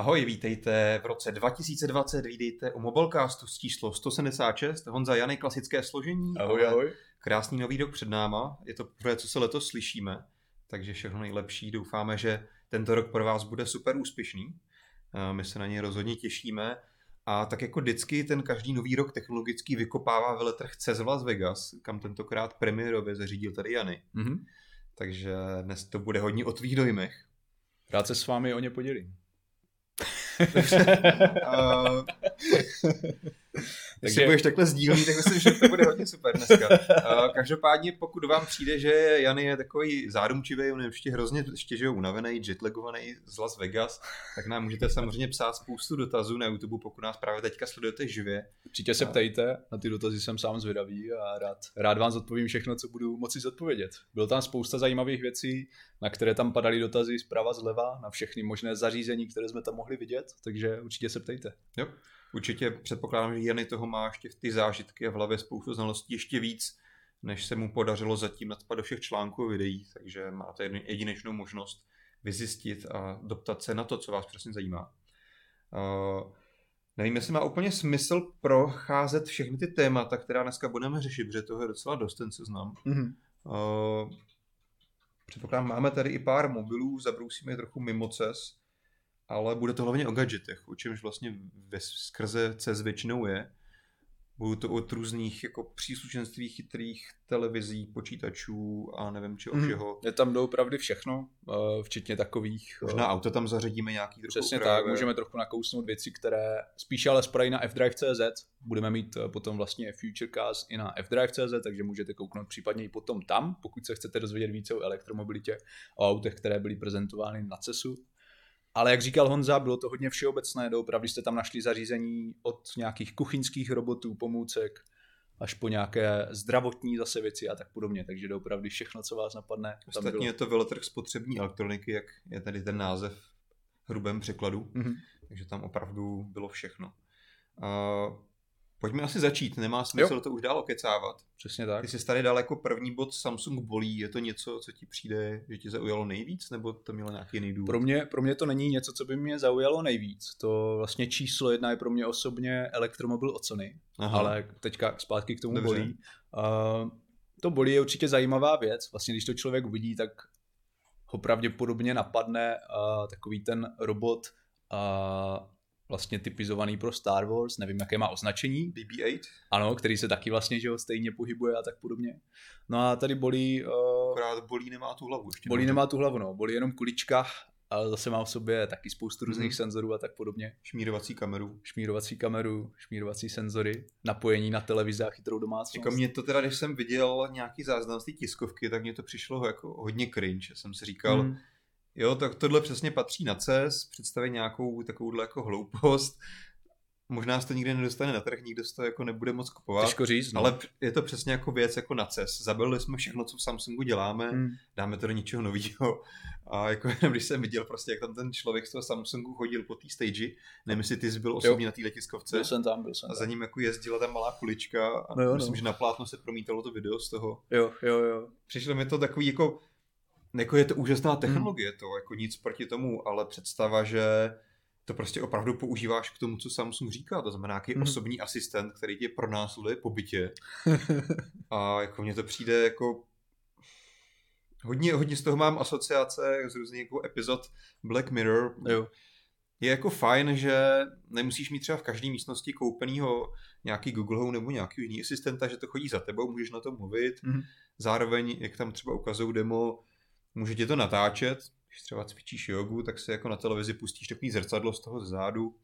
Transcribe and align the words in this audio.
Ahoj, 0.00 0.24
vítejte 0.24 1.00
v 1.02 1.06
roce 1.06 1.32
2020, 1.32 2.26
vítejte 2.26 2.72
u 2.72 2.80
Mobilecastu 2.80 3.46
s 3.46 3.58
číslo 3.58 3.92
176. 3.92 4.86
Honza 4.86 5.16
Jany, 5.16 5.36
klasické 5.36 5.82
složení. 5.82 6.38
Ahoj, 6.38 6.66
ahoj. 6.66 6.92
Krásný 7.18 7.58
nový 7.58 7.76
rok 7.76 7.92
před 7.92 8.08
náma. 8.08 8.58
Je 8.66 8.74
to 8.74 8.84
poprvé, 8.84 9.16
co 9.16 9.28
se 9.28 9.38
letos 9.38 9.68
slyšíme, 9.68 10.24
takže 10.66 10.92
všechno 10.92 11.20
nejlepší. 11.20 11.70
Doufáme, 11.70 12.18
že 12.18 12.46
tento 12.68 12.94
rok 12.94 13.12
pro 13.12 13.24
vás 13.24 13.44
bude 13.44 13.66
super 13.66 13.96
úspěšný. 13.96 14.54
My 15.32 15.44
se 15.44 15.58
na 15.58 15.66
něj 15.66 15.80
rozhodně 15.80 16.16
těšíme. 16.16 16.76
A 17.26 17.46
tak 17.46 17.62
jako 17.62 17.80
vždycky 17.80 18.24
ten 18.24 18.42
každý 18.42 18.72
nový 18.72 18.96
rok 18.96 19.12
technologický 19.12 19.76
vykopává 19.76 20.34
veletrh 20.34 20.76
CES 20.76 21.00
v 21.00 21.06
Las 21.06 21.24
Vegas, 21.24 21.74
kam 21.82 22.00
tentokrát 22.00 22.54
premiérově 22.54 23.16
zařídil 23.16 23.52
tady 23.52 23.72
Jany. 23.72 24.02
Mm-hmm. 24.14 24.44
Takže 24.94 25.34
dnes 25.62 25.84
to 25.84 25.98
bude 25.98 26.20
hodně 26.20 26.44
o 26.44 26.52
tvých 26.52 26.76
dojmech. 26.76 27.24
Rád 27.90 28.06
se 28.06 28.14
s 28.14 28.26
vámi 28.26 28.54
o 28.54 28.58
ně 28.58 28.70
podělím. 28.70 29.16
uh, 31.44 32.02
takže 34.00 34.24
budeš 34.24 34.42
takhle 34.42 34.66
sdílný, 34.66 35.04
tak 35.04 35.16
myslím, 35.16 35.40
že 35.40 35.50
to 35.50 35.68
bude 35.68 35.84
hodně 35.84 36.06
super 36.06 36.36
dneska. 36.36 36.68
Uh, 36.70 37.32
každopádně, 37.34 37.92
pokud 37.92 38.24
vám 38.24 38.46
přijde, 38.46 38.78
že 38.78 38.92
Jan 39.20 39.38
je 39.38 39.56
takový 39.56 40.10
zárumčivý, 40.10 40.72
on 40.72 40.80
je 40.80 40.86
ještě 40.86 41.10
hrozně 41.10 41.44
ještě 41.50 41.88
unavený, 41.88 42.40
jetlagovaný 42.48 43.16
z 43.26 43.38
Las 43.38 43.58
Vegas, 43.58 44.00
tak 44.36 44.46
nám 44.46 44.64
můžete 44.64 44.88
samozřejmě 44.88 45.28
psát 45.28 45.56
spoustu 45.56 45.96
dotazů 45.96 46.38
na 46.38 46.46
YouTube, 46.46 46.82
pokud 46.82 47.00
nás 47.00 47.16
právě 47.16 47.42
teďka 47.42 47.66
sledujete 47.66 48.08
živě. 48.08 48.46
Určitě 48.66 48.94
se 48.94 49.06
ptejte, 49.06 49.56
na 49.72 49.78
ty 49.78 49.90
dotazy 49.90 50.20
jsem 50.20 50.38
sám 50.38 50.60
zvědavý 50.60 51.12
a 51.12 51.38
rád, 51.38 51.58
rád 51.76 51.98
vám 51.98 52.10
zodpovím 52.10 52.46
všechno, 52.46 52.76
co 52.76 52.88
budu 52.88 53.16
moci 53.16 53.40
zodpovědět. 53.40 53.90
Bylo 54.14 54.26
tam 54.26 54.42
spousta 54.42 54.78
zajímavých 54.78 55.22
věcí, 55.22 55.68
na 56.02 56.10
které 56.10 56.34
tam 56.34 56.52
padaly 56.52 56.80
dotazy 56.80 57.18
zprava 57.18 57.52
zleva, 57.52 57.98
na 58.02 58.10
všechny 58.10 58.42
možné 58.42 58.76
zařízení, 58.76 59.28
které 59.28 59.48
jsme 59.48 59.62
tam 59.62 59.74
mohli 59.74 59.96
vidět, 59.96 60.26
takže 60.44 60.80
určitě 60.80 61.08
se 61.08 61.20
ptejte. 61.20 61.52
Jo. 61.76 61.86
Určitě 62.34 62.70
předpokládám, 62.70 63.34
že 63.34 63.48
Jany 63.48 63.64
toho 63.64 63.86
má 63.86 64.06
ještě 64.06 64.28
ty 64.40 64.52
zážitky 64.52 65.06
a 65.06 65.10
v 65.10 65.14
hlavě 65.14 65.38
spoustu 65.38 65.74
znalostí 65.74 66.12
ještě 66.12 66.40
víc, 66.40 66.78
než 67.22 67.46
se 67.46 67.56
mu 67.56 67.72
podařilo 67.72 68.16
zatím 68.16 68.48
nadspat 68.48 68.78
do 68.78 68.82
všech 68.82 69.00
článků 69.00 69.44
a 69.44 69.48
videí, 69.48 69.84
takže 69.94 70.30
máte 70.30 70.64
jedinečnou 70.64 71.32
možnost 71.32 71.84
vyzjistit 72.24 72.86
a 72.86 73.20
doptat 73.22 73.62
se 73.62 73.74
na 73.74 73.84
to, 73.84 73.98
co 73.98 74.12
vás 74.12 74.26
přesně 74.26 74.52
zajímá. 74.52 74.92
Uh, 75.72 76.32
nevím, 76.96 77.16
jestli 77.16 77.32
má 77.32 77.40
úplně 77.40 77.72
smysl 77.72 78.32
procházet 78.40 79.24
všechny 79.24 79.58
ty 79.58 79.66
témata, 79.66 80.16
která 80.16 80.42
dneska 80.42 80.68
budeme 80.68 81.02
řešit, 81.02 81.24
protože 81.24 81.42
toho 81.42 81.62
je 81.62 81.68
docela 81.68 81.94
dost 81.94 82.14
ten 82.14 82.32
seznam. 82.32 82.74
Mm-hmm. 82.86 83.14
Uh, 83.44 84.12
předpokládám, 85.26 85.68
máme 85.68 85.90
tady 85.90 86.10
i 86.10 86.18
pár 86.18 86.50
mobilů, 86.50 87.00
zabrousíme 87.00 87.52
je 87.52 87.56
trochu 87.56 87.80
mimo 87.80 88.08
CES, 88.08 88.59
ale 89.30 89.54
bude 89.54 89.72
to 89.72 89.82
hlavně 89.82 90.08
o 90.08 90.12
gadgetech, 90.12 90.68
o 90.68 90.74
čemž 90.74 91.02
vlastně 91.02 91.34
ve 91.68 91.80
skrze 91.80 92.54
CES 92.58 92.82
většinou 92.82 93.26
je. 93.26 93.50
Budou 94.38 94.54
to 94.54 94.70
od 94.70 94.92
různých 94.92 95.44
jako 95.44 95.64
příslušenství 95.64 96.48
chytrých 96.48 97.08
televizí, 97.26 97.86
počítačů 97.86 98.90
a 98.96 99.10
nevím 99.10 99.38
čeho 99.38 99.56
mm. 99.56 99.64
všeho. 99.64 100.00
Je 100.04 100.12
tam 100.12 100.36
opravdu 100.36 100.78
všechno, 100.78 101.28
eh, 101.48 101.82
včetně 101.82 102.16
takových... 102.16 102.78
Možná 102.82 103.04
eh, 103.04 103.08
auto 103.08 103.30
tam 103.30 103.48
zařadíme 103.48 103.92
nějaký 103.92 104.20
trochu 104.20 104.40
Přesně 104.40 104.58
upravě. 104.58 104.82
tak, 104.82 104.90
můžeme 104.90 105.14
trochu 105.14 105.38
nakousnout 105.38 105.86
věci, 105.86 106.10
které 106.10 106.56
spíše 106.76 107.10
ale 107.10 107.22
spadají 107.22 107.50
na 107.50 107.60
fdrive.cz. 107.68 108.46
Budeme 108.60 108.90
mít 108.90 109.16
eh, 109.16 109.28
potom 109.28 109.56
vlastně 109.56 109.92
Futurecast 109.92 110.66
i 110.70 110.76
na 110.76 110.94
fdrive.cz, 111.02 111.54
takže 111.64 111.82
můžete 111.82 112.14
kouknout 112.14 112.48
případně 112.48 112.84
i 112.84 112.88
potom 112.88 113.22
tam, 113.22 113.56
pokud 113.62 113.86
se 113.86 113.94
chcete 113.94 114.20
dozvědět 114.20 114.52
více 114.52 114.74
o 114.74 114.80
elektromobilitě, 114.80 115.58
o 115.96 116.10
autech, 116.10 116.34
které 116.34 116.58
byly 116.58 116.76
prezentovány 116.76 117.42
na 117.42 117.56
CESu. 117.56 117.96
Ale 118.74 118.90
jak 118.90 119.02
říkal 119.02 119.28
Honza, 119.28 119.60
bylo 119.60 119.76
to 119.76 119.88
hodně 119.88 120.10
všeobecné, 120.10 120.70
doopravdy 120.70 121.08
jste 121.08 121.22
tam 121.22 121.34
našli 121.34 121.62
zařízení 121.62 122.34
od 122.42 122.68
nějakých 122.76 123.14
kuchyňských 123.14 123.70
robotů, 123.70 124.14
pomůcek, 124.14 124.80
až 125.40 125.54
po 125.54 125.68
nějaké 125.68 126.28
zdravotní 126.30 126.96
zase 126.96 127.20
věci 127.20 127.48
a 127.48 127.54
tak 127.54 127.72
podobně, 127.72 128.04
takže 128.04 128.28
doopravdy 128.28 128.68
všechno, 128.68 129.02
co 129.02 129.16
vás 129.16 129.34
napadne. 129.34 129.78
Ostatně 129.86 130.10
bylo... 130.10 130.24
je 130.24 130.32
to 130.32 130.46
veletrh 130.46 130.84
spotřební 130.84 131.38
elektroniky, 131.38 131.92
jak 131.92 132.04
je 132.30 132.40
tady 132.40 132.62
ten 132.62 132.76
název 132.76 133.18
v 133.86 133.90
hrubém 133.90 134.20
překladu, 134.20 134.60
mm-hmm. 134.60 134.94
takže 135.28 135.44
tam 135.44 135.62
opravdu 135.62 136.22
bylo 136.22 136.48
všechno. 136.48 136.92
Uh, 137.62 138.29
Pojďme 138.80 139.02
asi 139.02 139.20
začít, 139.20 139.56
nemá 139.56 139.84
smysl 139.84 140.14
jo. 140.14 140.20
to 140.20 140.30
už 140.30 140.42
dál 140.42 140.58
okecávat. 140.58 141.16
Přesně 141.36 141.66
tak. 141.66 141.80
Ty 141.80 141.88
jsi 141.88 142.06
tady 142.06 142.22
dal 142.22 142.36
jako 142.36 142.56
první 142.56 142.94
bod 142.94 143.14
Samsung 143.14 143.60
bolí, 143.60 143.98
je 143.98 144.08
to 144.08 144.18
něco, 144.18 144.60
co 144.64 144.72
ti 144.72 144.86
přijde, 144.86 145.44
že 145.48 145.58
tě 145.58 145.70
zaujalo 145.70 146.04
nejvíc, 146.04 146.50
nebo 146.50 146.72
to 146.72 146.92
mělo 146.92 147.10
nějaký 147.10 147.36
jiný 147.36 147.52
důvod? 147.52 147.66
Pro 147.66 147.80
mě, 147.80 148.06
pro 148.06 148.22
mě 148.22 148.34
to 148.34 148.46
není 148.46 148.68
něco, 148.68 148.92
co 148.92 149.04
by 149.04 149.16
mě 149.16 149.38
zaujalo 149.38 149.82
nejvíc. 149.82 150.34
To 150.40 150.74
vlastně 150.76 151.06
číslo 151.06 151.50
jedna 151.50 151.70
je 151.70 151.76
pro 151.76 151.90
mě 151.90 152.06
osobně 152.06 152.66
elektromobil 152.66 153.30
od 153.30 153.44
Sony, 153.44 153.80
Aha. 153.98 154.18
ale 154.18 154.48
teďka 154.60 154.94
zpátky 154.98 155.36
k 155.36 155.40
tomu 155.40 155.54
Dobře. 155.54 155.68
bolí. 155.68 155.98
Uh, 156.82 156.90
to 157.42 157.50
bolí 157.50 157.72
je 157.72 157.80
určitě 157.80 158.08
zajímavá 158.08 158.56
věc. 158.56 158.92
Vlastně 158.92 159.14
když 159.14 159.24
to 159.24 159.34
člověk 159.34 159.66
uvidí, 159.66 159.96
tak 159.96 160.10
ho 161.06 161.18
pravděpodobně 161.18 161.94
napadne 161.94 162.56
uh, 162.56 163.08
takový 163.10 163.44
ten 163.44 163.74
robot 163.78 164.26
uh, 164.72 165.46
vlastně 165.90 166.18
typizovaný 166.18 166.76
pro 166.76 166.92
Star 166.92 167.26
Wars, 167.26 167.58
nevím, 167.58 167.76
jaké 167.80 167.98
má 167.98 168.08
označení. 168.08 168.72
BB-8? 168.72 169.20
Ano, 169.50 169.74
který 169.74 169.96
se 169.96 170.08
taky 170.08 170.30
vlastně 170.30 170.60
že 170.60 170.70
ho, 170.70 170.78
stejně 170.78 171.12
pohybuje 171.12 171.54
a 171.56 171.62
tak 171.62 171.78
podobně. 171.78 172.20
No 172.68 172.78
a 172.78 172.96
tady 172.96 173.14
bolí... 173.14 173.64
Uh, 173.64 173.70
Akorát 174.10 174.46
bolí 174.46 174.70
nemá 174.70 174.94
tu 174.94 175.06
hlavu 175.06 175.28
ještě. 175.32 175.48
Bolí 175.48 175.66
nemá 175.66 175.86
tu 175.86 175.96
hlavu, 175.96 176.18
no. 176.18 176.34
Bolí 176.34 176.54
jenom 176.54 176.72
kulička, 176.72 177.26
ale 177.70 177.90
zase 177.90 178.10
má 178.10 178.24
v 178.24 178.30
sobě 178.30 178.66
taky 178.66 178.90
spoustu 178.90 179.24
různých 179.24 179.52
mm-hmm. 179.52 179.56
senzorů 179.56 179.94
a 179.94 179.98
tak 179.98 180.14
podobně. 180.14 180.56
Šmírovací 180.62 181.14
kameru. 181.14 181.60
Šmírovací 181.62 182.16
kameru, 182.16 182.72
šmírovací 182.76 183.28
senzory, 183.28 183.84
napojení 184.04 184.50
na 184.50 184.60
televizi 184.60 185.04
a 185.04 185.10
chytrou 185.10 185.38
domácnost. 185.38 185.74
Jako 185.74 185.90
mě 185.90 186.08
to 186.08 186.22
teda, 186.22 186.40
když 186.40 186.56
jsem 186.56 186.76
viděl 186.76 187.28
nějaký 187.32 187.62
záznam 187.62 188.00
z 188.00 188.04
té 188.04 188.12
tiskovky, 188.12 188.70
tak 188.70 188.82
mě 188.82 188.92
to 188.92 189.02
přišlo 189.02 189.46
jako 189.46 189.68
hodně 189.68 190.10
cringe. 190.14 190.54
Jsem 190.54 190.74
si 190.74 190.84
říkal, 190.84 191.22
mm 191.22 191.36
Jo, 191.96 192.14
tak 192.14 192.34
tohle 192.34 192.60
přesně 192.60 192.90
patří 192.90 193.24
na 193.24 193.34
CES, 193.34 193.84
představí 193.84 194.30
nějakou 194.30 194.82
takovouhle 194.82 195.24
jako 195.24 195.42
hloupost. 195.42 196.18
Možná 197.08 197.40
se 197.40 197.48
to 197.48 197.54
nikdy 197.54 197.74
nedostane 197.74 198.12
na 198.12 198.20
trh, 198.20 198.42
nikdo 198.42 198.62
to 198.76 198.82
jako 198.84 199.04
nebude 199.04 199.32
moc 199.32 199.50
kupovat. 199.50 199.84
Těžko 199.84 200.06
říct, 200.06 200.32
no. 200.32 200.40
Ale 200.40 200.58
je 200.80 200.92
to 200.92 201.02
přesně 201.02 201.32
jako 201.32 201.52
věc 201.52 201.76
jako 201.76 201.94
na 201.94 202.06
CES. 202.06 202.42
Zabili 202.42 202.80
jsme 202.80 202.96
všechno, 202.96 203.24
co 203.24 203.36
v 203.36 203.42
Samsungu 203.42 203.82
děláme, 203.82 204.30
hmm. 204.30 204.48
dáme 204.76 204.96
to 204.96 205.06
do 205.06 205.12
něčeho 205.12 205.42
nového. 205.42 206.02
A 206.50 206.70
jako 206.70 206.88
když 207.10 207.24
jsem 207.24 207.42
viděl 207.42 207.64
prostě, 207.64 207.90
jak 207.90 208.00
tam 208.00 208.14
ten 208.14 208.32
člověk 208.32 208.66
z 208.66 208.72
toho 208.72 208.82
Samsungu 208.82 209.34
chodil 209.34 209.62
po 209.62 209.74
té 209.74 209.88
stage, 209.88 210.28
nevím, 210.66 210.80
jestli 210.80 210.96
ty 210.96 211.12
jsi 211.12 211.18
byl 211.18 211.36
osobně 211.36 211.64
jo. 211.64 211.68
na 211.68 211.72
té 211.72 211.82
letiskovce. 211.82 212.36
Byl 212.36 212.44
jsem 212.44 212.62
tam, 212.62 212.82
byl 212.82 212.94
jsem 212.94 213.10
A 213.10 213.14
za 213.14 213.26
ním 213.26 213.42
jako 213.42 213.60
jezdila 213.60 213.98
ta 213.98 214.06
malá 214.06 214.36
kulička 214.38 214.88
a 214.88 215.14
no 215.16 215.22
jo, 215.22 215.34
myslím, 215.34 215.52
no. 215.52 215.56
že 215.56 215.64
na 215.64 215.72
plátno 215.72 216.06
se 216.06 216.16
promítalo 216.16 216.62
to 216.62 216.70
video 216.70 216.98
z 216.98 217.10
toho. 217.10 217.42
Jo, 217.50 217.72
jo, 217.82 217.98
jo. 217.98 218.28
Přišlo 218.46 218.74
mi 218.74 218.86
to 218.86 218.98
takový 218.98 219.26
jako 219.26 219.60
jako 220.34 220.56
je 220.56 220.64
to 220.64 220.74
úžasná 220.74 221.10
hmm. 221.10 221.20
technologie, 221.20 221.68
hmm. 221.68 221.78
to 221.78 221.86
jako 221.96 222.14
nic 222.14 222.36
proti 222.36 222.66
tomu, 222.66 223.08
ale 223.08 223.26
představa, 223.26 223.84
že 223.84 224.02
to 224.84 224.94
prostě 224.94 225.22
opravdu 225.22 225.54
používáš 225.54 226.10
k 226.10 226.18
tomu, 226.18 226.36
co 226.36 226.50
Samsung 226.50 226.92
říká, 226.92 227.22
to 227.22 227.30
znamená 227.30 227.54
nějaký 227.54 227.72
hmm. 227.72 227.82
osobní 227.82 228.20
asistent, 228.20 228.72
který 228.72 228.96
tě 228.96 229.08
pronásleduje 229.08 229.76
po 229.76 229.90
bytě. 229.90 230.32
A 231.50 231.80
jako 231.80 232.02
mně 232.02 232.14
to 232.14 232.22
přijde 232.22 232.62
jako 232.62 233.02
hodně, 234.64 234.94
hodně 234.94 235.16
z 235.16 235.22
toho 235.22 235.36
mám 235.36 235.58
asociace 235.58 236.42
z 236.48 236.54
různých 236.54 236.80
jako 236.80 237.06
epizod 237.06 237.50
Black 237.82 238.10
Mirror. 238.10 238.54
Jo. 238.68 238.86
Je 239.60 239.70
jako 239.70 239.90
fajn, 239.90 240.36
že 240.36 240.80
nemusíš 241.10 241.50
mít 241.50 241.60
třeba 241.60 241.78
v 241.78 241.82
každé 241.82 242.10
místnosti 242.10 242.52
koupenýho 242.52 243.32
nějaký 243.64 243.92
Google 243.92 244.18
Home 244.18 244.32
nebo 244.32 244.50
nějaký 244.50 244.82
jiný 244.82 245.00
asistenta, 245.00 245.48
že 245.48 245.56
to 245.56 245.66
chodí 245.66 245.88
za 245.88 246.00
tebou, 246.00 246.30
můžeš 246.30 246.50
na 246.50 246.60
to 246.60 246.72
mluvit. 246.72 247.14
Mm. 247.22 247.40
Zároveň, 247.78 248.36
jak 248.40 248.56
tam 248.56 248.72
třeba 248.72 248.94
ukazují 248.94 249.32
demo, 249.32 249.78
může 250.34 250.54
tě 250.54 250.66
to 250.66 250.76
natáčet, 250.76 251.38
když 251.68 251.82
třeba 251.82 252.04
cvičíš 252.04 252.48
jogu, 252.48 252.82
tak 252.82 252.98
si 252.98 253.10
jako 253.10 253.28
na 253.28 253.36
televizi 253.36 253.74
pustíš 253.74 254.08
takový 254.08 254.30
zrcadlo 254.30 254.72
z 254.72 254.80
toho 254.80 255.04
zádu, 255.04 255.56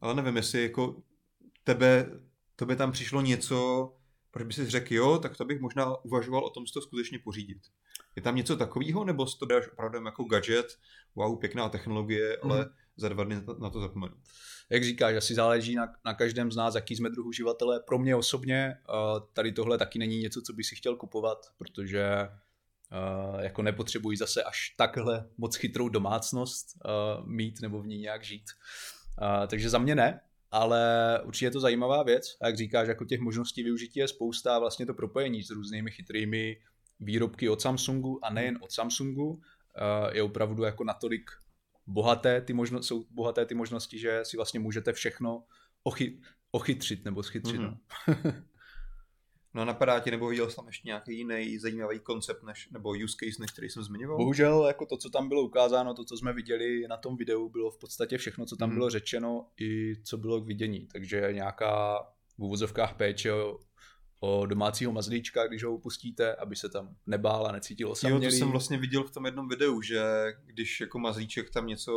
ale 0.00 0.14
nevím, 0.14 0.36
jestli 0.36 0.62
jako 0.62 1.02
tebe, 1.64 2.20
tebe 2.56 2.76
tam 2.76 2.92
přišlo 2.92 3.20
něco, 3.20 3.92
proč 4.30 4.46
by 4.46 4.52
si 4.52 4.70
řekl, 4.70 4.94
jo, 4.94 5.18
tak 5.18 5.36
to 5.36 5.44
bych 5.44 5.60
možná 5.60 6.04
uvažoval 6.04 6.44
o 6.44 6.50
tom 6.50 6.66
si 6.66 6.72
to 6.72 6.80
skutečně 6.80 7.18
pořídit. 7.18 7.58
Je 8.16 8.22
tam 8.22 8.36
něco 8.36 8.56
takového, 8.56 9.04
nebo 9.04 9.26
si 9.26 9.38
to 9.38 9.46
dáš 9.46 9.68
opravdu 9.72 10.04
jako 10.04 10.24
gadget, 10.24 10.66
wow, 11.14 11.38
pěkná 11.38 11.68
technologie, 11.68 12.36
ale 12.42 12.58
mm. 12.58 12.70
za 12.96 13.08
dva 13.08 13.24
dny 13.24 13.36
na 13.58 13.70
to 13.70 13.80
zapomenu. 13.80 14.14
Jak 14.70 14.84
říkáš, 14.84 15.16
asi 15.16 15.34
záleží 15.34 15.74
na, 15.74 15.92
na 16.04 16.14
každém 16.14 16.52
z 16.52 16.56
nás, 16.56 16.74
jaký 16.74 16.96
jsme 16.96 17.10
druh 17.10 17.26
uživatele. 17.26 17.80
Pro 17.80 17.98
mě 17.98 18.16
osobně 18.16 18.74
uh, 18.88 19.28
tady 19.32 19.52
tohle 19.52 19.78
taky 19.78 19.98
není 19.98 20.18
něco, 20.18 20.42
co 20.42 20.52
bych 20.52 20.66
si 20.66 20.76
chtěl 20.76 20.96
kupovat, 20.96 21.38
protože 21.58 22.08
Uh, 22.92 23.40
jako 23.40 23.62
nepotřebují 23.62 24.16
zase 24.16 24.42
až 24.42 24.74
takhle 24.76 25.28
moc 25.38 25.56
chytrou 25.56 25.88
domácnost 25.88 26.66
uh, 26.84 27.26
mít 27.26 27.60
nebo 27.62 27.82
v 27.82 27.86
ní 27.86 27.98
nějak 27.98 28.24
žít. 28.24 28.44
Uh, 29.22 29.46
takže 29.46 29.70
za 29.70 29.78
mě 29.78 29.94
ne, 29.94 30.20
ale 30.50 30.82
určitě 31.24 31.46
je 31.46 31.50
to 31.50 31.60
zajímavá 31.60 32.02
věc. 32.02 32.36
A 32.40 32.46
jak 32.46 32.56
říkáš, 32.56 32.88
jako 32.88 33.04
těch 33.04 33.20
možností 33.20 33.62
využití 33.62 34.00
je 34.00 34.08
spousta 34.08 34.56
a 34.56 34.58
vlastně 34.58 34.86
to 34.86 34.94
propojení 34.94 35.42
s 35.42 35.50
různými 35.50 35.90
chytrými 35.90 36.56
výrobky 37.00 37.48
od 37.48 37.60
Samsungu 37.60 38.24
a 38.24 38.32
nejen 38.32 38.58
od 38.60 38.72
Samsungu 38.72 39.28
uh, 39.28 39.40
je 40.12 40.22
opravdu 40.22 40.62
jako 40.62 40.84
natolik 40.84 41.30
bohaté 41.86 42.40
ty 42.40 42.52
možno, 42.52 42.82
jsou 42.82 43.04
bohaté 43.10 43.46
ty 43.46 43.54
možnosti, 43.54 43.98
že 43.98 44.20
si 44.22 44.36
vlastně 44.36 44.60
můžete 44.60 44.92
všechno 44.92 45.44
ochy, 45.82 46.20
ochytřit 46.50 47.04
nebo 47.04 47.22
schytřit. 47.22 47.60
Mm-hmm. 47.60 48.42
No. 49.58 49.64
No 49.64 49.64
napadá 49.64 50.00
ti, 50.00 50.10
nebo 50.10 50.28
viděl 50.28 50.50
jsi 50.50 50.56
tam 50.56 50.66
ještě 50.66 50.88
nějaký 50.88 51.16
jiný 51.16 51.58
zajímavý 51.58 52.00
koncept 52.00 52.42
než, 52.42 52.68
nebo 52.70 52.90
use 52.90 53.16
case, 53.20 53.42
než 53.42 53.50
který 53.50 53.68
jsem 53.68 53.82
zmiňoval? 53.82 54.18
Bohužel, 54.18 54.64
jako 54.66 54.86
to, 54.86 54.96
co 54.96 55.10
tam 55.10 55.28
bylo 55.28 55.42
ukázáno, 55.42 55.94
to, 55.94 56.04
co 56.04 56.16
jsme 56.16 56.32
viděli 56.32 56.88
na 56.88 56.96
tom 56.96 57.16
videu, 57.16 57.48
bylo 57.48 57.70
v 57.70 57.78
podstatě 57.78 58.18
všechno, 58.18 58.46
co 58.46 58.56
tam 58.56 58.68
hmm. 58.68 58.76
bylo 58.76 58.90
řečeno 58.90 59.46
i 59.60 59.96
co 60.04 60.18
bylo 60.18 60.40
k 60.40 60.46
vidění. 60.46 60.88
Takže 60.92 61.28
nějaká 61.32 62.02
v 62.38 62.42
úvozovkách 62.42 62.96
péče 62.96 63.32
o, 63.32 63.58
o 64.20 64.46
domácího 64.46 64.92
mazlíčka, 64.92 65.46
když 65.46 65.64
ho 65.64 65.74
upustíte, 65.74 66.34
aby 66.34 66.56
se 66.56 66.68
tam 66.68 66.96
nebál 67.06 67.46
a 67.46 67.52
necítil 67.52 67.90
osamělý. 67.90 68.24
Jo, 68.24 68.30
to 68.30 68.36
jsem 68.36 68.50
vlastně 68.50 68.78
viděl 68.78 69.04
v 69.04 69.10
tom 69.10 69.26
jednom 69.26 69.48
videu, 69.48 69.82
že 69.82 70.02
když 70.44 70.80
jako 70.80 70.98
mazlíček 70.98 71.50
tam 71.50 71.66
něco 71.66 71.92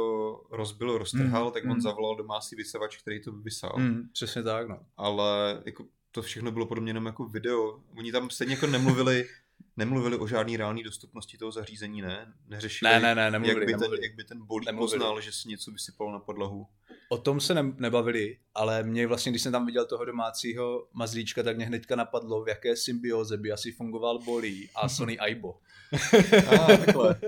rozbil, 0.51 0.97
roztrhal, 0.97 1.45
mm, 1.45 1.51
tak 1.51 1.63
on 1.63 1.73
mm. 1.73 1.81
zavolal 1.81 2.15
domácí 2.15 2.55
vysavač, 2.55 2.97
který 2.97 3.21
to 3.21 3.31
vysál. 3.31 3.75
Mm, 3.77 4.09
přesně 4.13 4.43
tak, 4.43 4.67
no. 4.67 4.79
Ale 4.97 5.61
jako 5.65 5.85
to 6.11 6.21
všechno 6.21 6.51
bylo 6.51 6.65
podobně 6.65 6.89
jenom 6.89 7.05
jako 7.05 7.25
video. 7.25 7.79
Oni 7.97 8.11
tam 8.11 8.29
stejně 8.29 8.53
jako 8.53 8.67
nemluvili, 8.67 9.27
nemluvili 9.77 10.17
o 10.17 10.27
žádné 10.27 10.57
reálné 10.57 10.83
dostupnosti 10.83 11.37
toho 11.37 11.51
zařízení, 11.51 12.01
ne? 12.01 12.33
Neřešili, 12.47 12.91
ne, 12.91 12.99
ne, 12.99 13.15
ne, 13.15 13.31
nemluvili, 13.31 13.59
jak, 13.59 13.65
by 13.65 13.71
nemluvili. 13.71 13.97
ten, 13.97 14.03
jak 14.03 14.15
by 14.15 14.23
ten 14.23 14.45
bolí 14.45 14.65
nemluvili. 14.65 14.99
poznal, 14.99 15.21
že 15.21 15.31
si 15.31 15.49
něco 15.49 15.71
vysypal 15.71 16.11
na 16.11 16.19
podlahu. 16.19 16.67
O 17.09 17.17
tom 17.17 17.39
se 17.39 17.53
ne, 17.53 17.73
nebavili, 17.77 18.37
ale 18.55 18.83
mě 18.83 19.07
vlastně, 19.07 19.31
když 19.31 19.41
jsem 19.41 19.51
tam 19.51 19.65
viděl 19.65 19.85
toho 19.85 20.05
domácího 20.05 20.87
mazlíčka, 20.93 21.43
tak 21.43 21.55
mě 21.55 21.65
hnedka 21.65 21.95
napadlo, 21.95 22.43
v 22.43 22.47
jaké 22.47 22.75
symbioze 22.75 23.37
by 23.37 23.51
asi 23.51 23.71
fungoval 23.71 24.19
Bolí 24.19 24.69
a 24.75 24.89
Sony 24.89 25.19
Aibo. 25.19 25.59
a, 26.47 26.77
takhle. 26.77 27.19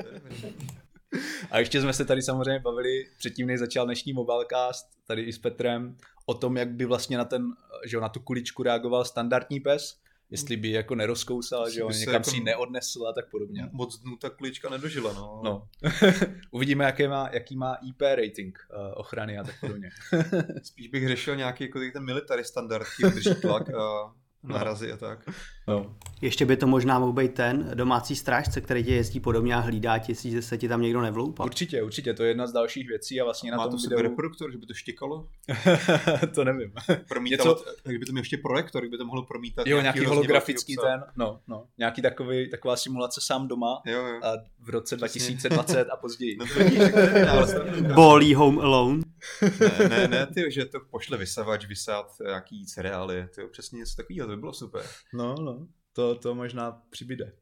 A 1.51 1.59
ještě 1.59 1.81
jsme 1.81 1.93
se 1.93 2.05
tady 2.05 2.21
samozřejmě 2.21 2.59
bavili 2.59 3.05
předtím, 3.17 3.47
než 3.47 3.59
začal 3.59 3.85
dnešní 3.85 4.13
mobilecast, 4.13 4.87
tady 5.07 5.21
i 5.21 5.33
s 5.33 5.37
Petrem, 5.37 5.97
o 6.25 6.33
tom, 6.33 6.57
jak 6.57 6.69
by 6.69 6.85
vlastně 6.85 7.17
na, 7.17 7.25
ten, 7.25 7.45
že 7.85 7.97
na 7.97 8.09
tu 8.09 8.19
kuličku 8.19 8.63
reagoval 8.63 9.05
standardní 9.05 9.59
pes, 9.59 9.97
jestli 10.29 10.57
by 10.57 10.71
jako 10.71 10.95
nerozkousal, 10.95 11.69
že 11.69 11.79
jo, 11.79 11.89
někam 11.89 12.13
jako 12.13 12.29
si 12.29 12.35
ji 12.35 12.43
neodnesl 12.43 13.07
a 13.07 13.13
tak 13.13 13.29
podobně. 13.29 13.69
Moc 13.71 13.99
dnů 13.99 14.17
ta 14.17 14.29
kulička 14.29 14.69
nedožila, 14.69 15.13
no. 15.13 15.41
no. 15.43 15.67
Uvidíme, 16.51 16.85
jaký 16.85 17.07
má, 17.07 17.29
jaký 17.33 17.55
má 17.55 17.75
IP 17.75 18.01
rating 18.01 18.59
uh, 18.69 18.93
ochrany 18.95 19.37
a 19.37 19.43
tak 19.43 19.59
podobně. 19.59 19.89
Spíš 20.63 20.87
bych 20.87 21.07
řešil 21.07 21.35
nějaký 21.35 21.63
jako 21.63 21.79
ten 21.93 22.03
military 22.03 22.43
standard, 22.43 22.85
který 22.87 23.13
drží 23.13 23.35
tlak 23.41 23.69
a 23.69 24.13
No. 24.43 24.57
nárazy 24.57 24.91
a 24.91 24.97
tak. 24.97 25.29
No. 25.67 25.95
Ještě 26.21 26.45
by 26.45 26.57
to 26.57 26.67
možná 26.67 26.99
mohl 26.99 27.13
být 27.13 27.33
ten 27.33 27.71
domácí 27.73 28.15
strážce, 28.15 28.61
který 28.61 28.83
tě 28.83 28.93
jezdí 28.93 29.19
podobně 29.19 29.55
a 29.55 29.59
hlídá 29.59 29.97
ti, 29.97 30.11
jestli 30.11 30.41
se 30.41 30.57
ti 30.57 30.67
tam 30.67 30.81
někdo 30.81 31.01
nevloupá. 31.01 31.43
Určitě, 31.43 31.83
určitě, 31.83 32.13
to 32.13 32.23
je 32.23 32.29
jedna 32.29 32.47
z 32.47 32.51
dalších 32.51 32.87
věcí 32.87 33.21
a 33.21 33.23
vlastně 33.23 33.51
na 33.51 33.57
Má 33.57 33.67
tom 33.67 33.79
to 33.79 33.89
videu... 33.89 34.01
reproduktor, 34.01 34.51
že 34.51 34.57
by 34.57 34.65
to 34.65 34.73
štěkalo? 34.73 35.27
to 36.35 36.43
nevím. 36.43 36.73
Promítalo, 37.07 37.49
Něco... 37.49 37.65
tak 37.83 37.99
by 37.99 38.05
to 38.05 38.11
měl 38.11 38.21
ještě 38.21 38.37
projektor, 38.37 38.89
by 38.89 38.97
to 38.97 39.05
mohlo 39.05 39.25
promítat. 39.25 39.67
Jo, 39.67 39.81
nějaký, 39.81 39.99
nějaký 39.99 40.09
holografický 40.09 40.75
ten, 40.75 41.03
no, 41.15 41.39
no, 41.47 41.67
nějaký 41.77 42.01
takový, 42.01 42.49
taková 42.49 42.75
simulace 42.75 43.21
sám 43.23 43.47
doma 43.47 43.81
jo, 43.85 44.05
jo. 44.05 44.19
a 44.23 44.33
v 44.59 44.69
roce 44.69 44.95
2020 44.95 45.87
a 45.89 45.97
později. 45.97 46.37
No 46.37 46.45
to 46.45 47.93
Bolí 47.93 48.35
Home 48.35 48.59
Alone. 48.59 49.03
ne, 49.59 49.89
ne, 49.89 50.07
ne, 50.07 50.27
ty, 50.27 50.51
že 50.51 50.65
to 50.65 50.79
pošle 50.91 51.17
vysavač, 51.17 51.65
vysát 51.65 52.05
nějaký 52.25 52.65
cereály, 52.65 53.27
ty, 53.35 53.41
přesně 53.51 53.79
něco 53.79 53.95
takového, 53.95 54.32
by 54.35 54.39
bylo 54.39 54.53
super. 54.53 54.85
No, 55.13 55.35
no, 55.35 55.67
to, 55.93 56.15
to 56.15 56.35
možná 56.35 56.71
přibyde. 56.71 57.33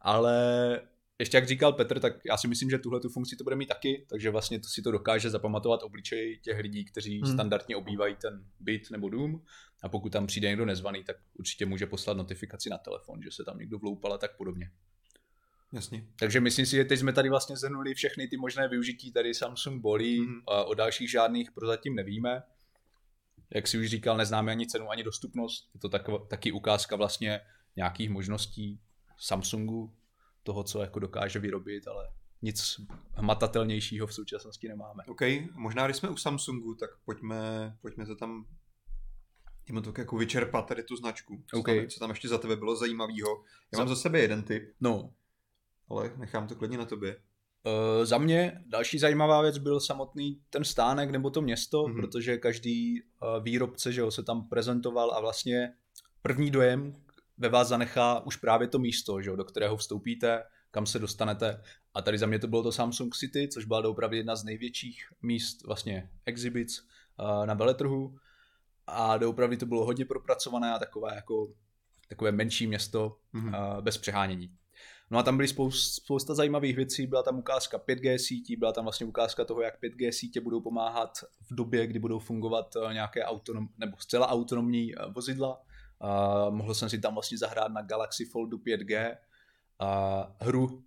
Ale 0.00 0.80
ještě 1.18 1.36
jak 1.36 1.48
říkal 1.48 1.72
Petr, 1.72 2.00
tak 2.00 2.12
já 2.24 2.36
si 2.36 2.48
myslím, 2.48 2.70
že 2.70 2.78
tuhle 2.78 3.00
tu 3.00 3.08
funkci 3.08 3.36
to 3.36 3.44
bude 3.44 3.56
mít 3.56 3.66
taky, 3.66 4.06
takže 4.10 4.30
vlastně 4.30 4.60
to 4.60 4.68
si 4.68 4.82
to 4.82 4.90
dokáže 4.90 5.30
zapamatovat 5.30 5.82
obličej 5.82 6.40
těch 6.44 6.58
lidí, 6.58 6.84
kteří 6.84 7.20
hmm. 7.20 7.32
standardně 7.32 7.76
obývají 7.76 8.16
ten 8.16 8.44
byt 8.60 8.90
nebo 8.90 9.08
dům 9.08 9.44
a 9.82 9.88
pokud 9.88 10.12
tam 10.12 10.26
přijde 10.26 10.48
někdo 10.48 10.66
nezvaný, 10.66 11.04
tak 11.04 11.16
určitě 11.38 11.66
může 11.66 11.86
poslat 11.86 12.16
notifikaci 12.16 12.70
na 12.70 12.78
telefon, 12.78 13.22
že 13.22 13.30
se 13.30 13.44
tam 13.44 13.58
někdo 13.58 13.78
vloupal 13.78 14.12
a 14.12 14.18
tak 14.18 14.36
podobně. 14.36 14.70
Jasně. 15.72 16.06
Takže 16.18 16.40
myslím 16.40 16.66
si, 16.66 16.76
že 16.76 16.84
teď 16.84 16.98
jsme 16.98 17.12
tady 17.12 17.28
vlastně 17.28 17.56
zhrnuli 17.56 17.94
všechny 17.94 18.28
ty 18.28 18.36
možné 18.36 18.68
využití 18.68 19.12
tady 19.12 19.34
Samsung 19.34 19.82
bolí, 19.82 20.20
mm. 20.20 20.40
o 20.46 20.74
dalších 20.74 21.10
žádných 21.10 21.52
prozatím 21.52 21.94
nevíme. 21.94 22.42
Jak 23.54 23.68
si 23.68 23.78
už 23.78 23.88
říkal, 23.88 24.16
neznáme 24.16 24.52
ani 24.52 24.66
cenu, 24.66 24.90
ani 24.90 25.02
dostupnost. 25.02 25.70
Je 25.74 25.80
to 25.80 25.88
tak, 25.88 26.02
taky 26.28 26.52
ukázka 26.52 26.96
vlastně 26.96 27.40
nějakých 27.76 28.10
možností 28.10 28.80
Samsungu, 29.18 29.94
toho, 30.42 30.64
co 30.64 30.80
jako 30.80 30.98
dokáže 30.98 31.38
vyrobit, 31.38 31.88
ale 31.88 32.08
nic 32.42 32.80
hmatatelnějšího 33.12 34.06
v 34.06 34.14
současnosti 34.14 34.68
nemáme. 34.68 35.02
OK, 35.06 35.20
možná 35.52 35.86
když 35.86 35.96
jsme 35.96 36.08
u 36.08 36.16
Samsungu, 36.16 36.74
tak 36.74 36.90
pojďme, 37.04 37.76
pojďme 37.80 38.06
to 38.06 38.16
tam 38.16 38.46
Jdeme 39.66 39.82
to 39.82 39.92
jako 39.98 40.16
vyčerpat 40.16 40.66
tady 40.66 40.82
tu 40.82 40.96
značku. 40.96 41.44
Co, 41.46 41.58
okay. 41.58 41.80
tam, 41.80 41.88
co 41.88 42.00
tam 42.00 42.10
ještě 42.10 42.28
za 42.28 42.38
tebe 42.38 42.56
bylo 42.56 42.76
zajímavého. 42.76 43.44
Já 43.72 43.78
mám 43.78 43.88
za 43.88 43.96
sebe 43.96 44.20
jeden 44.20 44.42
typ. 44.42 44.74
No 44.80 45.12
ale 45.88 46.12
nechám 46.16 46.48
to 46.48 46.54
klidně 46.54 46.78
na 46.78 46.84
tobě. 46.84 47.16
Uh, 47.64 48.04
za 48.04 48.18
mě 48.18 48.62
další 48.66 48.98
zajímavá 48.98 49.42
věc 49.42 49.58
byl 49.58 49.80
samotný 49.80 50.40
ten 50.50 50.64
stánek 50.64 51.10
nebo 51.10 51.30
to 51.30 51.42
město, 51.42 51.82
mm-hmm. 51.82 52.00
protože 52.00 52.38
každý 52.38 53.02
uh, 53.02 53.44
výrobce 53.44 53.92
že 53.92 54.00
jo, 54.00 54.10
se 54.10 54.22
tam 54.22 54.48
prezentoval 54.48 55.10
a 55.14 55.20
vlastně 55.20 55.72
první 56.22 56.50
dojem 56.50 56.92
ve 57.38 57.48
vás 57.48 57.68
zanechá 57.68 58.26
už 58.26 58.36
právě 58.36 58.68
to 58.68 58.78
místo, 58.78 59.22
že 59.22 59.30
jo, 59.30 59.36
do 59.36 59.44
kterého 59.44 59.76
vstoupíte, 59.76 60.42
kam 60.70 60.86
se 60.86 60.98
dostanete. 60.98 61.62
A 61.94 62.02
tady 62.02 62.18
za 62.18 62.26
mě 62.26 62.38
to 62.38 62.46
bylo 62.46 62.62
to 62.62 62.72
Samsung 62.72 63.14
City, 63.14 63.48
což 63.48 63.64
byla 63.64 63.88
opravdu 63.88 64.16
jedna 64.16 64.36
z 64.36 64.44
největších 64.44 65.12
míst 65.22 65.66
vlastně 65.66 66.10
exhibits 66.26 66.80
uh, 66.80 67.46
na 67.46 67.54
veletrhu. 67.54 68.16
A 68.86 69.18
doopravdy 69.18 69.56
to 69.56 69.66
bylo 69.66 69.84
hodně 69.84 70.04
propracované 70.04 70.72
a 70.72 70.78
takové 70.78 71.14
jako 71.14 71.52
takové 72.08 72.32
menší 72.32 72.66
město 72.66 73.16
mm-hmm. 73.34 73.76
uh, 73.76 73.82
bez 73.82 73.98
přehánění. 73.98 74.50
No 75.12 75.18
a 75.18 75.22
tam 75.22 75.36
byly 75.36 75.48
spousta, 75.48 76.00
spousta 76.02 76.34
zajímavých 76.34 76.76
věcí, 76.76 77.06
byla 77.06 77.22
tam 77.22 77.38
ukázka 77.38 77.78
5G 77.78 78.16
sítí, 78.16 78.56
byla 78.56 78.72
tam 78.72 78.84
vlastně 78.84 79.06
ukázka 79.06 79.44
toho, 79.44 79.62
jak 79.62 79.82
5G 79.82 80.10
sítě 80.10 80.40
budou 80.40 80.60
pomáhat 80.60 81.18
v 81.50 81.54
době, 81.54 81.86
kdy 81.86 81.98
budou 81.98 82.18
fungovat 82.18 82.76
eh, 82.76 82.92
nějaké 82.94 83.24
autonom, 83.24 83.68
nebo 83.78 83.96
zcela 83.98 84.28
autonomní 84.28 84.94
eh, 84.94 84.98
vozidla. 85.14 85.60
A 86.00 86.50
mohl 86.50 86.74
jsem 86.74 86.88
si 86.90 86.98
tam 86.98 87.14
vlastně 87.14 87.38
zahrát 87.38 87.72
na 87.72 87.82
Galaxy 87.82 88.24
Foldu 88.24 88.58
5G 88.58 89.16
a 89.78 90.32
hru 90.40 90.82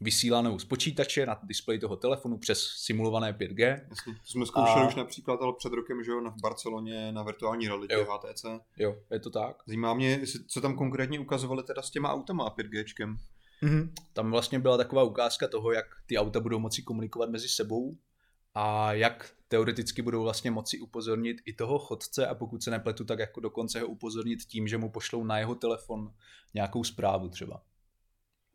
vysílanou 0.00 0.58
z 0.58 0.64
počítače 0.64 1.26
na 1.26 1.40
displej 1.42 1.78
toho 1.78 1.96
telefonu 1.96 2.38
přes 2.38 2.60
simulované 2.60 3.32
5G. 3.32 3.80
Jasně, 3.90 4.14
to 4.14 4.30
jsme 4.30 4.46
zkoušeli 4.46 4.80
a... 4.80 4.88
už 4.88 4.94
například 4.94 5.40
ale 5.42 5.52
před 5.58 5.72
rokem, 5.72 6.04
že 6.04 6.10
jo, 6.10 6.30
v 6.30 6.42
Barceloně 6.42 7.12
na 7.12 7.22
virtuální 7.22 7.68
realitě 7.68 7.94
jo. 7.94 8.04
HTC. 8.04 8.44
Jo, 8.78 8.96
je 9.10 9.20
to 9.20 9.30
tak. 9.30 9.56
Zajímá 9.66 9.94
mě, 9.94 10.20
co 10.48 10.60
tam 10.60 10.76
konkrétně 10.76 11.20
ukazovali 11.20 11.62
teda 11.62 11.82
s 11.82 11.90
těma 11.90 12.12
automa 12.12 12.54
5Gčkem. 12.58 13.16
Mm-hmm. 13.62 13.92
Tam 14.12 14.30
vlastně 14.30 14.58
byla 14.58 14.76
taková 14.76 15.02
ukázka 15.02 15.48
toho, 15.48 15.72
jak 15.72 15.86
ty 16.06 16.18
auta 16.18 16.40
budou 16.40 16.58
moci 16.58 16.82
komunikovat 16.82 17.30
mezi 17.30 17.48
sebou 17.48 17.96
a 18.54 18.92
jak 18.92 19.30
teoreticky 19.48 20.02
budou 20.02 20.22
vlastně 20.22 20.50
moci 20.50 20.78
upozornit 20.78 21.36
i 21.44 21.52
toho 21.52 21.78
chodce 21.78 22.26
a 22.26 22.34
pokud 22.34 22.62
se 22.62 22.70
nepletu, 22.70 23.04
tak 23.04 23.18
jako 23.18 23.40
dokonce 23.40 23.80
ho 23.80 23.86
upozornit 23.86 24.44
tím, 24.44 24.68
že 24.68 24.78
mu 24.78 24.90
pošlou 24.90 25.24
na 25.24 25.38
jeho 25.38 25.54
telefon 25.54 26.12
nějakou 26.54 26.84
zprávu 26.84 27.28
třeba. 27.28 27.62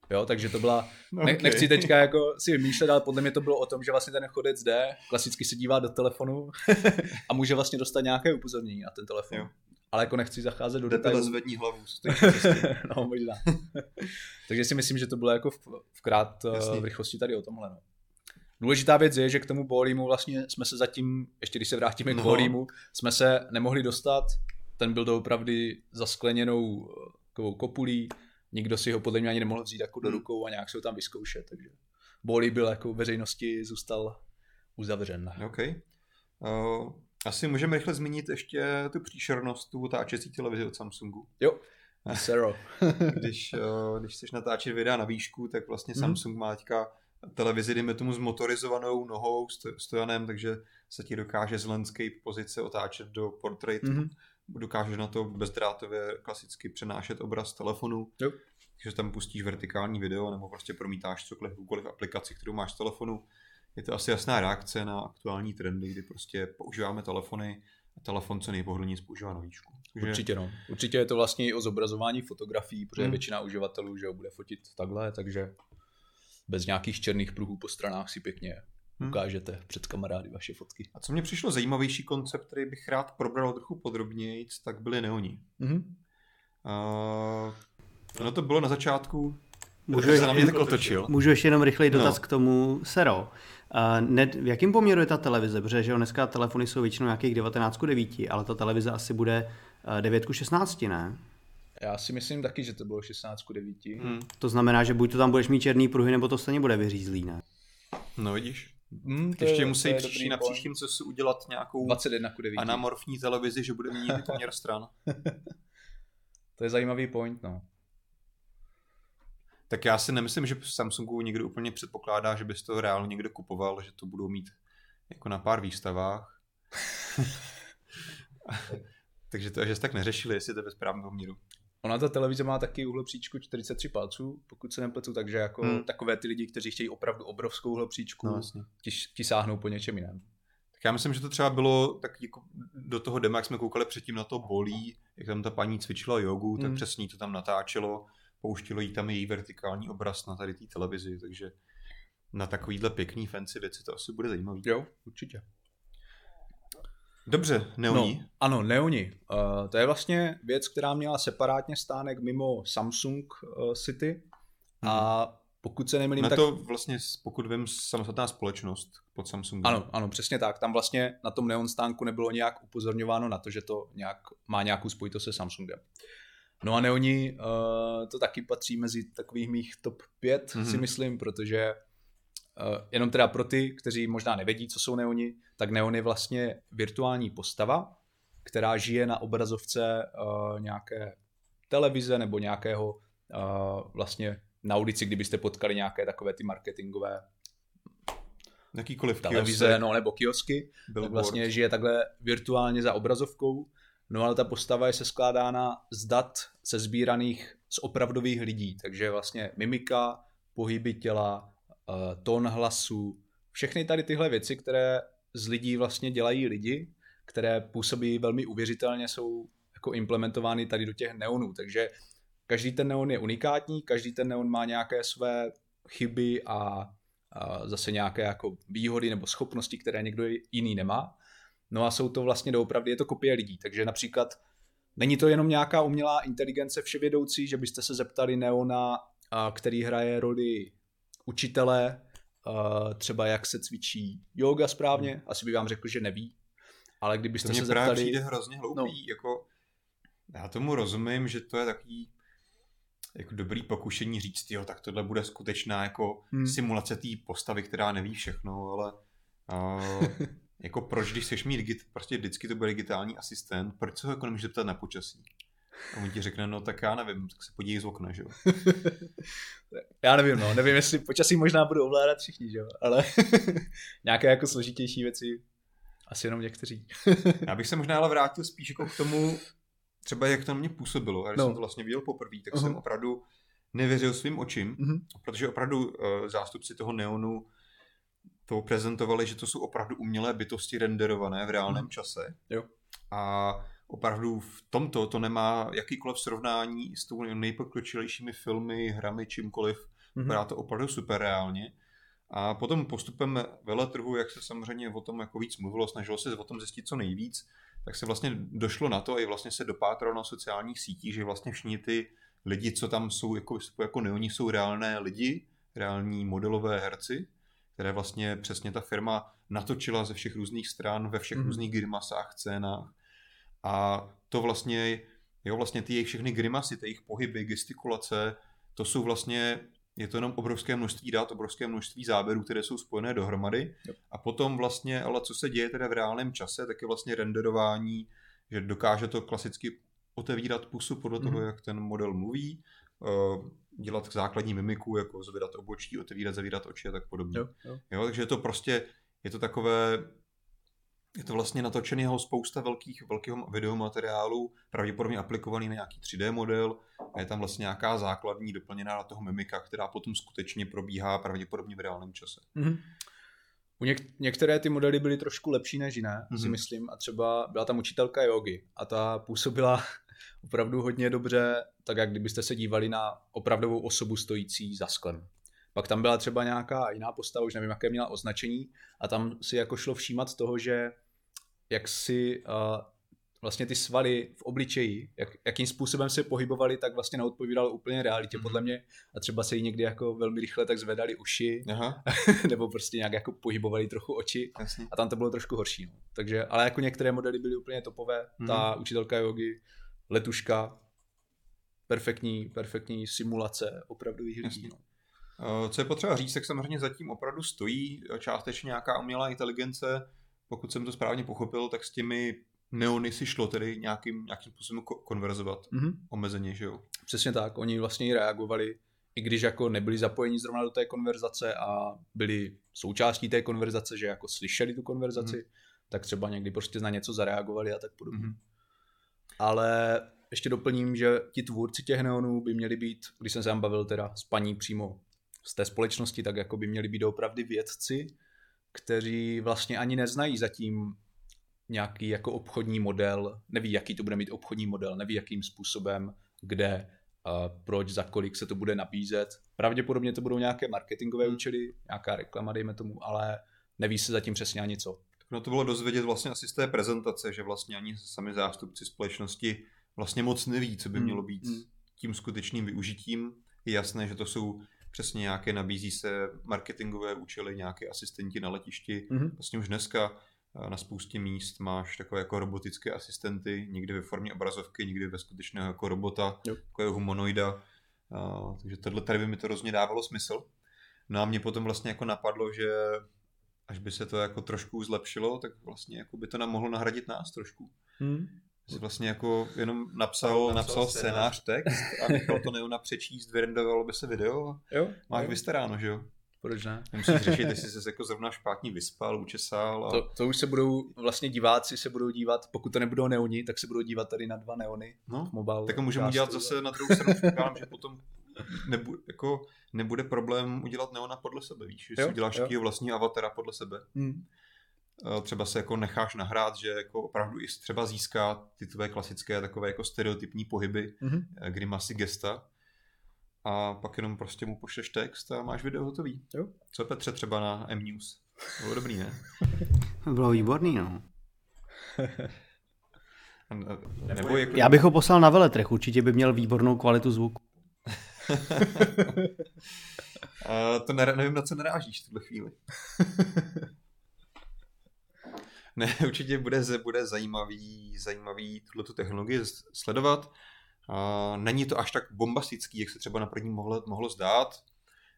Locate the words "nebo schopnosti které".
229.09-230.03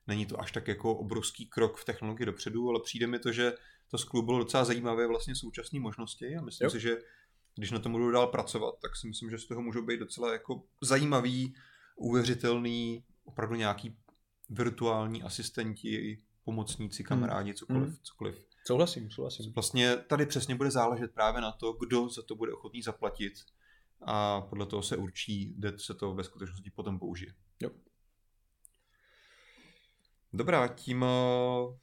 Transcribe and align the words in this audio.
Není 0.07 0.25
to 0.25 0.39
až 0.39 0.51
tak 0.51 0.67
jako 0.67 0.95
obrovský 0.95 1.45
krok 1.45 1.77
v 1.77 1.85
technologii 1.85 2.25
dopředu, 2.25 2.69
ale 2.69 2.79
přijde 2.83 3.07
mi 3.07 3.19
to, 3.19 3.31
že 3.31 3.53
to 3.87 3.97
skloubilo 3.97 4.39
docela 4.39 4.65
zajímavé 4.65 5.07
vlastně 5.07 5.35
současné 5.35 5.79
možnosti 5.79 6.35
a 6.35 6.41
myslím 6.41 6.65
jo. 6.65 6.69
si, 6.69 6.79
že 6.79 6.97
když 7.55 7.71
na 7.71 7.79
tom 7.79 7.91
budu 7.91 8.11
dál 8.11 8.27
pracovat, 8.27 8.75
tak 8.81 8.95
si 8.95 9.07
myslím, 9.07 9.29
že 9.29 9.37
z 9.37 9.47
toho 9.47 9.61
můžou 9.61 9.85
být 9.85 9.99
docela 9.99 10.33
jako 10.33 10.63
zajímavý, 10.81 11.55
uvěřitelný, 11.95 13.03
opravdu 13.23 13.55
nějaký 13.55 13.97
virtuální 14.49 15.23
asistenti, 15.23 16.23
pomocníci, 16.43 17.03
kamarádi, 17.03 17.49
hmm. 17.49 17.55
cokoliv, 17.55 17.83
hmm. 17.83 17.97
cokoliv. 18.03 18.45
Souhlasím, 18.67 19.11
souhlasím. 19.11 19.53
Vlastně 19.53 19.97
tady 19.97 20.25
přesně 20.25 20.55
bude 20.55 20.71
záležet 20.71 21.11
právě 21.13 21.41
na 21.41 21.51
to, 21.51 21.73
kdo 21.73 22.09
za 22.09 22.21
to 22.21 22.35
bude 22.35 22.53
ochotný 22.53 22.81
zaplatit 22.81 23.33
a 24.01 24.41
podle 24.41 24.65
toho 24.65 24.83
se 24.83 24.97
určí, 24.97 25.53
kde 25.57 25.79
se 25.79 25.93
to 25.93 26.13
ve 26.13 26.23
skutečnosti 26.23 26.69
potom 26.69 26.99
použije. 26.99 27.33
Jo. 27.59 27.69
Dobrá, 30.33 30.67
tím 30.67 31.01
uh, 31.01 31.75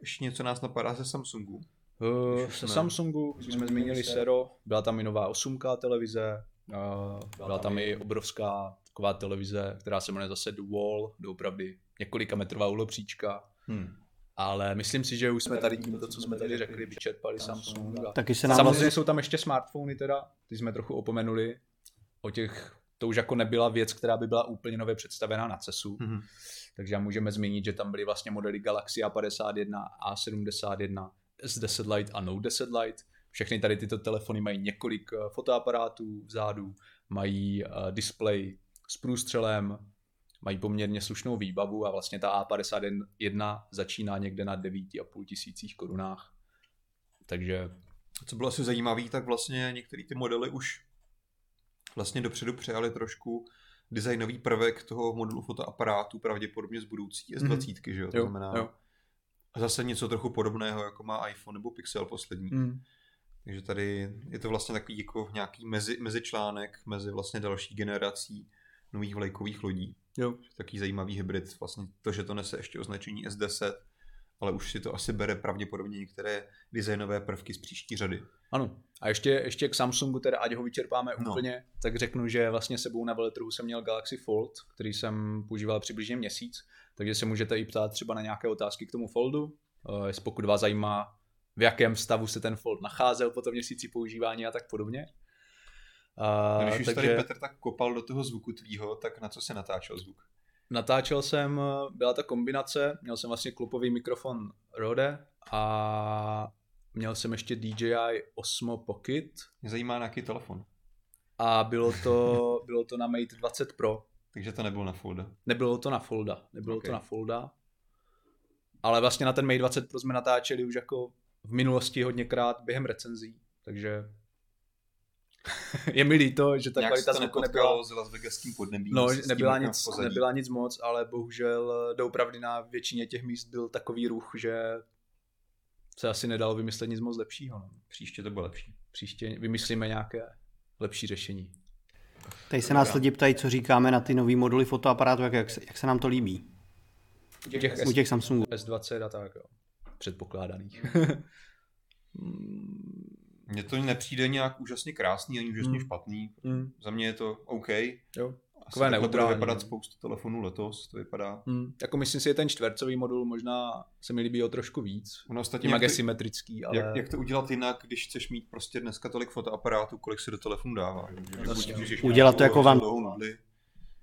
ještě 0.00 0.24
něco 0.24 0.42
nás 0.42 0.60
napadá 0.60 0.94
ze 0.94 1.04
Samsungu. 1.04 1.60
Uh, 2.00 2.50
se 2.50 2.68
Samsungu 2.68 3.36
jsme, 3.40 3.52
jsme 3.52 3.66
zmínili 3.66 4.04
Sero, 4.04 4.50
byla 4.66 4.82
tam 4.82 5.00
i 5.00 5.02
nová 5.02 5.32
8K 5.32 5.76
televize, 5.76 6.44
uh, 6.68 7.20
byla 7.36 7.58
tam 7.58 7.78
i 7.78 7.96
obrovská 7.96 8.76
taková 8.94 9.14
televize, 9.14 9.76
která 9.80 10.00
se 10.00 10.12
jmenuje 10.12 10.28
zase 10.28 10.52
The 10.52 10.62
Wall, 10.72 11.14
doopravdy 11.18 11.78
několika 12.00 12.36
metrová 12.36 12.66
ulopříčka. 12.66 13.44
Hmm 13.66 14.04
ale 14.36 14.74
myslím 14.74 15.04
si, 15.04 15.16
že 15.16 15.30
už 15.30 15.44
jsme 15.44 15.58
tady 15.58 15.76
tímto, 15.76 16.08
co 16.08 16.20
jsme 16.20 16.38
tady 16.38 16.58
řekli, 16.58 16.86
vyčerpali 16.86 17.40
Samsung. 17.40 17.98
A 18.06 18.12
Taky 18.12 18.34
se 18.34 18.48
nám 18.48 18.56
Samozřejmě 18.56 18.70
vlastně... 18.70 18.90
jsou 18.90 19.04
tam 19.04 19.16
ještě 19.16 19.38
smartfony 19.38 19.94
teda, 19.94 20.30
ty 20.48 20.56
jsme 20.56 20.72
trochu 20.72 20.94
opomenuli. 20.94 21.56
O 22.20 22.30
těch, 22.30 22.76
to 22.98 23.08
už 23.08 23.16
jako 23.16 23.34
nebyla 23.34 23.68
věc, 23.68 23.92
která 23.92 24.16
by 24.16 24.26
byla 24.26 24.48
úplně 24.48 24.76
nově 24.76 24.94
představená 24.94 25.48
na 25.48 25.56
CESu. 25.56 25.96
Mm-hmm. 25.96 26.22
Takže 26.76 26.98
můžeme 26.98 27.32
zmínit, 27.32 27.64
že 27.64 27.72
tam 27.72 27.90
byly 27.90 28.04
vlastně 28.04 28.30
modely 28.30 28.58
Galaxy 28.58 29.00
A51, 29.00 29.84
A71, 30.12 31.10
S10 31.44 31.94
Lite 31.94 32.12
a 32.12 32.20
Note 32.20 32.42
10 32.42 32.68
Lite. 32.80 33.02
Všechny 33.30 33.60
tady 33.60 33.76
tyto 33.76 33.98
telefony 33.98 34.40
mají 34.40 34.58
několik 34.58 35.10
eh, 35.12 35.16
fotoaparátů 35.28 36.24
vzadu, 36.24 36.74
mají 37.08 37.64
uh, 37.64 37.70
display 37.90 38.58
s 38.88 38.96
průstřelem, 38.96 39.78
mají 40.42 40.58
poměrně 40.58 41.00
slušnou 41.00 41.36
výbavu 41.36 41.86
a 41.86 41.90
vlastně 41.90 42.18
ta 42.18 42.44
A51 42.44 43.62
začíná 43.70 44.18
někde 44.18 44.44
na 44.44 44.56
9,5 44.56 45.24
tisících 45.24 45.76
korunách. 45.76 46.34
Takže... 47.26 47.70
Co 48.26 48.36
bylo 48.36 48.48
asi 48.48 48.64
zajímavé, 48.64 49.08
tak 49.08 49.26
vlastně 49.26 49.70
některé 49.74 50.04
ty 50.04 50.14
modely 50.14 50.50
už 50.50 50.84
vlastně 51.96 52.20
dopředu 52.20 52.52
přijali 52.52 52.90
trošku 52.90 53.46
designový 53.90 54.38
prvek 54.38 54.82
toho 54.82 55.14
modelu 55.14 55.42
fotoaparátu, 55.42 56.18
pravděpodobně 56.18 56.80
z 56.80 56.84
budoucí 56.84 57.36
S20, 57.36 57.56
mm-hmm. 57.56 57.94
že 57.94 58.00
jo? 58.00 58.10
To 58.10 58.16
jo, 58.16 58.22
znamená 58.22 58.52
jo. 58.56 58.70
zase 59.56 59.84
něco 59.84 60.08
trochu 60.08 60.30
podobného, 60.30 60.84
jako 60.84 61.02
má 61.02 61.28
iPhone 61.28 61.58
nebo 61.58 61.70
Pixel 61.70 62.04
poslední. 62.04 62.50
Mm. 62.52 62.80
Takže 63.44 63.62
tady 63.62 64.12
je 64.28 64.38
to 64.38 64.48
vlastně 64.48 64.72
takový 64.72 64.98
jako 64.98 65.30
nějaký 65.34 65.66
mezi, 65.66 65.96
mezičlánek 66.00 66.78
mezi 66.86 67.10
vlastně 67.10 67.40
další 67.40 67.74
generací 67.74 68.50
nových 68.94 69.14
vlajkových 69.14 69.62
lodí. 69.62 69.96
Jo. 70.18 70.34
Taký 70.56 70.78
zajímavý 70.78 71.16
hybrid, 71.16 71.60
vlastně 71.60 71.86
to, 72.02 72.12
že 72.12 72.24
to 72.24 72.34
nese 72.34 72.56
ještě 72.56 72.80
označení 72.80 73.26
S10, 73.26 73.72
ale 74.40 74.52
už 74.52 74.72
si 74.72 74.80
to 74.80 74.94
asi 74.94 75.12
bere 75.12 75.34
pravděpodobně 75.34 75.98
některé 75.98 76.48
designové 76.72 77.20
prvky 77.20 77.54
z 77.54 77.58
příští 77.58 77.96
řady. 77.96 78.22
Ano. 78.52 78.76
A 79.00 79.08
ještě, 79.08 79.30
ještě 79.30 79.68
k 79.68 79.74
Samsungu, 79.74 80.18
teda 80.20 80.38
ať 80.38 80.54
ho 80.54 80.62
vyčerpáme 80.62 81.12
no. 81.18 81.30
úplně, 81.30 81.64
tak 81.82 81.96
řeknu, 81.96 82.28
že 82.28 82.50
vlastně 82.50 82.78
sebou 82.78 83.04
na 83.04 83.14
veletrhu 83.14 83.50
jsem 83.50 83.64
měl 83.64 83.82
Galaxy 83.82 84.16
Fold, 84.16 84.52
který 84.74 84.92
jsem 84.92 85.44
používal 85.48 85.80
přibližně 85.80 86.16
měsíc, 86.16 86.56
takže 86.94 87.14
se 87.14 87.26
můžete 87.26 87.58
i 87.58 87.64
ptát 87.64 87.88
třeba 87.88 88.14
na 88.14 88.22
nějaké 88.22 88.48
otázky 88.48 88.86
k 88.86 88.92
tomu 88.92 89.08
Foldu, 89.08 89.44
uh, 89.44 89.52
pokud 90.22 90.44
vás 90.44 90.60
zajímá, 90.60 91.06
v 91.56 91.62
jakém 91.62 91.96
stavu 91.96 92.26
se 92.26 92.40
ten 92.40 92.56
Fold 92.56 92.82
nacházel 92.82 93.30
po 93.30 93.42
tom 93.42 93.52
měsíci 93.52 93.88
používání 93.88 94.46
a 94.46 94.50
tak 94.50 94.70
podobně. 94.70 95.06
Uh, 96.18 96.64
Když 96.64 96.80
už 96.80 96.86
takže... 96.86 97.08
tady 97.08 97.16
Petr 97.16 97.38
tak 97.38 97.58
kopal 97.58 97.94
do 97.94 98.02
toho 98.02 98.24
zvuku 98.24 98.52
tvýho, 98.52 98.94
tak 98.94 99.20
na 99.20 99.28
co 99.28 99.40
se 99.40 99.54
natáčel 99.54 99.98
zvuk? 99.98 100.16
Natáčel 100.70 101.22
jsem, 101.22 101.60
byla 101.90 102.14
ta 102.14 102.22
kombinace, 102.22 102.98
měl 103.02 103.16
jsem 103.16 103.28
vlastně 103.30 103.50
klupový 103.50 103.90
mikrofon 103.90 104.52
Rode 104.76 105.26
a 105.52 106.52
měl 106.94 107.14
jsem 107.14 107.32
ještě 107.32 107.56
DJI 107.56 108.22
Osmo 108.34 108.78
Pocket. 108.78 109.30
Mě 109.62 109.70
zajímá 109.70 109.98
nějaký 109.98 110.22
telefon. 110.22 110.64
A 111.38 111.64
bylo 111.64 111.92
to, 112.02 112.60
bylo 112.66 112.84
to 112.84 112.96
na 112.96 113.06
Mate 113.06 113.36
20 113.36 113.72
Pro. 113.72 114.06
Takže 114.34 114.52
to 114.52 114.62
nebylo 114.62 114.84
na 114.84 114.92
Folda. 114.92 115.30
Nebylo 115.46 115.78
to 115.78 115.90
na 115.90 115.98
Folda, 115.98 116.42
nebylo 116.52 116.76
okay. 116.76 116.88
to 116.88 116.92
na 116.92 117.00
Folda. 117.00 117.50
Ale 118.82 119.00
vlastně 119.00 119.26
na 119.26 119.32
ten 119.32 119.46
Mate 119.46 119.58
20 119.58 119.88
Pro 119.88 120.00
jsme 120.00 120.14
natáčeli 120.14 120.64
už 120.64 120.74
jako 120.74 121.12
v 121.44 121.52
minulosti 121.52 122.02
hodněkrát 122.02 122.60
během 122.60 122.84
recenzí, 122.84 123.40
takže 123.64 124.04
je 125.92 126.04
mi 126.04 126.14
líto, 126.14 126.58
že 126.58 126.70
ta 126.70 126.80
Nějak 126.80 126.92
kvalita 126.92 127.12
zvuku 127.12 127.40
nebyla... 127.40 127.84
s 127.84 127.90
Las 127.90 128.10
Vegaským 128.10 128.54
podnebím. 128.54 128.94
No, 128.94 129.06
nebyla 129.26 129.58
nic, 129.58 129.88
nebyla 129.98 130.32
nic 130.32 130.48
moc, 130.48 130.80
ale 130.82 131.04
bohužel 131.04 131.94
doopravdy 131.96 132.40
na 132.40 132.60
většině 132.60 133.06
těch 133.06 133.22
míst 133.22 133.48
byl 133.48 133.68
takový 133.68 134.08
ruch, 134.08 134.30
že 134.38 134.74
se 135.98 136.08
asi 136.08 136.26
nedalo 136.26 136.54
vymyslet 136.54 136.86
nic 136.86 137.00
moc 137.00 137.16
lepšího. 137.16 137.58
No. 137.58 137.70
Příště 137.88 138.22
to 138.22 138.30
bude 138.30 138.42
lepší. 138.42 138.74
Příště 138.92 139.38
vymyslíme 139.38 139.88
nějaké 139.88 140.22
lepší 140.80 141.06
řešení. 141.06 141.52
Tady 142.48 142.62
se 142.62 142.74
nás 142.74 142.94
lidi 142.94 143.10
ptají, 143.10 143.34
co 143.34 143.50
říkáme 143.50 143.90
na 143.90 144.00
ty 144.00 144.14
nový 144.14 144.36
moduly 144.36 144.64
fotoaparátu, 144.64 145.22
jak, 145.22 145.32
jak, 145.32 145.50
se, 145.50 145.60
jak 145.66 145.78
se 145.78 145.86
nám 145.86 145.98
to 145.98 146.08
líbí. 146.08 146.50
U 147.46 147.50
těch, 147.50 147.74
U 147.86 147.92
těch 147.92 148.08
Samsungů. 148.08 148.44
S20 148.44 149.04
a 149.04 149.08
tak, 149.08 149.34
jo. 149.34 149.42
Předpokládaných. 149.98 150.86
Mně 153.46 153.62
to 153.62 153.76
nepřijde 153.76 154.28
nějak 154.28 154.60
úžasně 154.60 154.92
krásný 154.92 155.38
ani 155.38 155.50
úžasně 155.50 155.72
mm. 155.72 155.80
špatný. 155.80 156.30
Mm. 156.42 156.72
Za 156.82 156.90
mě 156.90 157.06
je 157.06 157.12
to 157.12 157.32
OK. 157.44 157.68
Jo. 158.16 158.34
Takové 158.64 158.90
neutrální. 158.90 159.28
Bude 159.28 159.34
vypadat 159.34 159.60
spoustu 159.60 159.96
telefonů 160.00 160.42
letos, 160.42 160.88
to 160.88 160.96
vypadá. 160.96 161.42
Mm. 161.46 161.74
Jako 161.82 161.96
myslím 161.96 162.20
si, 162.20 162.28
že 162.28 162.34
ten 162.34 162.48
čtvercový 162.48 162.96
modul 162.96 163.24
možná 163.24 163.84
se 164.00 164.12
mi 164.12 164.22
líbí 164.22 164.42
o 164.42 164.48
trošku 164.48 164.82
víc. 164.82 165.24
Ono 165.30 165.40
ostatně 165.40 165.70
jak 165.70 165.82
je 165.82 165.88
symetrický, 165.88 166.64
ale... 166.64 166.76
Jak, 166.76 166.96
jak, 166.96 167.08
to 167.08 167.18
udělat 167.18 167.50
jinak, 167.50 167.84
když 167.86 168.06
chceš 168.06 168.28
mít 168.28 168.50
prostě 168.50 168.80
dneska 168.80 169.08
tolik 169.08 169.30
fotoaparátů, 169.30 169.98
kolik 169.98 170.20
se 170.20 170.30
do 170.30 170.38
telefonu 170.38 170.74
dává. 170.74 171.08
Že, 171.84 171.96
Udělat 172.02 172.36
to 172.36 172.42
jako 172.42 172.62
van... 172.62 172.80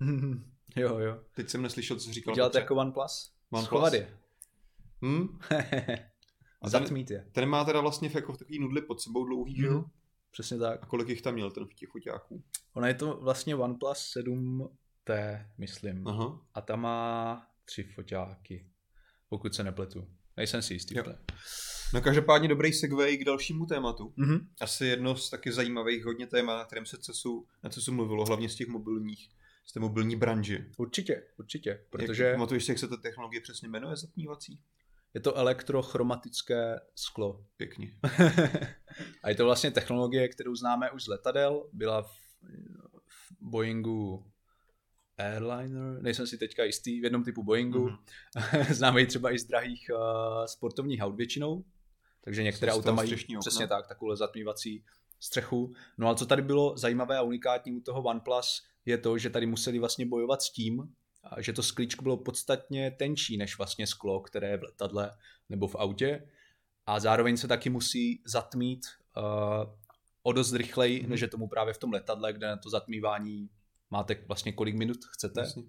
jo, 0.76 0.98
jo. 0.98 1.18
Teď 1.34 1.48
jsem 1.48 1.62
neslyšel, 1.62 1.96
co 1.96 2.04
jsi 2.04 2.12
říkal. 2.12 2.34
Udělat 2.34 2.52
to 2.52 2.58
jako 2.58 2.74
OnePlus? 2.74 3.32
OnePlus? 3.50 3.92
je. 3.92 4.18
Hmm? 5.02 5.38
A 6.62 6.68
Zatmít 6.68 7.10
je. 7.10 7.26
Ten 7.32 7.48
má 7.48 7.64
teda 7.64 7.80
vlastně 7.80 8.10
jako 8.14 8.36
takový 8.36 8.58
nudly 8.58 8.82
pod 8.82 9.00
sebou 9.00 9.24
dlouhý, 9.24 9.56
že 9.56 9.66
jo? 9.66 9.78
Mm, 9.78 9.84
přesně 10.30 10.58
tak. 10.58 10.82
A 10.82 10.86
kolik 10.86 11.08
jich 11.08 11.22
tam 11.22 11.34
měl 11.34 11.50
ten 11.50 11.66
těch 11.76 11.88
foťáků? 11.88 12.42
Ona 12.72 12.88
je 12.88 12.94
to 12.94 13.16
vlastně 13.16 13.56
OnePlus 13.56 14.16
7T, 14.16 15.46
myslím. 15.58 16.08
Aha. 16.08 16.40
A 16.54 16.60
tam 16.60 16.80
má 16.80 17.46
tři 17.64 17.82
foťáky, 17.82 18.66
pokud 19.28 19.54
se 19.54 19.64
nepletu. 19.64 20.08
Nejsem 20.36 20.62
si 20.62 20.74
jistý. 20.74 20.94
No 21.94 22.00
každopádně 22.00 22.48
dobrý 22.48 22.72
segway 22.72 23.16
k 23.16 23.24
dalšímu 23.24 23.66
tématu. 23.66 24.14
Mm-hmm. 24.18 24.46
Asi 24.60 24.86
jedno 24.86 25.16
z 25.16 25.30
taky 25.30 25.52
zajímavých 25.52 26.04
hodně 26.04 26.26
témat, 26.26 26.56
na 26.56 26.64
kterém 26.64 26.86
se 26.86 26.98
CESu, 26.98 27.46
na 27.62 27.70
CESu 27.70 27.92
mluvilo, 27.92 28.24
hlavně 28.24 28.48
z 28.48 28.54
těch 28.54 28.68
mobilních, 28.68 29.28
z 29.66 29.72
té 29.72 29.80
mobilní 29.80 30.16
branži. 30.16 30.64
Určitě, 30.76 31.22
určitě, 31.38 31.84
protože... 31.90 32.24
Jak, 32.24 32.34
pamatuješ 32.34 32.64
si, 32.64 32.70
jak 32.70 32.78
se 32.78 32.88
ta 32.88 32.96
technologie 32.96 33.40
přesně 33.40 33.68
jmenuje 33.68 33.96
zatmívací? 33.96 34.60
Je 35.14 35.20
to 35.20 35.36
elektrochromatické 35.36 36.80
sklo. 36.94 37.44
Pěkně. 37.56 37.98
a 39.22 39.28
je 39.28 39.34
to 39.34 39.44
vlastně 39.44 39.70
technologie, 39.70 40.28
kterou 40.28 40.54
známe 40.54 40.90
už 40.90 41.04
z 41.04 41.08
letadel. 41.08 41.68
Byla 41.72 42.02
v, 42.02 42.12
v 43.06 43.32
Boeingu 43.40 44.32
Airliner, 45.18 46.02
nejsem 46.02 46.26
si 46.26 46.38
teďka 46.38 46.64
jistý, 46.64 47.00
v 47.00 47.04
jednom 47.04 47.24
typu 47.24 47.42
Boeingu. 47.42 47.88
Mm-hmm. 47.88 48.72
známe 48.74 49.00
ji 49.00 49.06
třeba 49.06 49.32
i 49.32 49.38
z 49.38 49.44
drahých 49.44 49.90
uh, 49.94 50.44
sportovních 50.44 51.00
aut 51.00 51.16
většinou. 51.16 51.64
Takže 52.24 52.42
některé 52.42 52.72
auta 52.72 52.92
mají 52.92 53.16
přesně 53.40 53.68
tak, 53.68 53.86
takovou 53.86 54.16
zatmívací 54.16 54.84
střechu. 55.20 55.74
No 55.98 56.08
a 56.08 56.14
co 56.14 56.26
tady 56.26 56.42
bylo 56.42 56.78
zajímavé 56.78 57.18
a 57.18 57.22
unikátní 57.22 57.72
u 57.72 57.80
toho 57.80 58.02
OnePlus, 58.02 58.62
je 58.84 58.98
to, 58.98 59.18
že 59.18 59.30
tady 59.30 59.46
museli 59.46 59.78
vlastně 59.78 60.06
bojovat 60.06 60.42
s 60.42 60.52
tím, 60.52 60.94
že 61.38 61.52
to 61.52 61.62
sklíčko 61.62 62.02
bylo 62.02 62.16
podstatně 62.16 62.90
tenčí 62.90 63.36
než 63.36 63.58
vlastně 63.58 63.86
sklo, 63.86 64.20
které 64.20 64.48
je 64.48 64.56
v 64.56 64.62
letadle 64.62 65.10
nebo 65.48 65.68
v 65.68 65.76
autě 65.76 66.28
a 66.86 67.00
zároveň 67.00 67.36
se 67.36 67.48
taky 67.48 67.70
musí 67.70 68.22
zatmít 68.24 68.86
uh, 69.16 69.72
o 70.22 70.32
dost 70.32 70.52
rychleji, 70.52 71.02
mm. 71.02 71.10
než 71.10 71.20
je 71.20 71.28
tomu 71.28 71.48
právě 71.48 71.74
v 71.74 71.78
tom 71.78 71.92
letadle, 71.92 72.32
kde 72.32 72.46
na 72.46 72.56
to 72.56 72.70
zatmívání 72.70 73.50
máte 73.90 74.24
vlastně 74.28 74.52
kolik 74.52 74.74
minut 74.74 74.96
chcete. 75.04 75.40
Jasně. 75.40 75.62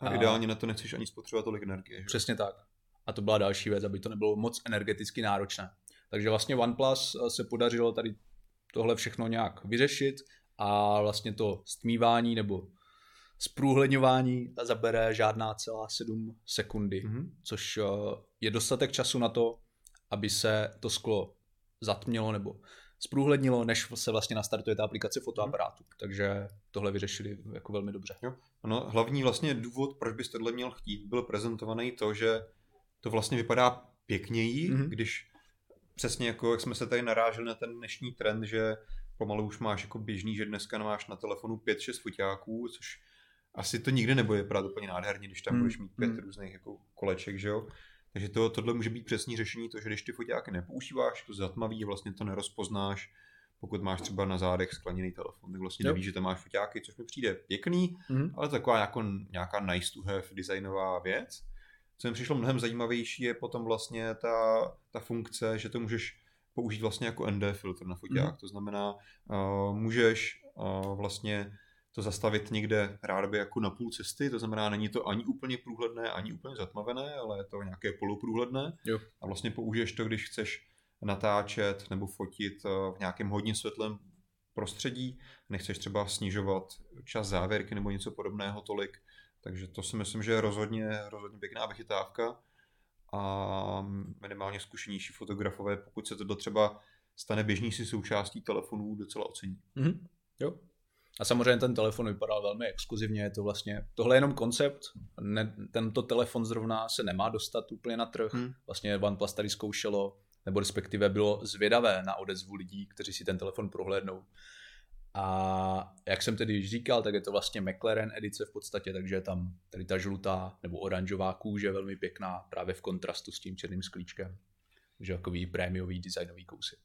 A, 0.00 0.08
a 0.08 0.14
ideálně 0.14 0.46
na 0.46 0.54
to 0.54 0.66
nechceš 0.66 0.92
ani 0.92 1.06
spotřebovat 1.06 1.44
tolik 1.44 1.62
energie. 1.62 2.00
Že? 2.00 2.06
Přesně 2.06 2.36
tak. 2.36 2.54
A 3.06 3.12
to 3.12 3.22
byla 3.22 3.38
další 3.38 3.70
věc, 3.70 3.84
aby 3.84 4.00
to 4.00 4.08
nebylo 4.08 4.36
moc 4.36 4.62
energeticky 4.66 5.22
náročné. 5.22 5.70
Takže 6.10 6.28
vlastně 6.28 6.56
OnePlus 6.56 7.14
eh, 7.14 7.30
se 7.30 7.44
podařilo 7.44 7.92
tady 7.92 8.14
tohle 8.72 8.96
všechno 8.96 9.28
nějak 9.28 9.64
vyřešit 9.64 10.16
a 10.58 11.00
vlastně 11.00 11.32
to 11.32 11.62
stmívání 11.66 12.34
nebo 12.34 12.68
zprůhledňování 13.42 14.54
zabere 14.62 15.14
žádná 15.14 15.54
celá 15.54 15.88
7 15.88 16.36
sekundy, 16.46 17.04
mm-hmm. 17.04 17.30
což 17.42 17.76
eh, 17.76 17.82
je 18.40 18.50
dostatek 18.50 18.92
času 18.92 19.18
na 19.18 19.28
to, 19.28 19.58
aby 20.10 20.30
se 20.30 20.70
to 20.80 20.90
sklo 20.90 21.34
zatmělo 21.80 22.32
nebo 22.32 22.60
zprůhlednilo, 22.98 23.64
než 23.64 23.88
se 23.94 24.10
vlastně 24.10 24.36
nastartuje 24.36 24.76
ta 24.76 24.84
aplikace 24.84 25.20
fotoaparátu. 25.20 25.84
Mm. 25.84 25.88
Takže 26.00 26.48
tohle 26.70 26.92
vyřešili 26.92 27.38
jako 27.52 27.72
velmi 27.72 27.92
dobře. 27.92 28.16
Jo. 28.22 28.34
No, 28.64 28.90
hlavní 28.90 29.22
vlastně 29.22 29.54
důvod, 29.54 29.98
proč 29.98 30.16
bys 30.16 30.28
tohle 30.28 30.52
měl 30.52 30.70
chtít, 30.70 31.06
byl 31.06 31.22
prezentovaný 31.22 31.92
to, 31.92 32.14
že 32.14 32.40
to 33.00 33.10
vlastně 33.10 33.36
vypadá 33.36 33.70
pěkněji, 34.06 34.70
mm-hmm. 34.70 34.88
když 34.88 35.30
přesně 35.94 36.26
jako 36.26 36.50
jak 36.50 36.60
jsme 36.60 36.74
se 36.74 36.86
tady 36.86 37.02
naráželi 37.02 37.46
na 37.46 37.54
ten 37.54 37.76
dnešní 37.76 38.12
trend, 38.12 38.44
že 38.44 38.74
pomalu 39.18 39.46
už 39.46 39.58
máš 39.58 39.82
jako 39.82 39.98
běžný, 39.98 40.36
že 40.36 40.44
dneska 40.44 40.78
máš 40.78 41.06
na 41.06 41.16
telefonu 41.16 41.56
5-6 41.56 42.02
foťáků, 42.02 42.68
což 42.68 43.00
asi 43.54 43.78
to 43.78 43.90
nikdy 43.90 44.14
nebude 44.14 44.42
vypadat 44.42 44.64
úplně 44.64 44.88
nádherně, 44.88 45.28
když 45.28 45.42
tam 45.42 45.54
hmm. 45.54 45.62
budeš 45.62 45.78
mít 45.78 45.96
pět 45.96 46.10
hmm. 46.10 46.18
různých 46.18 46.52
jako 46.52 46.76
koleček, 46.94 47.38
že 47.38 47.48
jo. 47.48 47.66
Takže 48.12 48.28
to, 48.28 48.50
tohle 48.50 48.74
může 48.74 48.90
být 48.90 49.04
přesní 49.04 49.36
řešení, 49.36 49.68
to, 49.68 49.80
že 49.80 49.88
když 49.88 50.02
ty 50.02 50.12
foťáky 50.12 50.50
nepoužíváš, 50.50 51.22
to 51.22 51.34
zatmaví, 51.34 51.84
vlastně 51.84 52.12
to 52.12 52.24
nerozpoznáš, 52.24 53.10
pokud 53.60 53.82
máš 53.82 54.00
třeba 54.00 54.24
na 54.24 54.38
zádech 54.38 54.72
skleněný 54.72 55.12
telefon, 55.12 55.52
tak 55.52 55.60
vlastně 55.60 55.84
nevíš, 55.84 56.04
že 56.04 56.12
tam 56.12 56.22
máš 56.22 56.38
foťáky, 56.38 56.80
což 56.80 56.96
mi 56.96 57.04
přijde 57.04 57.34
pěkný, 57.34 57.96
mm. 58.08 58.30
ale 58.34 58.48
taková 58.48 58.78
jako 58.78 59.02
nějaká 59.30 59.60
nice 59.60 59.92
to 59.94 60.02
have 60.02 60.22
designová 60.32 60.98
věc. 60.98 61.44
Co 61.98 62.08
mi 62.08 62.14
přišlo 62.14 62.36
mnohem 62.36 62.60
zajímavější 62.60 63.22
je 63.22 63.34
potom 63.34 63.64
vlastně 63.64 64.14
ta, 64.14 64.68
ta 64.90 65.00
funkce, 65.00 65.58
že 65.58 65.68
to 65.68 65.80
můžeš 65.80 66.18
použít 66.54 66.80
vlastně 66.80 67.06
jako 67.06 67.30
ND 67.30 67.42
filtr 67.52 67.86
na 67.86 67.94
foťák. 67.94 68.30
Mm. 68.30 68.36
To 68.36 68.48
znamená, 68.48 68.94
uh, 68.94 69.76
můžeš 69.76 70.42
uh, 70.54 70.96
vlastně 70.96 71.58
to 71.92 72.02
zastavit 72.02 72.50
někde 72.50 72.98
rádoby 73.02 73.38
jako 73.38 73.60
na 73.60 73.70
půl 73.70 73.90
cesty, 73.90 74.30
to 74.30 74.38
znamená, 74.38 74.68
není 74.70 74.88
to 74.88 75.08
ani 75.08 75.24
úplně 75.24 75.58
průhledné, 75.58 76.10
ani 76.10 76.32
úplně 76.32 76.56
zatmavené, 76.56 77.14
ale 77.14 77.38
je 77.38 77.44
to 77.44 77.62
nějaké 77.62 77.92
poloprůhledné. 77.92 78.72
Jo. 78.84 78.98
A 79.20 79.26
vlastně 79.26 79.50
použiješ 79.50 79.92
to, 79.92 80.04
když 80.04 80.28
chceš 80.28 80.66
natáčet 81.02 81.90
nebo 81.90 82.06
fotit 82.06 82.64
eh, 82.64 82.68
v 82.68 82.98
nějakém 83.00 83.28
hodně 83.28 83.54
světlém 83.54 83.98
prostředí, 84.54 85.18
nechceš 85.48 85.78
třeba 85.78 86.06
snižovat 86.06 86.64
čas 87.04 87.26
závěrky 87.26 87.74
nebo 87.74 87.90
něco 87.90 88.10
podobného 88.10 88.60
tolik, 88.60 88.98
takže 89.40 89.68
to 89.68 89.82
si 89.82 89.96
myslím, 89.96 90.22
že 90.22 90.32
je 90.32 90.40
rozhodně, 90.40 90.88
rozhodně 91.08 91.38
pěkná 91.38 91.66
vychytávka 91.66 92.40
a 93.12 93.86
minimálně 94.20 94.60
zkušenější 94.60 95.12
fotografové, 95.12 95.76
pokud 95.76 96.08
se 96.08 96.16
to 96.16 96.36
třeba 96.36 96.80
stane 97.16 97.44
běžný 97.44 97.72
si 97.72 97.86
součástí 97.86 98.40
telefonů, 98.40 98.94
docela 98.94 99.26
ocení. 99.26 99.58
Mm-hmm. 99.76 100.06
Jo, 100.40 100.58
a 101.20 101.24
samozřejmě 101.24 101.56
ten 101.56 101.74
telefon 101.74 102.06
vypadal 102.06 102.42
velmi 102.42 102.66
exkluzivně, 102.66 103.22
je 103.22 103.30
to 103.30 103.42
vlastně, 103.42 103.86
tohle 103.94 104.14
je 104.14 104.16
jenom 104.16 104.34
koncept, 104.34 104.80
ne, 105.20 105.54
tento 105.70 106.02
telefon 106.02 106.44
zrovna 106.44 106.88
se 106.88 107.02
nemá 107.02 107.28
dostat 107.28 107.72
úplně 107.72 107.96
na 107.96 108.06
trh, 108.06 108.34
hmm. 108.34 108.52
vlastně 108.66 108.98
OnePlus 108.98 109.32
tady 109.32 109.50
zkoušelo, 109.50 110.18
nebo 110.46 110.60
respektive 110.60 111.08
bylo 111.08 111.40
zvědavé 111.46 112.02
na 112.06 112.16
odezvu 112.16 112.54
lidí, 112.54 112.86
kteří 112.86 113.12
si 113.12 113.24
ten 113.24 113.38
telefon 113.38 113.68
prohlédnou. 113.70 114.24
A 115.14 115.94
jak 116.08 116.22
jsem 116.22 116.36
tedy 116.36 116.54
již 116.54 116.70
říkal, 116.70 117.02
tak 117.02 117.14
je 117.14 117.20
to 117.20 117.32
vlastně 117.32 117.60
McLaren 117.60 118.12
edice 118.14 118.44
v 118.44 118.52
podstatě, 118.52 118.92
takže 118.92 119.14
je 119.14 119.20
tam 119.20 119.58
tady 119.70 119.84
ta 119.84 119.98
žlutá 119.98 120.58
nebo 120.62 120.78
oranžová 120.78 121.34
kůže, 121.34 121.72
velmi 121.72 121.96
pěkná, 121.96 122.38
právě 122.38 122.74
v 122.74 122.80
kontrastu 122.80 123.32
s 123.32 123.40
tím 123.40 123.56
černým 123.56 123.82
sklíčkem. 123.82 124.38
Takže 124.98 125.16
takový 125.16 125.46
prémiový 125.46 126.00
designový 126.00 126.44
kousek. 126.44 126.78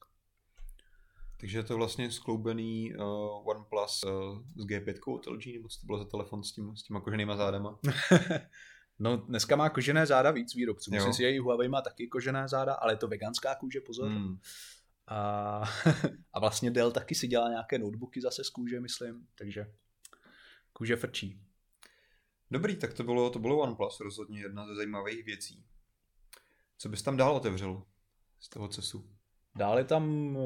Takže 1.39 1.58
je 1.58 1.63
to 1.63 1.78
vlastně 1.78 2.12
skloubený 2.12 2.95
uh, 2.95 3.50
OnePlus 3.50 4.04
uh, 4.04 4.41
s 4.56 4.65
G5 4.65 5.13
od 5.13 5.28
LG, 5.28 5.45
nebo 5.45 5.67
co 5.67 5.80
to 5.80 5.86
bylo 5.86 5.97
za 5.97 6.06
telefon 6.06 6.43
s, 6.43 6.52
tím, 6.52 6.76
s 6.78 6.84
těma 6.84 7.02
koženýma 7.02 7.36
zádama? 7.36 7.80
no 9.00 9.17
dneska 9.17 9.56
má 9.56 9.69
kožené 9.69 10.06
záda 10.06 10.32
víc 10.32 10.56
výrobců. 10.56 10.91
Myslím 10.91 11.13
si, 11.13 11.21
že 11.21 11.32
i 11.32 11.38
Huawei 11.38 11.67
má 11.67 11.82
taky 11.82 12.08
kožené 12.08 12.47
záda, 12.47 12.73
ale 12.73 12.93
je 12.93 12.97
to 12.97 13.08
veganská 13.08 13.56
kůže, 13.56 13.82
pozor. 13.82 14.10
Hmm. 14.10 14.38
A, 15.08 15.63
a 16.34 16.39
vlastně 16.39 16.71
Dell 16.71 16.91
taky 16.91 17.15
si 17.15 17.28
dělá 17.28 17.50
nějaké 17.50 17.80
notebooky 17.80 18.21
zase 18.21 18.43
z 18.43 18.50
kůže, 18.50 18.80
myslím, 18.80 19.28
takže 19.38 19.73
kůže 20.73 20.95
frčí. 20.95 21.41
Dobrý, 22.52 22.76
tak 22.76 22.93
to 22.93 23.04
bylo, 23.04 23.30
to 23.30 23.39
bylo 23.39 23.60
OnePlus 23.60 24.00
rozhodně 24.00 24.39
jedna 24.39 24.67
ze 24.67 24.76
zajímavých 24.76 25.26
věcí. 25.26 25.65
Co 26.78 26.89
bys 26.89 27.02
tam 27.02 27.17
dál 27.17 27.36
otevřel 27.36 27.84
z 28.39 28.50
toho 28.50 28.67
CESu? 28.67 29.10
Dále 29.56 29.84
tam 29.84 30.38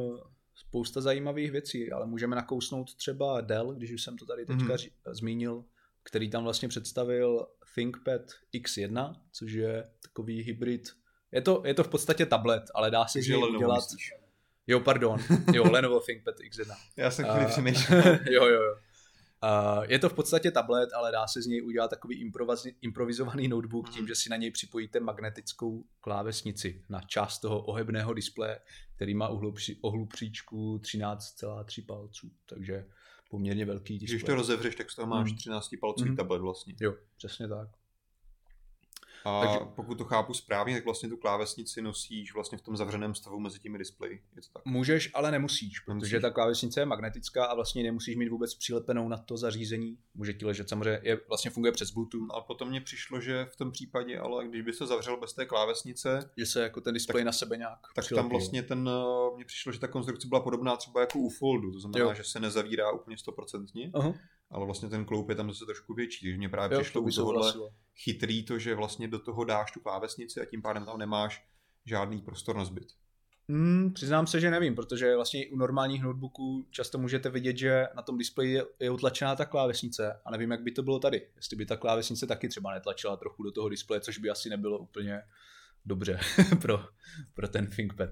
spousta 0.55 1.01
zajímavých 1.01 1.51
věcí, 1.51 1.91
ale 1.91 2.05
můžeme 2.05 2.35
nakousnout 2.35 2.95
třeba 2.95 3.41
Dell, 3.41 3.73
když 3.73 3.91
už 3.91 4.03
jsem 4.03 4.17
to 4.17 4.25
tady 4.25 4.45
teďka 4.45 4.73
mm. 4.73 5.13
zmínil, 5.13 5.65
který 6.03 6.29
tam 6.29 6.43
vlastně 6.43 6.67
představil 6.67 7.47
ThinkPad 7.75 8.21
X1, 8.53 9.15
což 9.31 9.51
je 9.51 9.89
takový 10.01 10.41
hybrid. 10.41 10.89
Je 11.31 11.41
to, 11.41 11.63
je 11.65 11.73
to 11.73 11.83
v 11.83 11.87
podstatě 11.87 12.25
tablet, 12.25 12.63
ale 12.75 12.91
dá 12.91 13.07
se 13.07 13.21
z 13.21 13.27
něj 13.27 13.37
udělat... 13.55 13.83
Jo, 14.67 14.79
pardon. 14.79 15.19
Jo, 15.53 15.71
Lenovo 15.71 15.99
ThinkPad 15.99 16.35
X1. 16.39 16.75
Já 16.97 17.11
jsem 17.11 17.25
chvíli 17.25 17.45
uh, 17.45 17.51
přemýšlel. 17.51 18.03
jo, 18.29 18.45
jo, 18.45 18.61
jo. 18.61 18.75
Uh, 19.43 19.84
je 19.88 19.99
to 19.99 20.10
v 20.10 20.13
podstatě 20.13 20.51
tablet, 20.51 20.93
ale 20.93 21.12
dá 21.12 21.27
se 21.27 21.41
z 21.41 21.45
něj 21.45 21.63
udělat 21.63 21.88
takový 21.88 22.32
improvizovaný 22.82 23.47
notebook 23.47 23.89
tím, 23.89 24.08
že 24.08 24.15
si 24.15 24.30
na 24.30 24.38
něj 24.38 24.51
připojíte 24.51 24.99
magnetickou 24.99 25.84
klávesnici 26.01 26.84
na 26.89 27.01
část 27.01 27.39
toho 27.39 27.62
ohebného 27.62 28.13
displeje, 28.13 28.60
který 28.95 29.13
má 29.13 29.30
ohlupříčku 29.82 30.77
13,3 30.77 31.86
palců, 31.86 32.32
takže 32.45 32.86
poměrně 33.30 33.65
velký 33.65 33.99
displej. 33.99 34.17
Když 34.17 34.23
to 34.23 34.36
rozevřeš, 34.36 34.75
tak 34.75 34.91
z 34.91 34.95
toho 34.95 35.08
máš 35.08 35.34
13 35.34 35.69
palcový 35.82 36.10
mm. 36.10 36.15
tablet 36.15 36.41
vlastně. 36.41 36.75
Jo, 36.82 36.95
přesně 37.17 37.47
tak. 37.47 37.80
A 39.25 39.41
Takže... 39.41 39.60
pokud 39.75 39.97
to 39.97 40.03
chápu 40.03 40.34
správně, 40.34 40.75
tak 40.75 40.86
vlastně 40.86 41.10
tu 41.10 41.17
klávesnici 41.17 41.81
nosíš 41.81 42.34
vlastně 42.34 42.57
v 42.57 42.62
tom 42.62 42.77
zavřeném 42.77 43.15
stavu 43.15 43.39
mezi 43.39 43.60
těmi 43.60 43.77
displeji. 43.77 44.23
Je 44.36 44.41
to 44.41 44.47
tak? 44.53 44.65
Můžeš, 44.65 45.12
ale 45.13 45.31
nemusíš, 45.31 45.79
protože 45.79 45.93
nemusíš. 45.93 46.21
ta 46.21 46.29
klávesnice 46.29 46.79
je 46.81 46.86
magnetická 46.86 47.45
a 47.45 47.55
vlastně 47.55 47.84
nemusíš 47.84 48.15
mít 48.15 48.29
vůbec 48.29 48.55
přilepenou 48.55 49.10
na 49.10 49.17
to 49.17 49.38
zařízení. 49.38 49.97
Může 50.13 50.34
ti 50.34 50.45
ležet 50.45 50.69
samozřejmě, 50.69 50.99
je, 51.03 51.19
vlastně 51.27 51.51
funguje 51.51 51.71
přes 51.71 51.91
Bluetooth. 51.91 52.27
No 52.27 52.36
a 52.36 52.41
potom 52.41 52.69
mě 52.69 52.81
přišlo, 52.81 53.21
že 53.21 53.47
v 53.51 53.55
tom 53.55 53.71
případě, 53.71 54.19
ale 54.19 54.47
když 54.47 54.62
by 54.62 54.73
se 54.73 54.88
zavřel 54.88 55.17
bez 55.17 55.34
té 55.34 55.45
klávesnice, 55.45 56.31
že 56.38 56.45
se 56.45 56.63
jako 56.63 56.81
ten 56.81 56.93
displej 56.93 57.23
na 57.23 57.31
sebe 57.31 57.57
nějak 57.57 57.79
Tak 57.95 58.05
přilepí. 58.05 58.23
tam 58.23 58.29
vlastně 58.29 58.63
ten, 58.63 58.89
mně 59.36 59.45
přišlo, 59.45 59.71
že 59.71 59.79
ta 59.79 59.88
konstrukce 59.88 60.27
byla 60.27 60.41
podobná 60.41 60.75
třeba 60.75 61.01
jako 61.01 61.19
u 61.19 61.29
Foldu, 61.29 61.71
to 61.71 61.79
znamená, 61.79 62.05
jo. 62.05 62.13
že 62.13 62.23
se 62.23 62.39
nezavírá 62.39 62.91
úplně 62.91 63.17
stoprocentně. 63.17 63.89
Uh-huh 63.89 64.15
ale 64.51 64.65
vlastně 64.65 64.89
ten 64.89 65.05
kloup 65.05 65.29
je 65.29 65.35
tam 65.35 65.51
zase 65.51 65.65
trošku 65.65 65.93
větší, 65.93 66.25
takže 66.25 66.37
mě 66.37 66.49
právě 66.49 66.75
jo, 66.75 66.81
přišlo 66.81 67.01
u 67.01 67.09
tohohle 67.09 67.53
chytrý 67.95 68.43
to, 68.43 68.59
že 68.59 68.75
vlastně 68.75 69.07
do 69.07 69.19
toho 69.19 69.43
dáš 69.43 69.71
tu 69.71 69.79
klávesnici 69.79 70.41
a 70.41 70.45
tím 70.45 70.61
pádem 70.61 70.85
tam 70.85 70.97
nemáš 70.97 71.45
žádný 71.85 72.21
prostor 72.21 72.55
na 72.55 72.65
zbyt. 72.65 72.87
Hmm, 73.49 73.93
přiznám 73.93 74.27
se, 74.27 74.39
že 74.39 74.51
nevím, 74.51 74.75
protože 74.75 75.15
vlastně 75.15 75.47
u 75.47 75.57
normálních 75.57 76.03
notebooků 76.03 76.67
často 76.69 76.97
můžete 76.97 77.29
vidět, 77.29 77.57
že 77.57 77.87
na 77.95 78.01
tom 78.01 78.17
displeji 78.17 78.53
je, 78.53 78.65
je 78.79 78.91
utlačená 78.91 79.35
ta 79.35 79.45
klávesnice 79.45 80.21
a 80.25 80.31
nevím, 80.31 80.51
jak 80.51 80.61
by 80.61 80.71
to 80.71 80.83
bylo 80.83 80.99
tady. 80.99 81.27
Jestli 81.35 81.55
by 81.55 81.65
ta 81.65 81.77
klávesnice 81.77 82.27
taky 82.27 82.49
třeba 82.49 82.73
netlačila 82.73 83.17
trochu 83.17 83.43
do 83.43 83.51
toho 83.51 83.69
displeje, 83.69 84.01
což 84.01 84.17
by 84.17 84.29
asi 84.29 84.49
nebylo 84.49 84.79
úplně 84.79 85.21
dobře 85.85 86.19
pro, 86.61 86.85
pro 87.33 87.47
ten 87.47 87.67
ThinkPad. 87.67 88.09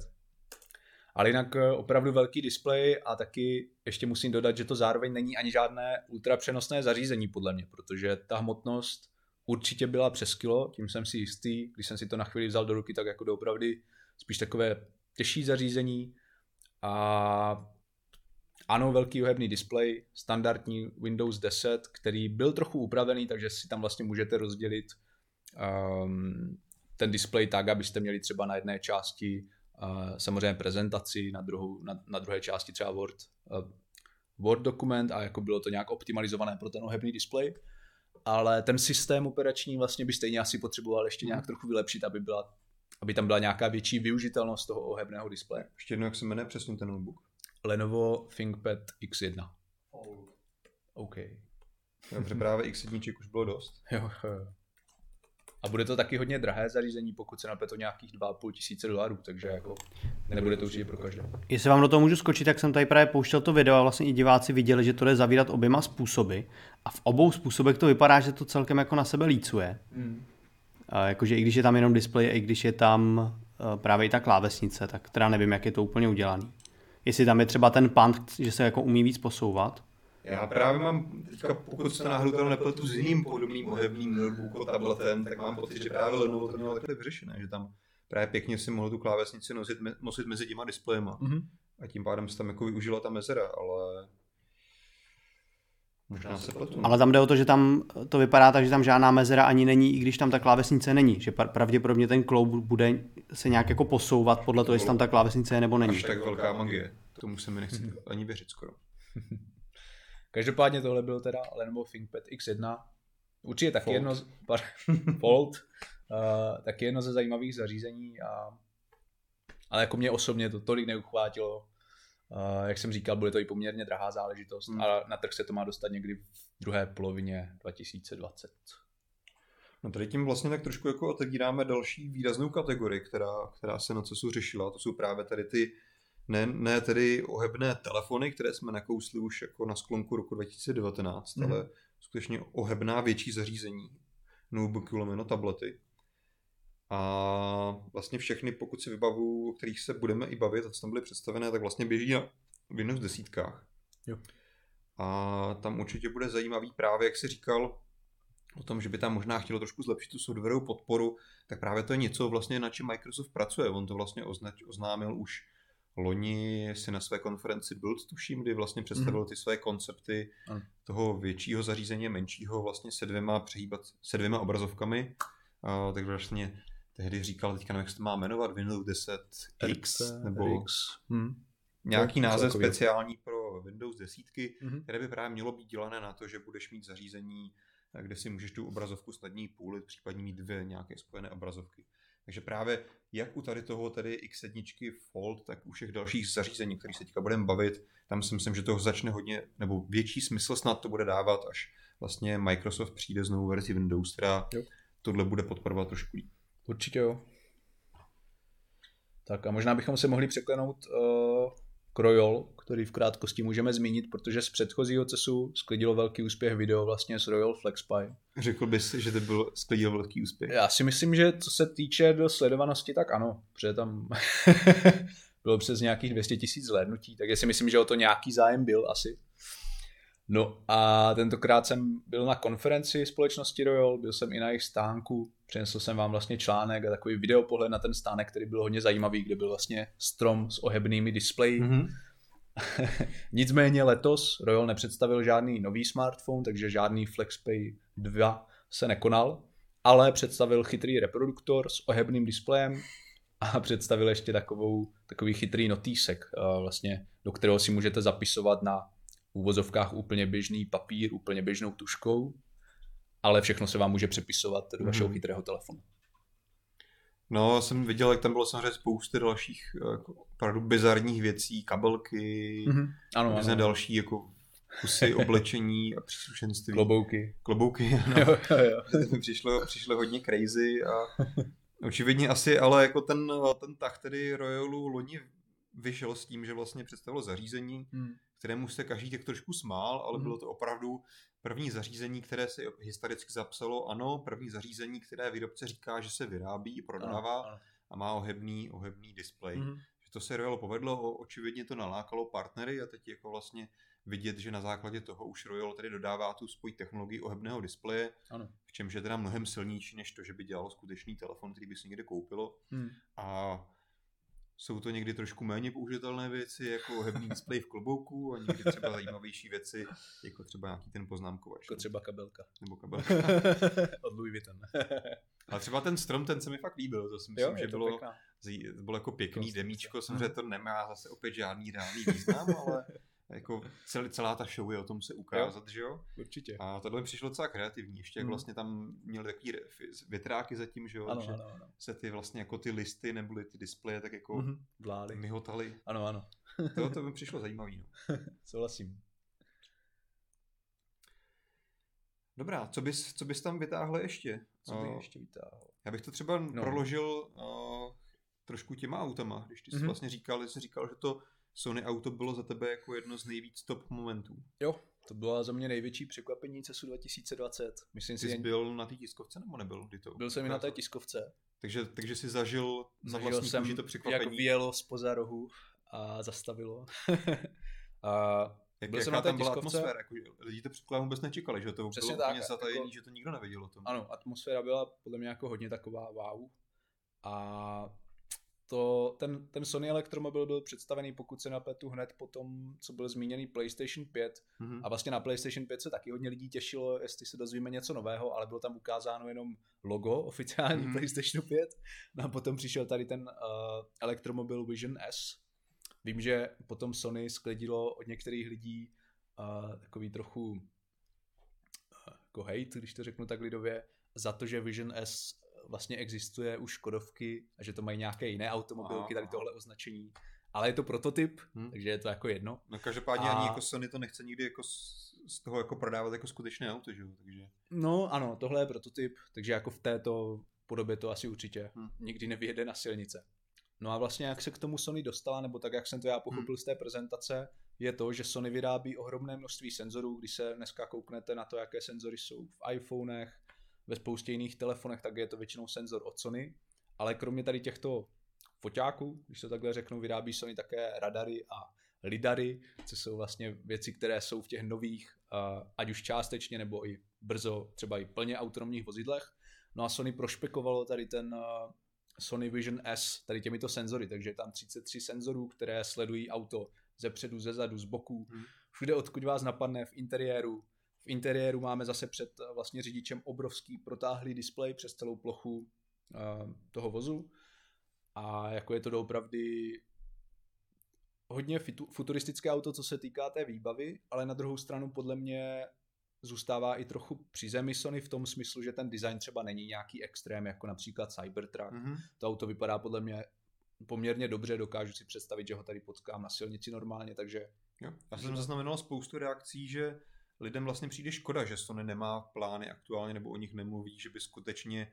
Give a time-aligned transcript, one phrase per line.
[1.19, 5.37] Ale jinak eh, opravdu velký displej a taky ještě musím dodat, že to zároveň není
[5.37, 9.09] ani žádné ultrapřenosné zařízení podle mě, protože ta hmotnost
[9.45, 12.65] určitě byla přes kilo, tím jsem si jistý, když jsem si to na chvíli vzal
[12.65, 13.81] do ruky, tak jako doopravdy
[14.17, 16.15] spíš takové těžší zařízení.
[16.81, 17.65] A
[18.67, 24.05] ano, velký uhebný displej, standardní Windows 10, který byl trochu upravený, takže si tam vlastně
[24.05, 24.85] můžete rozdělit
[26.03, 26.57] um,
[26.97, 29.47] ten displej tak, abyste měli třeba na jedné části
[30.17, 33.15] samozřejmě prezentaci, na, druhou, na, na druhé části třeba Word,
[33.51, 33.71] uh,
[34.37, 37.53] Word dokument a jako bylo to nějak optimalizované pro ten ohebný displej,
[38.25, 42.53] ale ten systém operační vlastně by stejně asi potřeboval ještě nějak trochu vylepšit, aby, byla,
[43.01, 45.65] aby tam byla nějaká větší využitelnost toho ohebného displeje.
[45.75, 47.15] Ještě jednou, jak se jmenuje přesně ten notebook?
[47.63, 49.49] Lenovo ThinkPad X1.
[50.93, 51.15] OK.
[52.11, 53.83] Dobře, právě X1 už bylo dost.
[53.91, 54.47] Jo, jo.
[55.63, 59.47] A bude to taky hodně drahé zařízení, pokud se napěto nějakých 2,5 tisíce dolarů, takže
[59.47, 59.75] jako
[60.29, 61.23] nebude to určitě pro každé.
[61.49, 64.05] Jestli vám do toho můžu skočit, tak jsem tady právě pouštěl to video a vlastně
[64.07, 66.39] i diváci viděli, že to jde zavírat oběma způsoby.
[66.85, 69.79] A v obou způsobech to vypadá, že to celkem jako na sebe lícuje.
[69.95, 70.25] Hmm.
[70.89, 73.33] A jakože i když je tam jenom displej, i když je tam
[73.73, 76.51] e, právě i ta klávesnice, tak teda nevím, jak je to úplně udělaný.
[77.05, 79.83] Jestli tam je třeba ten pant, že se jako umí víc posouvat.
[80.29, 85.25] Já právě mám, teďka pokud se náhodou tam nepletu s jiným podobným ohebným notebookem, tabletem,
[85.25, 87.73] tak mám pocit, že právě Lenovo to mělo takhle vyřešené, že tam
[88.07, 91.17] právě pěkně si mohl tu klávesnici nosit, nosit mezi těma displejema.
[91.21, 91.41] Mm-hmm.
[91.79, 94.07] A tím pádem se tam jako využila ta mezera, ale
[96.09, 96.79] Možná se pletu.
[96.83, 99.65] Ale tam jde o to, že tam to vypadá tak, že tam žádná mezera ani
[99.65, 101.19] není, i když tam ta klávesnice není.
[101.19, 105.55] Že pravděpodobně ten kloub bude se nějak jako posouvat podle toho, jestli tam ta klávesnice
[105.55, 105.95] je nebo není.
[105.95, 106.95] Až tak velká magie.
[107.19, 108.71] Tomu se mi nechci ani věřit skoro.
[110.31, 112.83] Každopádně tohle byl teda Lenovo ThinkPad X1.
[113.41, 113.93] Určitě taky Fold.
[113.93, 114.27] jedno z,
[115.19, 118.57] Fold, uh, taky jedno ze zajímavých zařízení, a,
[119.69, 121.67] ale jako mě osobně to tolik neuchvátilo.
[122.29, 124.81] Uh, jak jsem říkal, bude to i poměrně drahá záležitost hmm.
[124.81, 126.23] a na trh se to má dostat někdy v
[126.59, 128.51] druhé polovině 2020.
[129.83, 134.01] No tady tím vlastně tak trošku jako otevíráme další výraznou kategorii, která, která se na
[134.01, 134.71] CESu řešila.
[134.71, 135.71] To jsou právě tady ty
[136.29, 141.43] ne, ne tedy ohebné telefony, které jsme nakousli už jako na sklonku roku 2019, mm.
[141.43, 143.89] ale skutečně ohebná větší zařízení,
[144.51, 145.79] notebooky, lomeno tablety.
[146.89, 150.89] A vlastně všechny, pokud si vybavu, o kterých se budeme i bavit a co tam
[150.89, 152.29] byly představené, tak vlastně běží na
[152.69, 153.65] Windows desítkách.
[154.07, 154.17] Jo.
[154.97, 157.79] A tam určitě bude zajímavý právě, jak si říkal,
[158.55, 161.93] o tom, že by tam možná chtělo trošku zlepšit tu softwarovou podporu, tak právě to
[161.93, 163.69] je něco vlastně, na čem Microsoft pracuje.
[163.69, 165.41] On to vlastně označ, oznámil už
[165.99, 170.61] loni si na své konferenci Build, tuším, kdy vlastně představil ty své koncepty Ano.
[170.83, 175.15] toho většího zařízení a menšího vlastně se dvěma přehýbat, se dvěma obrazovkami.
[175.87, 176.61] Uh, takže vlastně
[176.93, 179.21] tehdy říkal, teďka nevím, jak se to má jmenovat, Windows 10
[179.67, 180.73] X, nebo X.
[181.09, 181.43] Hm.
[181.85, 182.67] nějaký název celkově.
[182.67, 184.25] speciální pro Windows 10,
[184.61, 184.81] Mhm.
[184.83, 187.53] které by právě mělo být dělané na to, že budeš mít zařízení,
[188.01, 191.85] kde si můžeš tu obrazovku snadněji půlit, případně mít dvě nějaké spojené obrazovky.
[192.29, 196.93] Takže právě jak u tady toho tedy X7 Fold, tak u všech dalších zařízení, které
[196.93, 200.75] se teďka budeme bavit, tam si myslím, že to začne hodně, nebo větší smysl snad
[200.75, 204.63] to bude dávat, až vlastně Microsoft přijde s novou verzi Windows, která Jo.
[205.01, 206.31] tohle bude podporovat trošku líp.
[206.67, 207.25] Určitě jo.
[209.23, 211.51] Tak a možná bychom se mohli překlenout uh,
[211.99, 216.85] k Royal, který v krátkosti můžeme zmínit, protože z předchozího CESu sklidilo velký úspěch video
[216.85, 217.93] vlastně s Royal FlexPy.
[218.37, 220.51] Řekl bys, že to byl sklidil velký úspěch.
[220.51, 224.09] Já si myslím, že co se týče do sledovanosti, tak ano, protože tam
[225.43, 228.65] bylo přes nějakých 200 tisíc zhlédnutí, tak já si myslím, že o to nějaký zájem
[228.65, 229.17] byl asi.
[230.29, 235.31] No a tentokrát jsem byl na konferenci společnosti Royal, byl jsem i na jejich stánku,
[235.47, 239.23] přinesl jsem vám vlastně článek a takový videopohled na ten stánek, který byl hodně zajímavý,
[239.23, 241.61] kde byl vlastně strom s ohebnými displeji.
[241.61, 241.87] Mm-hmm.
[243.31, 249.41] Nicméně letos Royal nepředstavil žádný nový smartphone, takže žádný FlexPay 2 se nekonal,
[249.83, 252.81] ale představil chytrý reproduktor s ohebným displejem
[253.41, 258.89] a představil ještě takovou, takový chytrý notýsek, eh, vlastně, do kterého si můžete zapisovat na
[259.33, 262.33] úvozovkách úplně běžný papír, úplně běžnou tuškou,
[263.23, 265.13] ale všechno se vám může přepisovat do vašeho Mhm.
[265.13, 265.81] chytrého telefonu.
[267.29, 269.61] No, jsem viděl, jak tam bylo samozřejmě spousty dalších
[269.91, 272.93] jako, opravdu bizarních věcí, kabelky, Mm-hmm.
[273.15, 274.31] Ano, různé ano, další jako
[274.81, 276.73] kusy oblečení a příslušenství.
[276.73, 277.35] klobouky.
[277.43, 278.15] Klobouky, ano.
[278.19, 278.81] Jo, jo, jo.
[279.21, 281.25] Přišlo, přišlo hodně crazy a
[281.87, 285.19] očividně asi, ale jako ten, ten tah tedy Royalu loni
[285.73, 288.09] vyšel s tím, že vlastně představilo zařízení, Hmm.
[288.39, 290.23] Kterému se každý tak trošku smál, ale Mhm.
[290.23, 291.03] bylo to opravdu
[291.41, 296.81] první zařízení, které se historicky zapsalo, ano, první zařízení, které výrobce říká, že se vyrábí,
[296.81, 297.59] prodává Ano, ano.
[297.89, 299.57] a má ohebný, ohebný displej.
[299.57, 299.77] Mhm.
[300.05, 303.69] Že to se Royal povedlo, o- očividně to nalákalo partnery a teď jako vlastně
[304.05, 308.49] vidět, že na základě toho už Royal tedy dodává tu svoji technologii ohebného displeje, Ano.
[308.65, 311.75] v čemž je teda mnohem silnější, než to, že by dělalo skutečný telefon, který by
[311.75, 312.55] si někde koupilo.
[312.71, 312.89] Hmm.
[313.17, 313.59] A
[314.59, 318.91] jsou to někdy trošku méně použitelné věci, jako ohebný displej v klobouku a někdy třeba
[318.91, 319.85] zajímavější věci,
[320.23, 321.61] jako třeba nějaký ten poznámkovač.
[321.61, 322.43] Jako třeba kabelka.
[322.61, 322.99] Nebo kabel.
[324.01, 324.59] Od Louis Vuitton.
[325.49, 327.87] Ale třeba ten strom, ten se mi fakt líbil, to si myslím, jo, že bylo,
[327.87, 328.15] pěkná.
[328.81, 329.59] bylo jako pěkný Konstrukce.
[329.59, 332.85] demíčko, samozřejmě to nemá zase opět žádný reálný význam, ale
[333.29, 336.05] jako celý, celá ta show je o tom se ukázat, že jo?
[336.17, 336.57] Určitě.
[336.59, 338.29] A tohle mi přišlo docela kreativní, ještě jak Mhm.
[338.31, 339.53] vlastně tam měli takový
[340.09, 341.07] větráky zatím, že jo?
[341.07, 341.65] Ano, že ano, ano.
[341.79, 344.65] se ty vlastně jako ty listy neboli ty displeje tak jako Mhm.
[344.79, 345.15] Vlády.
[345.15, 345.79] myhotaly.
[345.85, 346.25] Ano, ano.
[346.75, 347.77] To, to mi přišlo zajímavý.
[348.09, 348.15] No.
[348.45, 349.01] Souhlasím.
[352.37, 354.45] Dobrá, co bys, co bys tam vytáhl ještě?
[354.63, 355.59] Co by Eh, ještě vytáhl?
[355.85, 356.61] Já bych to třeba No.
[356.61, 357.93] proložil uh,
[358.45, 359.83] trošku těma automa, když ty jsi Mhm.
[359.83, 359.87] mm-hmm.
[359.87, 361.21] vlastně říkal, jsi říkal, že to
[361.53, 364.35] Sony auto bylo za tebe jako jedno z nejvíc top momentů.
[364.59, 367.75] Jo, to byla za mě největší překvapení CESu 2020.
[367.93, 369.83] Myslím Ty si, jsi že byl na té tiskovce nebo nebyl?
[369.87, 371.33] Kdy to byl jsem i na té tiskovce.
[371.61, 374.37] Takže, takže jsi zažil na Zažil vlastní jsem, kůži to jak překvapení.
[374.37, 375.47] vyjelo spoza rohu
[375.91, 376.85] a zastavilo.
[378.03, 378.41] a
[378.81, 379.77] Jak, byl jsem na té tam byla tiskovce.
[379.77, 379.99] atmosféra?
[379.99, 383.01] Jako, lidi to předpokládám vůbec nečekali, že to Přesně bylo úplně tak, zatajený, jako- že
[383.01, 383.83] to nikdo nevěděl o tom.
[383.87, 386.49] Ano, atmosféra byla podle mě jako hodně taková wow.
[387.23, 387.95] A
[388.69, 393.09] to, ten, ten Sony Electromobil byl představený, pokud se napletu hned po tom, co byl
[393.09, 394.43] zmíněný PlayStation 5.
[394.59, 394.81] Mhm.
[394.83, 398.33] A vlastně na PlayStation 5 se taky hodně lidí těšilo, jestli se dozvíme něco nového,
[398.33, 400.93] ale bylo tam ukázáno jenom logo oficiální Mhm.
[400.93, 401.69] PlayStationu 5.
[402.15, 405.37] No a potom přišel tady ten uh, Electromobil Vision S.
[406.03, 408.91] Vím, že potom Sony sklidilo od některých lidí
[409.39, 410.57] uh, takový trochu uh,
[412.27, 413.83] jako hate, když to řeknu tak lidově,
[414.15, 415.33] za to, že Vision S
[415.67, 420.13] vlastně existuje u Škodovky a že to mají nějaké jiné automobilky, tady tohle označení.
[420.53, 421.71] Ale je to prototyp, Hm.
[421.71, 422.61] takže je to jako jedno.
[422.69, 426.27] No každopádně A- ani jako Sony to nechce nikdy jako z, toho jako prodávat jako
[426.27, 427.07] skutečné auto, že jo?
[427.23, 431.89] Takže No ano, tohle je prototyp, takže jako v této podobě to asi určitě Hmm.
[431.99, 433.25] nikdy nevyjede na silnice.
[433.81, 436.19] No a vlastně jak se k tomu Sony dostala, nebo tak jak jsem to já
[436.19, 437.47] pochopil z té prezentace,
[437.79, 441.81] je to, že Sony vyrábí ohromné množství senzorů, když se dneska kouknete na to, jaké
[441.81, 443.33] senzory jsou v iPhonech,
[443.89, 446.55] ve spoustě jiných telefonech, tak je to většinou senzor od Sony,
[446.97, 448.07] ale kromě tady těchto
[448.59, 451.73] foťáků, když to takhle řeknu, vyrábí Sony také radary a
[452.03, 456.87] lidary, což jsou vlastně věci, které jsou v těch nových, uh, ať už částečně nebo
[456.87, 459.31] i brzo, třeba i plně autonomních vozidlech.
[459.75, 461.71] No a Sony prošpekovalo tady ten uh,
[462.19, 467.09] Sony Vision S, tady těmito senzory, takže je tam 33 senzorů, které sledují auto ze
[467.09, 468.43] předu, ze zadu, z boku, hmm.
[468.71, 470.63] všude odkud vás napadne v interiéru.
[471.05, 476.91] V interiéru máme zase před vlastně řidičem obrovský protáhlý displej přes celou plochu uh, toho
[476.91, 477.31] vozu
[478.15, 479.71] a jako je to doopravdy
[481.27, 481.59] hodně
[481.91, 485.65] futuristické auto, co se týká té výbavy, ale na druhou stranu podle mě
[486.21, 490.03] zůstává i trochu při zemi Sony v tom smyslu, že ten design třeba není nějaký
[490.03, 491.71] extrém, jako například Cybertruck.
[491.71, 491.97] Mm-hmm.
[492.17, 493.23] To auto vypadá podle mě
[493.85, 497.49] poměrně dobře, dokážu si představit, že ho tady potkám na silnici normálně, takže...
[497.81, 497.93] Jo.
[498.11, 499.99] Já jsem zaznamenal spoustu reakcí, že
[500.39, 504.19] lidem vlastně přijde škoda, že Sony nemá plány aktuálně, nebo o nich nemluví, že by
[504.19, 504.91] skutečně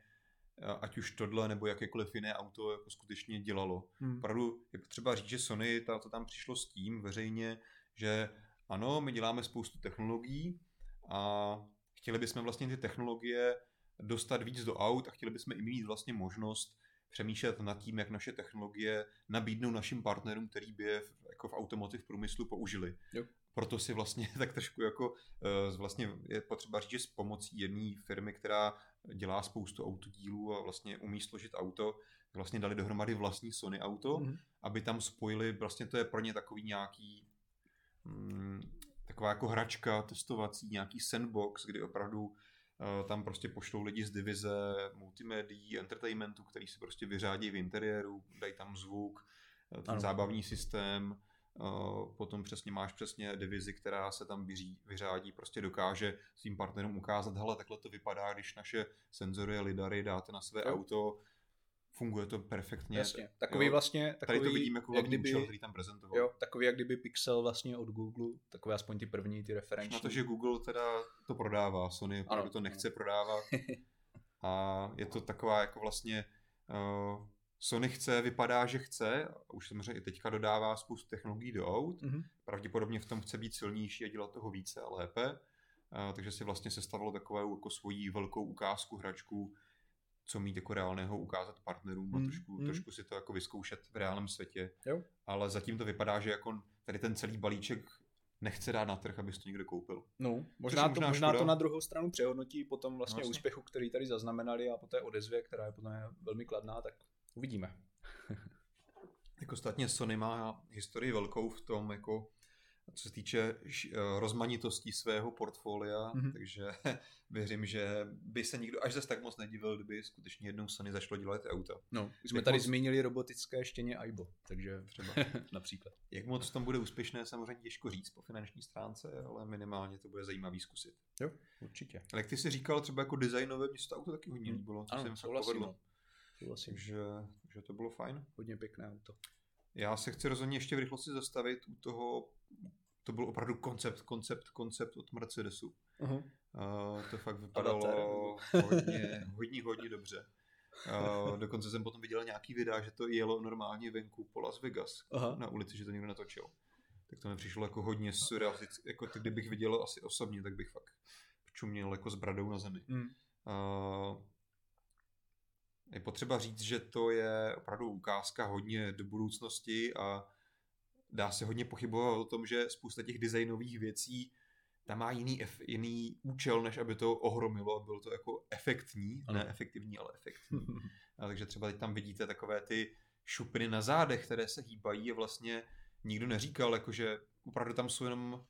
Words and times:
ať 0.80 0.98
už 0.98 1.10
tohle 1.10 1.48
nebo 1.48 1.66
jakékoliv 1.66 2.14
jiné 2.14 2.34
auto 2.34 2.72
jako 2.72 2.90
skutečně 2.90 3.40
dělalo. 3.40 3.88
Hmm. 4.00 4.18
Opravdu 4.18 4.62
je 4.72 4.78
potřeba 4.78 5.14
říct, 5.14 5.26
že 5.26 5.38
Sony 5.38 5.80
ta, 5.80 5.98
to 5.98 6.10
tam 6.10 6.26
přišlo 6.26 6.56
s 6.56 6.68
tím 6.68 7.02
veřejně, 7.02 7.58
že 7.94 8.28
ano, 8.68 9.00
my 9.00 9.12
děláme 9.12 9.44
spoustu 9.44 9.78
technologií 9.78 10.60
a 11.08 11.58
chtěli 11.94 12.18
bychom 12.18 12.42
vlastně 12.42 12.68
ty 12.68 12.76
technologie 12.76 13.56
dostat 14.00 14.42
víc 14.42 14.64
do 14.64 14.74
aut 14.74 15.08
a 15.08 15.10
chtěli 15.10 15.32
bychom 15.32 15.52
i 15.52 15.62
mít 15.62 15.84
vlastně 15.84 16.12
možnost 16.12 16.76
přemýšlet 17.10 17.60
nad 17.60 17.78
tím, 17.78 17.98
jak 17.98 18.10
naše 18.10 18.32
technologie 18.32 19.06
nabídnou 19.28 19.70
našim 19.70 20.02
partnerům, 20.02 20.48
který 20.48 20.72
by 20.72 20.84
je 20.84 21.00
v, 21.00 21.26
jako 21.30 21.48
v 21.48 21.52
automotiv 21.52 22.04
průmyslu 22.04 22.44
použili. 22.44 22.98
Jo. 23.12 23.24
Proto 23.56 23.78
si 23.78 23.92
vlastně 23.92 24.28
tak 24.38 24.52
trošku 24.52 24.82
jako 24.82 25.14
eh, 25.44 25.76
vlastně 25.76 26.10
je 26.28 26.40
potřeba 26.40 26.80
říct, 26.80 26.90
že 26.90 26.98
s 26.98 27.06
pomocí 27.06 27.58
jedné 27.58 27.94
firmy, 28.04 28.32
která 28.32 28.74
dělá 29.14 29.42
spoustu 29.42 29.84
autodílů 29.84 30.54
a 30.54 30.62
vlastně 30.62 30.98
umí 30.98 31.20
složit 31.20 31.52
auto, 31.54 31.98
vlastně 32.34 32.60
dali 32.60 32.74
dohromady 32.74 33.14
vlastní 33.14 33.52
Sony 33.52 33.80
auto, 33.80 34.18
mm-hmm. 34.18 34.38
aby 34.62 34.80
tam 34.80 35.00
spojili, 35.00 35.52
vlastně 35.52 35.86
to 35.86 35.96
je 35.96 36.04
pro 36.04 36.20
ně 36.20 36.34
takový 36.34 36.62
nějaký 36.62 37.26
mm, 38.04 38.60
taková 39.06 39.28
jako 39.28 39.48
hračka 39.48 40.02
testovací, 40.02 40.68
nějaký 40.68 41.00
sandbox, 41.00 41.66
kdy 41.66 41.82
opravdu 41.82 42.36
Eh, 42.80 43.08
tam 43.08 43.24
prostě 43.24 43.48
pošlou 43.48 43.82
lidi 43.82 44.04
z 44.04 44.10
divize 44.10 44.50
multimédií, 44.94 45.78
entertainmentu, 45.78 46.44
který 46.44 46.66
si 46.66 46.78
prostě 46.78 47.06
vyřádí 47.06 47.50
v 47.50 47.56
interiéru, 47.56 48.24
dají 48.40 48.52
tam 48.52 48.76
zvuk, 48.76 49.26
eh, 49.72 49.82
ten 49.82 49.90
ano. 49.92 50.00
zábavní 50.00 50.42
systém, 50.42 51.20
potom 52.16 52.42
přesně 52.42 52.72
máš 52.72 52.92
přesně 52.92 53.36
divizi, 53.36 53.72
která 53.72 54.12
se 54.12 54.24
tam 54.24 54.46
vyří, 54.46 54.78
vyřádí, 54.86 55.32
prostě 55.32 55.60
dokáže 55.60 56.18
svým 56.36 56.56
partnerům 56.56 56.96
ukázat, 56.96 57.36
hele, 57.36 57.56
takhle 57.56 57.78
to 57.78 57.88
vypadá, 57.88 58.32
když 58.32 58.54
naše 58.54 58.86
senzory 59.10 59.58
a 59.58 59.62
lidary 59.62 60.02
dáte 60.02 60.32
na 60.32 60.40
své 60.40 60.62
jo. 60.66 60.74
auto, 60.74 61.18
funguje 61.92 62.26
to 62.26 62.38
perfektně. 62.38 62.98
Jasně. 62.98 63.28
Takový 63.38 63.66
jo. 63.66 63.72
vlastně, 63.72 64.16
takový, 64.20 64.38
tady 64.38 64.50
to 64.50 64.54
vidím 64.54 64.76
jako 64.76 64.94
jak 64.94 65.06
kdyby, 65.06 65.28
účel, 65.28 65.42
který 65.42 65.58
tam 65.58 65.72
prezentoval. 65.72 66.18
Jo, 66.18 66.32
takový 66.38 66.66
jak 66.66 66.74
kdyby 66.74 66.96
Pixel 66.96 67.42
vlastně 67.42 67.76
od 67.76 67.88
Google, 67.88 68.38
takové 68.48 68.74
aspoň 68.74 68.98
ty 68.98 69.06
první, 69.06 69.44
ty 69.44 69.54
referenční. 69.54 69.94
Na 69.94 70.00
to, 70.00 70.08
že 70.08 70.22
Google 70.22 70.60
teda 70.60 71.02
to 71.26 71.34
prodává, 71.34 71.90
Sony 71.90 72.24
opravdu 72.24 72.50
to 72.50 72.60
nechce 72.60 72.88
ano. 72.88 72.94
prodávat. 72.94 73.44
A 74.42 74.92
je 74.96 75.06
to 75.06 75.20
taková 75.20 75.60
jako 75.60 75.80
vlastně 75.80 76.24
uh, 76.68 77.26
Sony 77.58 77.88
chce, 77.88 78.22
vypadá, 78.22 78.66
že 78.66 78.78
chce, 78.78 79.24
a 79.24 79.54
už 79.54 79.68
samozřejmě 79.68 79.92
i 79.92 80.00
teďka 80.00 80.30
dodává 80.30 80.76
spoustu 80.76 81.08
technologií 81.08 81.52
do 81.52 81.66
aut, 81.66 82.02
mm-hmm. 82.02 82.22
pravděpodobně 82.44 83.00
v 83.00 83.06
tom 83.06 83.20
chce 83.20 83.38
být 83.38 83.54
silnější 83.54 84.04
a 84.04 84.08
dělat 84.08 84.32
toho 84.32 84.50
více 84.50 84.80
a 84.80 84.88
lépe, 84.88 85.32
uh, 85.32 86.12
takže 86.14 86.32
si 86.32 86.44
vlastně 86.44 86.70
sestavilo 86.70 87.12
takovou 87.12 87.56
jako 87.56 87.70
svoji 87.70 88.10
velkou 88.10 88.44
ukázku, 88.44 88.96
hračku, 88.96 89.54
co 90.26 90.40
mít 90.40 90.56
jako 90.56 90.74
reálného 90.74 91.18
ukázat 91.18 91.60
partnerům 91.60 92.14
a 92.14 92.18
mm, 92.18 92.26
trošku, 92.26 92.58
mm. 92.58 92.64
trošku 92.64 92.90
si 92.90 93.04
to 93.04 93.14
jako 93.14 93.32
vyzkoušet 93.32 93.80
v 93.92 93.96
reálném 93.96 94.28
světě. 94.28 94.70
Jo. 94.86 95.02
Ale 95.26 95.50
zatím 95.50 95.78
to 95.78 95.84
vypadá, 95.84 96.20
že 96.20 96.30
jako 96.30 96.62
tady 96.84 96.98
ten 96.98 97.14
celý 97.14 97.36
balíček 97.36 97.90
nechce 98.40 98.72
dát 98.72 98.84
na 98.84 98.96
trh, 98.96 99.18
abys 99.18 99.38
to 99.38 99.48
někdo 99.48 99.64
koupil. 99.64 100.04
No, 100.18 100.46
možná, 100.58 100.88
možná, 100.88 100.88
to, 100.88 101.00
možná 101.00 101.32
to 101.32 101.44
na 101.44 101.54
druhou 101.54 101.80
stranu 101.80 102.10
přehodnotí 102.10 102.64
po 102.64 102.76
tom 102.76 102.98
vlastně, 102.98 103.20
vlastně 103.20 103.30
úspěchu, 103.30 103.62
který 103.62 103.90
tady 103.90 104.06
zaznamenali 104.06 104.70
a 104.70 104.76
po 104.76 104.86
té 104.86 105.00
odezvě, 105.00 105.42
která 105.42 105.66
je 105.66 105.72
potom 105.72 105.92
velmi 106.22 106.44
kladná, 106.44 106.82
tak 106.82 106.94
uvidíme. 107.36 107.76
jako 109.40 109.52
ostatně 109.52 109.88
Sony 109.88 110.16
má 110.16 110.64
historii 110.70 111.12
velkou 111.12 111.50
v 111.50 111.60
tom, 111.60 111.90
jako 111.90 112.30
co 112.94 113.08
se 113.08 113.14
týče 113.14 113.54
eh, 113.92 114.20
rozmanitostí 114.20 114.92
svého 114.92 115.30
portfolia, 115.30 116.12
mm-hmm. 116.14 116.32
takže 116.32 116.66
věřím, 117.30 117.66
že 117.66 118.06
by 118.22 118.44
se 118.44 118.58
nikdo 118.58 118.84
až 118.84 118.92
zase 118.92 119.08
tak 119.08 119.22
moc 119.22 119.36
nedivil, 119.36 119.76
kdyby 119.76 120.02
skutečně 120.02 120.48
jednou 120.48 120.68
Sony 120.68 120.92
začalo 120.92 121.20
dělat 121.20 121.42
auta. 121.48 121.74
No, 121.92 122.12
už 122.24 122.30
jsme 122.30 122.38
Jak 122.38 122.44
tady 122.44 122.56
moc... 122.56 122.64
zmínili 122.64 123.02
robotické 123.02 123.64
štěně 123.64 123.96
Aibo, 123.96 124.28
takže 124.48 124.82
třeba 124.86 125.14
například. 125.52 125.94
Jak 126.10 126.26
moc 126.26 126.50
tom 126.50 126.64
bude 126.64 126.78
úspěšné, 126.78 127.26
samozřejmě 127.26 127.62
těžko 127.62 127.90
říct 127.90 128.10
po 128.10 128.22
finanční 128.22 128.62
stránce, 128.62 129.22
ale 129.26 129.46
minimálně 129.46 129.98
to 129.98 130.08
bude 130.08 130.24
zajímavý 130.24 130.60
zkusit. 130.60 130.94
Jo, 131.20 131.30
určitě. 131.60 132.02
Ale 132.12 132.20
jak 132.20 132.26
ty 132.26 132.36
si 132.36 132.50
říkal, 132.50 132.80
třeba 132.80 133.02
jako 133.02 133.16
designové, 133.16 133.68
mě 133.68 133.78
se 133.78 133.88
to 133.88 133.96
auto 133.96 134.12
taky 134.12 134.30
hodně 134.30 134.50
mhm. 134.50 134.58
líbilo. 134.58 134.86
Ano, 134.90 135.16
se 135.16 135.26
souhlasím. 136.38 136.74
Takže, 136.74 136.96
takže 137.42 137.62
to 137.62 137.72
bylo 137.72 137.90
fajn. 137.90 138.26
Hodně 138.36 138.56
pěkné 138.56 138.92
auto. 138.92 139.14
Já 139.74 139.96
se 139.96 140.12
chci 140.12 140.28
rozhodně 140.28 140.56
ještě 140.56 140.76
v 140.76 140.78
rychlosti 140.78 141.10
zastavit 141.10 141.58
u 141.68 141.74
toho, 141.74 142.28
to 143.04 143.12
byl 143.12 143.28
opravdu 143.28 143.54
koncept, 143.54 144.00
koncept, 144.00 144.48
koncept 144.48 144.96
od 144.96 145.12
Mercedesu. 145.12 145.74
Uh-huh. 146.00 146.24
Uh, 146.54 147.10
to 147.10 147.18
fakt 147.18 147.40
vypadalo 147.40 148.36
hodně, 148.52 149.24
hodně, 149.34 149.62
hodně 149.62 149.88
dobře. 149.88 150.26
Uh, 150.86 151.38
dokonce 151.38 151.70
jsem 151.70 151.84
potom 151.84 152.00
viděl 152.00 152.24
nějaký 152.24 152.54
videa, 152.54 152.80
že 152.80 152.90
to 152.90 153.08
jelo 153.08 153.42
normálně 153.42 153.90
venku 153.90 154.24
po 154.24 154.40
Las 154.40 154.62
Vegas 154.62 155.04
uh-huh. 155.10 155.38
na 155.38 155.48
ulici, 155.48 155.76
že 155.76 155.84
to 155.84 155.90
někdo 155.90 156.06
natočil. 156.06 156.44
Tak 157.06 157.18
to 157.18 157.28
mi 157.28 157.36
přišlo 157.36 157.64
jako 157.64 157.82
hodně 157.82 158.12
surrealistické. 158.12 158.90
Jako 158.90 159.06
to, 159.06 159.18
kdybych 159.18 159.50
viděl 159.50 159.82
asi 159.82 160.00
osobně, 160.00 160.42
tak 160.42 160.56
bych 160.56 160.70
fakt 160.70 160.94
čuměl 161.52 161.92
jako 161.92 162.10
s 162.10 162.14
bradou 162.14 162.50
na 162.50 162.58
zemi. 162.58 162.80
Mm. 162.88 163.02
Uh, 163.02 164.22
je 165.92 166.00
potřeba 166.00 166.38
říct, 166.38 166.60
že 166.60 166.80
to 166.80 167.10
je 167.10 167.56
opravdu 167.56 167.90
ukázka 167.90 168.46
hodně 168.46 168.92
do 168.92 169.04
budoucnosti 169.04 169.94
a 169.94 170.28
dá 171.12 171.30
se 171.30 171.44
hodně 171.44 171.64
pochybovat 171.64 172.18
o 172.18 172.24
tom, 172.24 172.46
že 172.46 172.70
spousta 172.70 173.02
těch 173.02 173.18
designových 173.18 173.78
věcí 173.78 174.32
tam 174.86 174.98
má 174.98 175.10
jiný, 175.10 175.40
jiný 175.66 176.20
účel, 176.22 176.62
než 176.62 176.78
aby 176.78 176.94
to 176.94 177.14
ohromilo 177.14 177.76
a 177.76 177.84
bylo 177.84 178.00
to 178.00 178.12
jako 178.12 178.46
efektní, 178.50 179.24
ano. 179.26 179.38
ne 179.38 179.48
efektivní, 179.48 179.98
ale 179.98 180.12
efektní. 180.14 180.60
a 181.18 181.26
takže 181.26 181.46
třeba 181.46 181.70
teď 181.70 181.80
tam 181.80 181.94
vidíte 181.94 182.26
takové 182.26 182.60
ty 182.60 182.96
šupiny 183.24 183.68
na 183.68 183.82
zádech, 183.82 184.24
které 184.24 184.48
se 184.48 184.62
hýbají 184.62 185.10
a 185.10 185.14
vlastně 185.14 185.62
nikdo 186.04 186.26
neříkal, 186.26 186.74
jako 186.74 186.92
že 186.92 187.18
opravdu 187.44 187.74
tam 187.74 187.88
jsou 187.88 188.04
jenom 188.04 188.44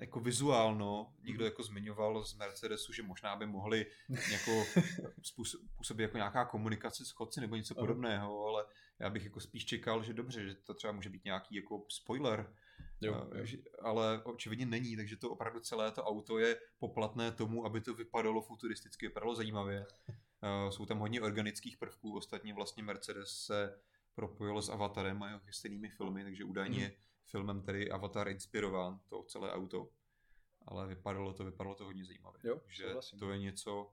jako 0.00 0.20
vizuálno, 0.20 1.12
někdo 1.22 1.44
jako 1.44 1.62
zmiňoval 1.62 2.24
z 2.24 2.34
Mercedesu, 2.34 2.92
že 2.92 3.02
možná 3.02 3.36
by 3.36 3.46
mohli 3.46 3.86
jako 4.32 4.64
působit 5.76 6.02
jako 6.02 6.16
nějaká 6.16 6.44
komunikace 6.44 7.04
s 7.04 7.10
chodci 7.10 7.40
nebo 7.40 7.56
něco 7.56 7.74
podobného, 7.74 8.46
ale 8.46 8.64
já 8.98 9.10
bych 9.10 9.24
jako 9.24 9.40
spíš 9.40 9.64
čekal, 9.64 10.02
že 10.02 10.12
dobře, 10.12 10.48
že 10.48 10.54
to 10.54 10.74
třeba 10.74 10.92
může 10.92 11.10
být 11.10 11.24
nějaký 11.24 11.54
jako 11.54 11.84
spoiler, 11.88 12.54
jo, 13.00 13.28
jo. 13.34 13.44
ale 13.82 14.22
očividně 14.24 14.66
není, 14.66 14.96
takže 14.96 15.16
to 15.16 15.30
opravdu 15.30 15.60
celé 15.60 15.90
to 15.90 16.04
auto 16.04 16.38
je 16.38 16.56
poplatné 16.78 17.32
tomu, 17.32 17.66
aby 17.66 17.80
to 17.80 17.94
vypadalo 17.94 18.42
futuristicky, 18.42 19.06
vypadalo 19.06 19.34
zajímavě. 19.34 19.86
Jsou 20.70 20.86
tam 20.86 20.98
hodně 20.98 21.20
organických 21.20 21.76
prvků, 21.76 22.16
ostatně 22.16 22.54
vlastně 22.54 22.82
Mercedes 22.82 23.30
se 23.30 23.80
propojil 24.14 24.62
s 24.62 24.68
Avatarem 24.68 25.22
a 25.22 25.28
jeho 25.28 25.40
chystennými 25.40 25.88
filmy, 25.88 26.24
takže 26.24 26.44
údajně 26.44 26.84
hmm 26.84 27.06
filmem 27.26 27.62
tedy 27.62 27.90
Avatar 27.90 28.28
inspirován, 28.28 29.00
to 29.08 29.22
celé 29.22 29.52
auto. 29.52 29.88
Ale 30.66 30.86
vypadalo 30.86 31.32
to, 31.32 31.44
vypadalo 31.44 31.74
to 31.74 31.84
hodně 31.84 32.04
zajímavě. 32.04 32.40
Jo, 32.44 32.60
že 32.68 32.84
to 33.18 33.30
je 33.30 33.38
něco, 33.38 33.92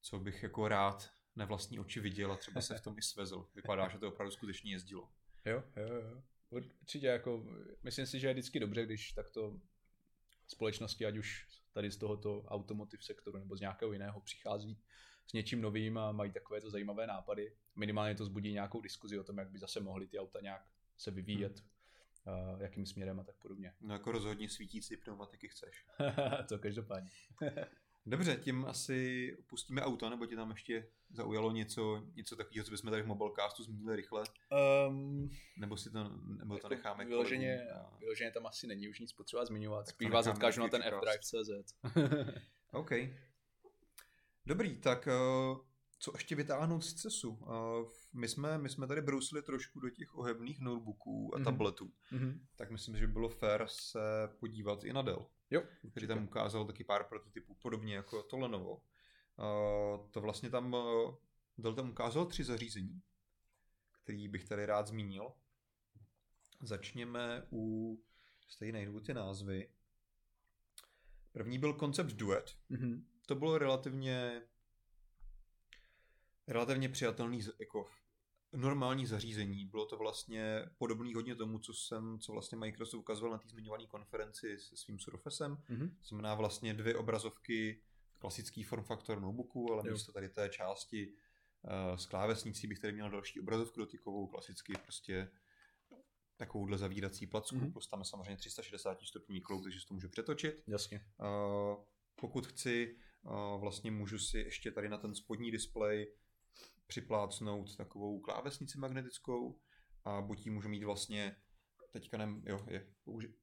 co 0.00 0.18
bych 0.18 0.42
jako 0.42 0.68
rád 0.68 1.10
na 1.36 1.44
vlastní 1.44 1.78
oči 1.78 2.00
viděl 2.00 2.32
a 2.32 2.36
třeba 2.36 2.60
se 2.60 2.78
v 2.78 2.80
tom 2.80 2.98
i 2.98 3.02
svezl. 3.02 3.48
Vypadá, 3.54 3.88
že 3.88 3.98
to 3.98 4.08
opravdu 4.08 4.30
skutečně 4.30 4.72
jezdilo. 4.72 5.08
Jo, 5.44 5.62
jo, 5.76 5.94
jo. 5.94 6.22
Určitě 6.50 7.06
jako, 7.06 7.46
myslím 7.82 8.06
si, 8.06 8.20
že 8.20 8.26
je 8.26 8.32
vždycky 8.32 8.60
dobře, 8.60 8.84
když 8.84 9.12
takto 9.12 9.60
společnosti, 10.46 11.06
ať 11.06 11.16
už 11.16 11.48
tady 11.72 11.90
z 11.90 11.96
tohoto 11.96 12.42
automotiv 12.42 13.04
sektoru 13.04 13.38
nebo 13.38 13.56
z 13.56 13.60
nějakého 13.60 13.92
jiného 13.92 14.20
přichází 14.20 14.78
s 15.26 15.32
něčím 15.32 15.60
novým 15.60 15.98
a 15.98 16.12
mají 16.12 16.32
takovéto 16.32 16.70
zajímavé 16.70 17.06
nápady. 17.06 17.56
Minimálně 17.76 18.14
to 18.14 18.24
zbudí 18.24 18.52
nějakou 18.52 18.80
diskuzi 18.80 19.18
o 19.18 19.24
tom, 19.24 19.38
jak 19.38 19.50
by 19.50 19.58
zase 19.58 19.80
mohly 19.80 20.06
ty 20.06 20.18
auta 20.18 20.40
nějak 20.40 20.66
se 20.96 21.10
vyvíjet. 21.10 21.58
Hmm 21.58 21.71
uh, 22.26 22.62
jakým 22.62 22.86
směrem 22.86 23.20
a 23.20 23.24
tak 23.24 23.36
podobně. 23.36 23.72
No 23.80 23.94
jako 23.94 24.12
rozhodně 24.12 24.48
svítící 24.48 24.96
pneumatiky 24.96 25.48
chceš. 25.48 25.84
to 26.48 26.58
každopádně. 26.58 27.10
Dobře, 28.06 28.36
tím 28.36 28.64
asi 28.64 29.36
opustíme 29.40 29.82
auto, 29.82 30.10
nebo 30.10 30.26
tě 30.26 30.36
tam 30.36 30.50
ještě 30.50 30.88
zaujalo 31.10 31.52
něco, 31.52 32.02
něco 32.14 32.36
takového, 32.36 32.64
co 32.64 32.70
bychom 32.70 32.90
tady 32.90 33.02
v 33.02 33.06
Mobilecastu 33.06 33.62
zmínili 33.62 33.96
rychle? 33.96 34.24
Um, 34.88 35.30
nebo 35.56 35.76
si 35.76 35.90
to, 35.90 36.10
nebo 36.38 36.54
to 36.54 36.56
jako 36.56 36.68
necháme 36.68 37.04
vyloženě, 37.04 37.70
a... 37.70 37.96
vyloženě 37.98 38.30
tam 38.30 38.46
asi 38.46 38.66
není 38.66 38.88
už 38.88 39.00
nic 39.00 39.12
potřeba 39.12 39.44
zmiňovat. 39.44 39.88
Spíš 39.88 40.10
vás 40.10 40.26
odkážu 40.26 40.60
na 40.60 40.68
ten 40.68 40.82
fdrive.cz. 40.82 41.74
OK. 42.72 42.90
Dobrý, 44.46 44.76
tak 44.76 45.06
uh, 45.06 45.58
co 46.02 46.12
ještě 46.14 46.34
vytáhnout 46.34 46.80
z 46.80 46.94
CESu? 46.94 47.38
My, 48.12 48.28
jsme, 48.28 48.58
my 48.58 48.68
jsme 48.68 48.86
tady 48.86 49.02
brousili 49.02 49.42
trošku 49.42 49.80
do 49.80 49.90
těch 49.90 50.14
ohebných 50.14 50.60
notebooků 50.60 51.34
a 51.34 51.38
mm-hmm. 51.38 51.44
tabletů, 51.44 51.92
mm-hmm. 52.12 52.40
tak 52.56 52.70
myslím, 52.70 52.96
že 52.96 53.06
by 53.06 53.12
bylo 53.12 53.28
fér 53.28 53.66
se 53.68 54.00
podívat 54.40 54.84
i 54.84 54.92
na 54.92 55.02
Dell. 55.02 55.26
Jo. 55.50 55.62
Který 55.90 56.06
tam 56.06 56.24
ukázal 56.24 56.66
taky 56.66 56.84
pár 56.84 57.04
prototypů, 57.04 57.54
podobně 57.54 57.94
jako 57.94 58.22
to 58.22 58.38
Lenovo. 58.38 58.82
To 60.10 60.20
vlastně 60.20 60.50
tam, 60.50 60.72
uh, 60.72 61.14
Dell 61.58 61.74
tam 61.74 61.90
ukázal 61.90 62.26
tři 62.26 62.44
zařízení, 62.44 63.02
který 64.02 64.28
bych 64.28 64.44
tady 64.44 64.66
rád 64.66 64.86
zmínil. 64.86 65.32
Začněme 66.62 67.46
u, 67.52 67.96
stejné 68.48 68.86
ty 69.06 69.14
názvy. 69.14 69.68
První 71.32 71.58
byl 71.58 71.72
koncept 71.72 72.12
Duet. 72.12 72.56
Mm-hmm. 72.70 73.02
To 73.26 73.34
bylo 73.34 73.58
relativně 73.58 74.42
relativně 76.48 76.88
přijatelný 76.88 77.40
jako 77.60 77.86
normální 78.52 79.06
zařízení. 79.06 79.66
Bylo 79.66 79.86
to 79.86 79.96
vlastně 79.96 80.66
podobný 80.78 81.14
hodně 81.14 81.34
tomu, 81.34 81.58
co 81.58 81.74
jsem, 81.74 82.18
co 82.18 82.32
vlastně 82.32 82.58
Microsoft 82.58 83.00
ukazoval 83.00 83.32
na 83.32 83.38
té 83.38 83.48
zmiňované 83.48 83.86
konferenci 83.86 84.58
se 84.58 84.76
svým 84.76 84.98
Surfacem. 84.98 85.56
Mm-hmm. 85.56 85.88
To 85.88 86.04
znamená 86.04 86.34
vlastně 86.34 86.74
dvě 86.74 86.96
obrazovky, 86.96 87.82
klasický 88.18 88.62
form 88.62 88.84
factor 88.84 89.20
notebooku, 89.20 89.72
ale 89.72 89.82
jo. 89.86 89.92
místo 89.92 90.12
tady 90.12 90.28
té 90.28 90.48
části 90.48 91.08
uh, 91.08 91.96
s 91.96 92.06
klávesnicí 92.06 92.66
bych 92.66 92.78
tady 92.78 92.92
měl 92.92 93.10
další 93.10 93.40
obrazovku 93.40 93.80
dotykovou, 93.80 94.26
klasicky 94.26 94.72
prostě 94.82 95.30
takovouhle 96.36 96.78
zavírací 96.78 97.26
placku, 97.26 97.56
mm-hmm. 97.56 97.72
plus 97.72 97.88
tam 97.88 98.00
je 98.00 98.04
samozřejmě 98.04 98.36
360 98.36 98.98
stupňů 99.02 99.40
klouk, 99.40 99.62
takže 99.62 99.80
si 99.80 99.86
to 99.86 99.94
můžu 99.94 100.08
přetočit. 100.08 100.62
Jasně. 100.66 101.06
Uh, 101.20 101.84
pokud 102.14 102.46
chci, 102.46 102.96
uh, 103.22 103.60
vlastně 103.60 103.90
můžu 103.90 104.18
si 104.18 104.38
ještě 104.38 104.70
tady 104.70 104.88
na 104.88 104.98
ten 104.98 105.14
spodní 105.14 105.50
displej 105.50 106.12
připlácnout 106.86 107.76
takovou 107.76 108.20
klávesnici 108.20 108.78
magnetickou 108.78 109.60
a 110.04 110.20
buď 110.20 110.46
ji 110.46 110.50
můžu 110.50 110.68
mít 110.68 110.84
vlastně, 110.84 111.36
teďka 111.92 112.16
nem, 112.16 112.42
jo, 112.46 112.66
je, 112.70 112.86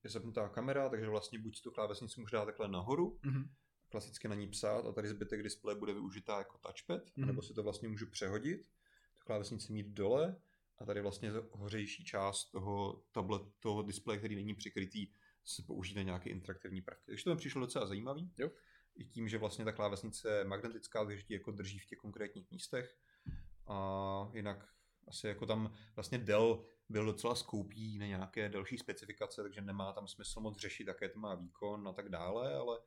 je 0.03 0.09
zapnutá 0.09 0.49
kamera, 0.49 0.89
takže 0.89 1.09
vlastně 1.09 1.39
buď 1.39 1.61
tu 1.61 1.71
klávesnici 1.71 2.19
můžu 2.19 2.35
dát 2.35 2.45
takhle 2.45 2.67
nahoru, 2.67 3.19
mm-hmm. 3.23 3.49
klasicky 3.89 4.27
na 4.27 4.35
ní 4.35 4.47
psát 4.47 4.85
a 4.85 4.91
tady 4.91 5.07
zbytek 5.07 5.43
displeje 5.43 5.79
bude 5.79 5.93
využitá 5.93 6.37
jako 6.37 6.57
touchpad, 6.57 7.01
mm-hmm. 7.01 7.25
nebo 7.25 7.41
si 7.41 7.53
to 7.53 7.63
vlastně 7.63 7.87
můžu 7.87 8.09
přehodit, 8.09 8.61
tu 9.17 9.25
klávesnici 9.25 9.73
mít 9.73 9.87
dole 9.87 10.41
a 10.77 10.85
tady 10.85 11.01
vlastně 11.01 11.31
hořejší 11.51 12.05
část 12.05 12.51
toho 12.51 13.03
tablet, 13.11 13.41
toho 13.59 13.81
displeje, 13.83 14.17
který 14.17 14.35
není 14.35 14.55
přikrytý, 14.55 15.07
se 15.43 15.63
použít 15.63 15.95
na 15.95 16.01
nějaké 16.01 16.29
interaktivní 16.29 16.81
prvky. 16.81 17.05
Takže 17.05 17.23
to 17.23 17.29
mi 17.29 17.37
přišlo 17.37 17.61
docela 17.61 17.87
zajímavý. 17.87 18.33
Jo. 18.37 18.49
I 18.99 19.05
tím, 19.05 19.27
že 19.29 19.37
vlastně 19.37 19.65
ta 19.65 19.71
klávesnice 19.71 20.37
je 20.37 20.43
magnetická, 20.43 21.05
takže 21.05 21.23
ti 21.23 21.33
jako 21.33 21.51
drží 21.51 21.79
v 21.79 21.85
těch 21.85 21.99
konkrétních 21.99 22.51
místech 22.51 22.95
a 23.67 24.29
jinak 24.33 24.67
asi 25.07 25.27
jako 25.27 25.45
tam 25.45 25.73
vlastně 25.95 26.17
Dell 26.17 26.65
byl 26.89 27.05
docela 27.05 27.35
skoupý 27.35 27.97
na 27.99 28.05
nějaké 28.05 28.49
další 28.49 28.77
specifikace, 28.77 29.43
takže 29.43 29.61
nemá 29.61 29.93
tam 29.93 30.07
smysl 30.07 30.39
moc 30.39 30.57
řešit, 30.57 30.87
jaké 30.87 31.09
to 31.09 31.19
má 31.19 31.35
výkon 31.35 31.87
a 31.87 31.93
tak 31.93 32.09
dále, 32.09 32.53
ale 32.53 32.79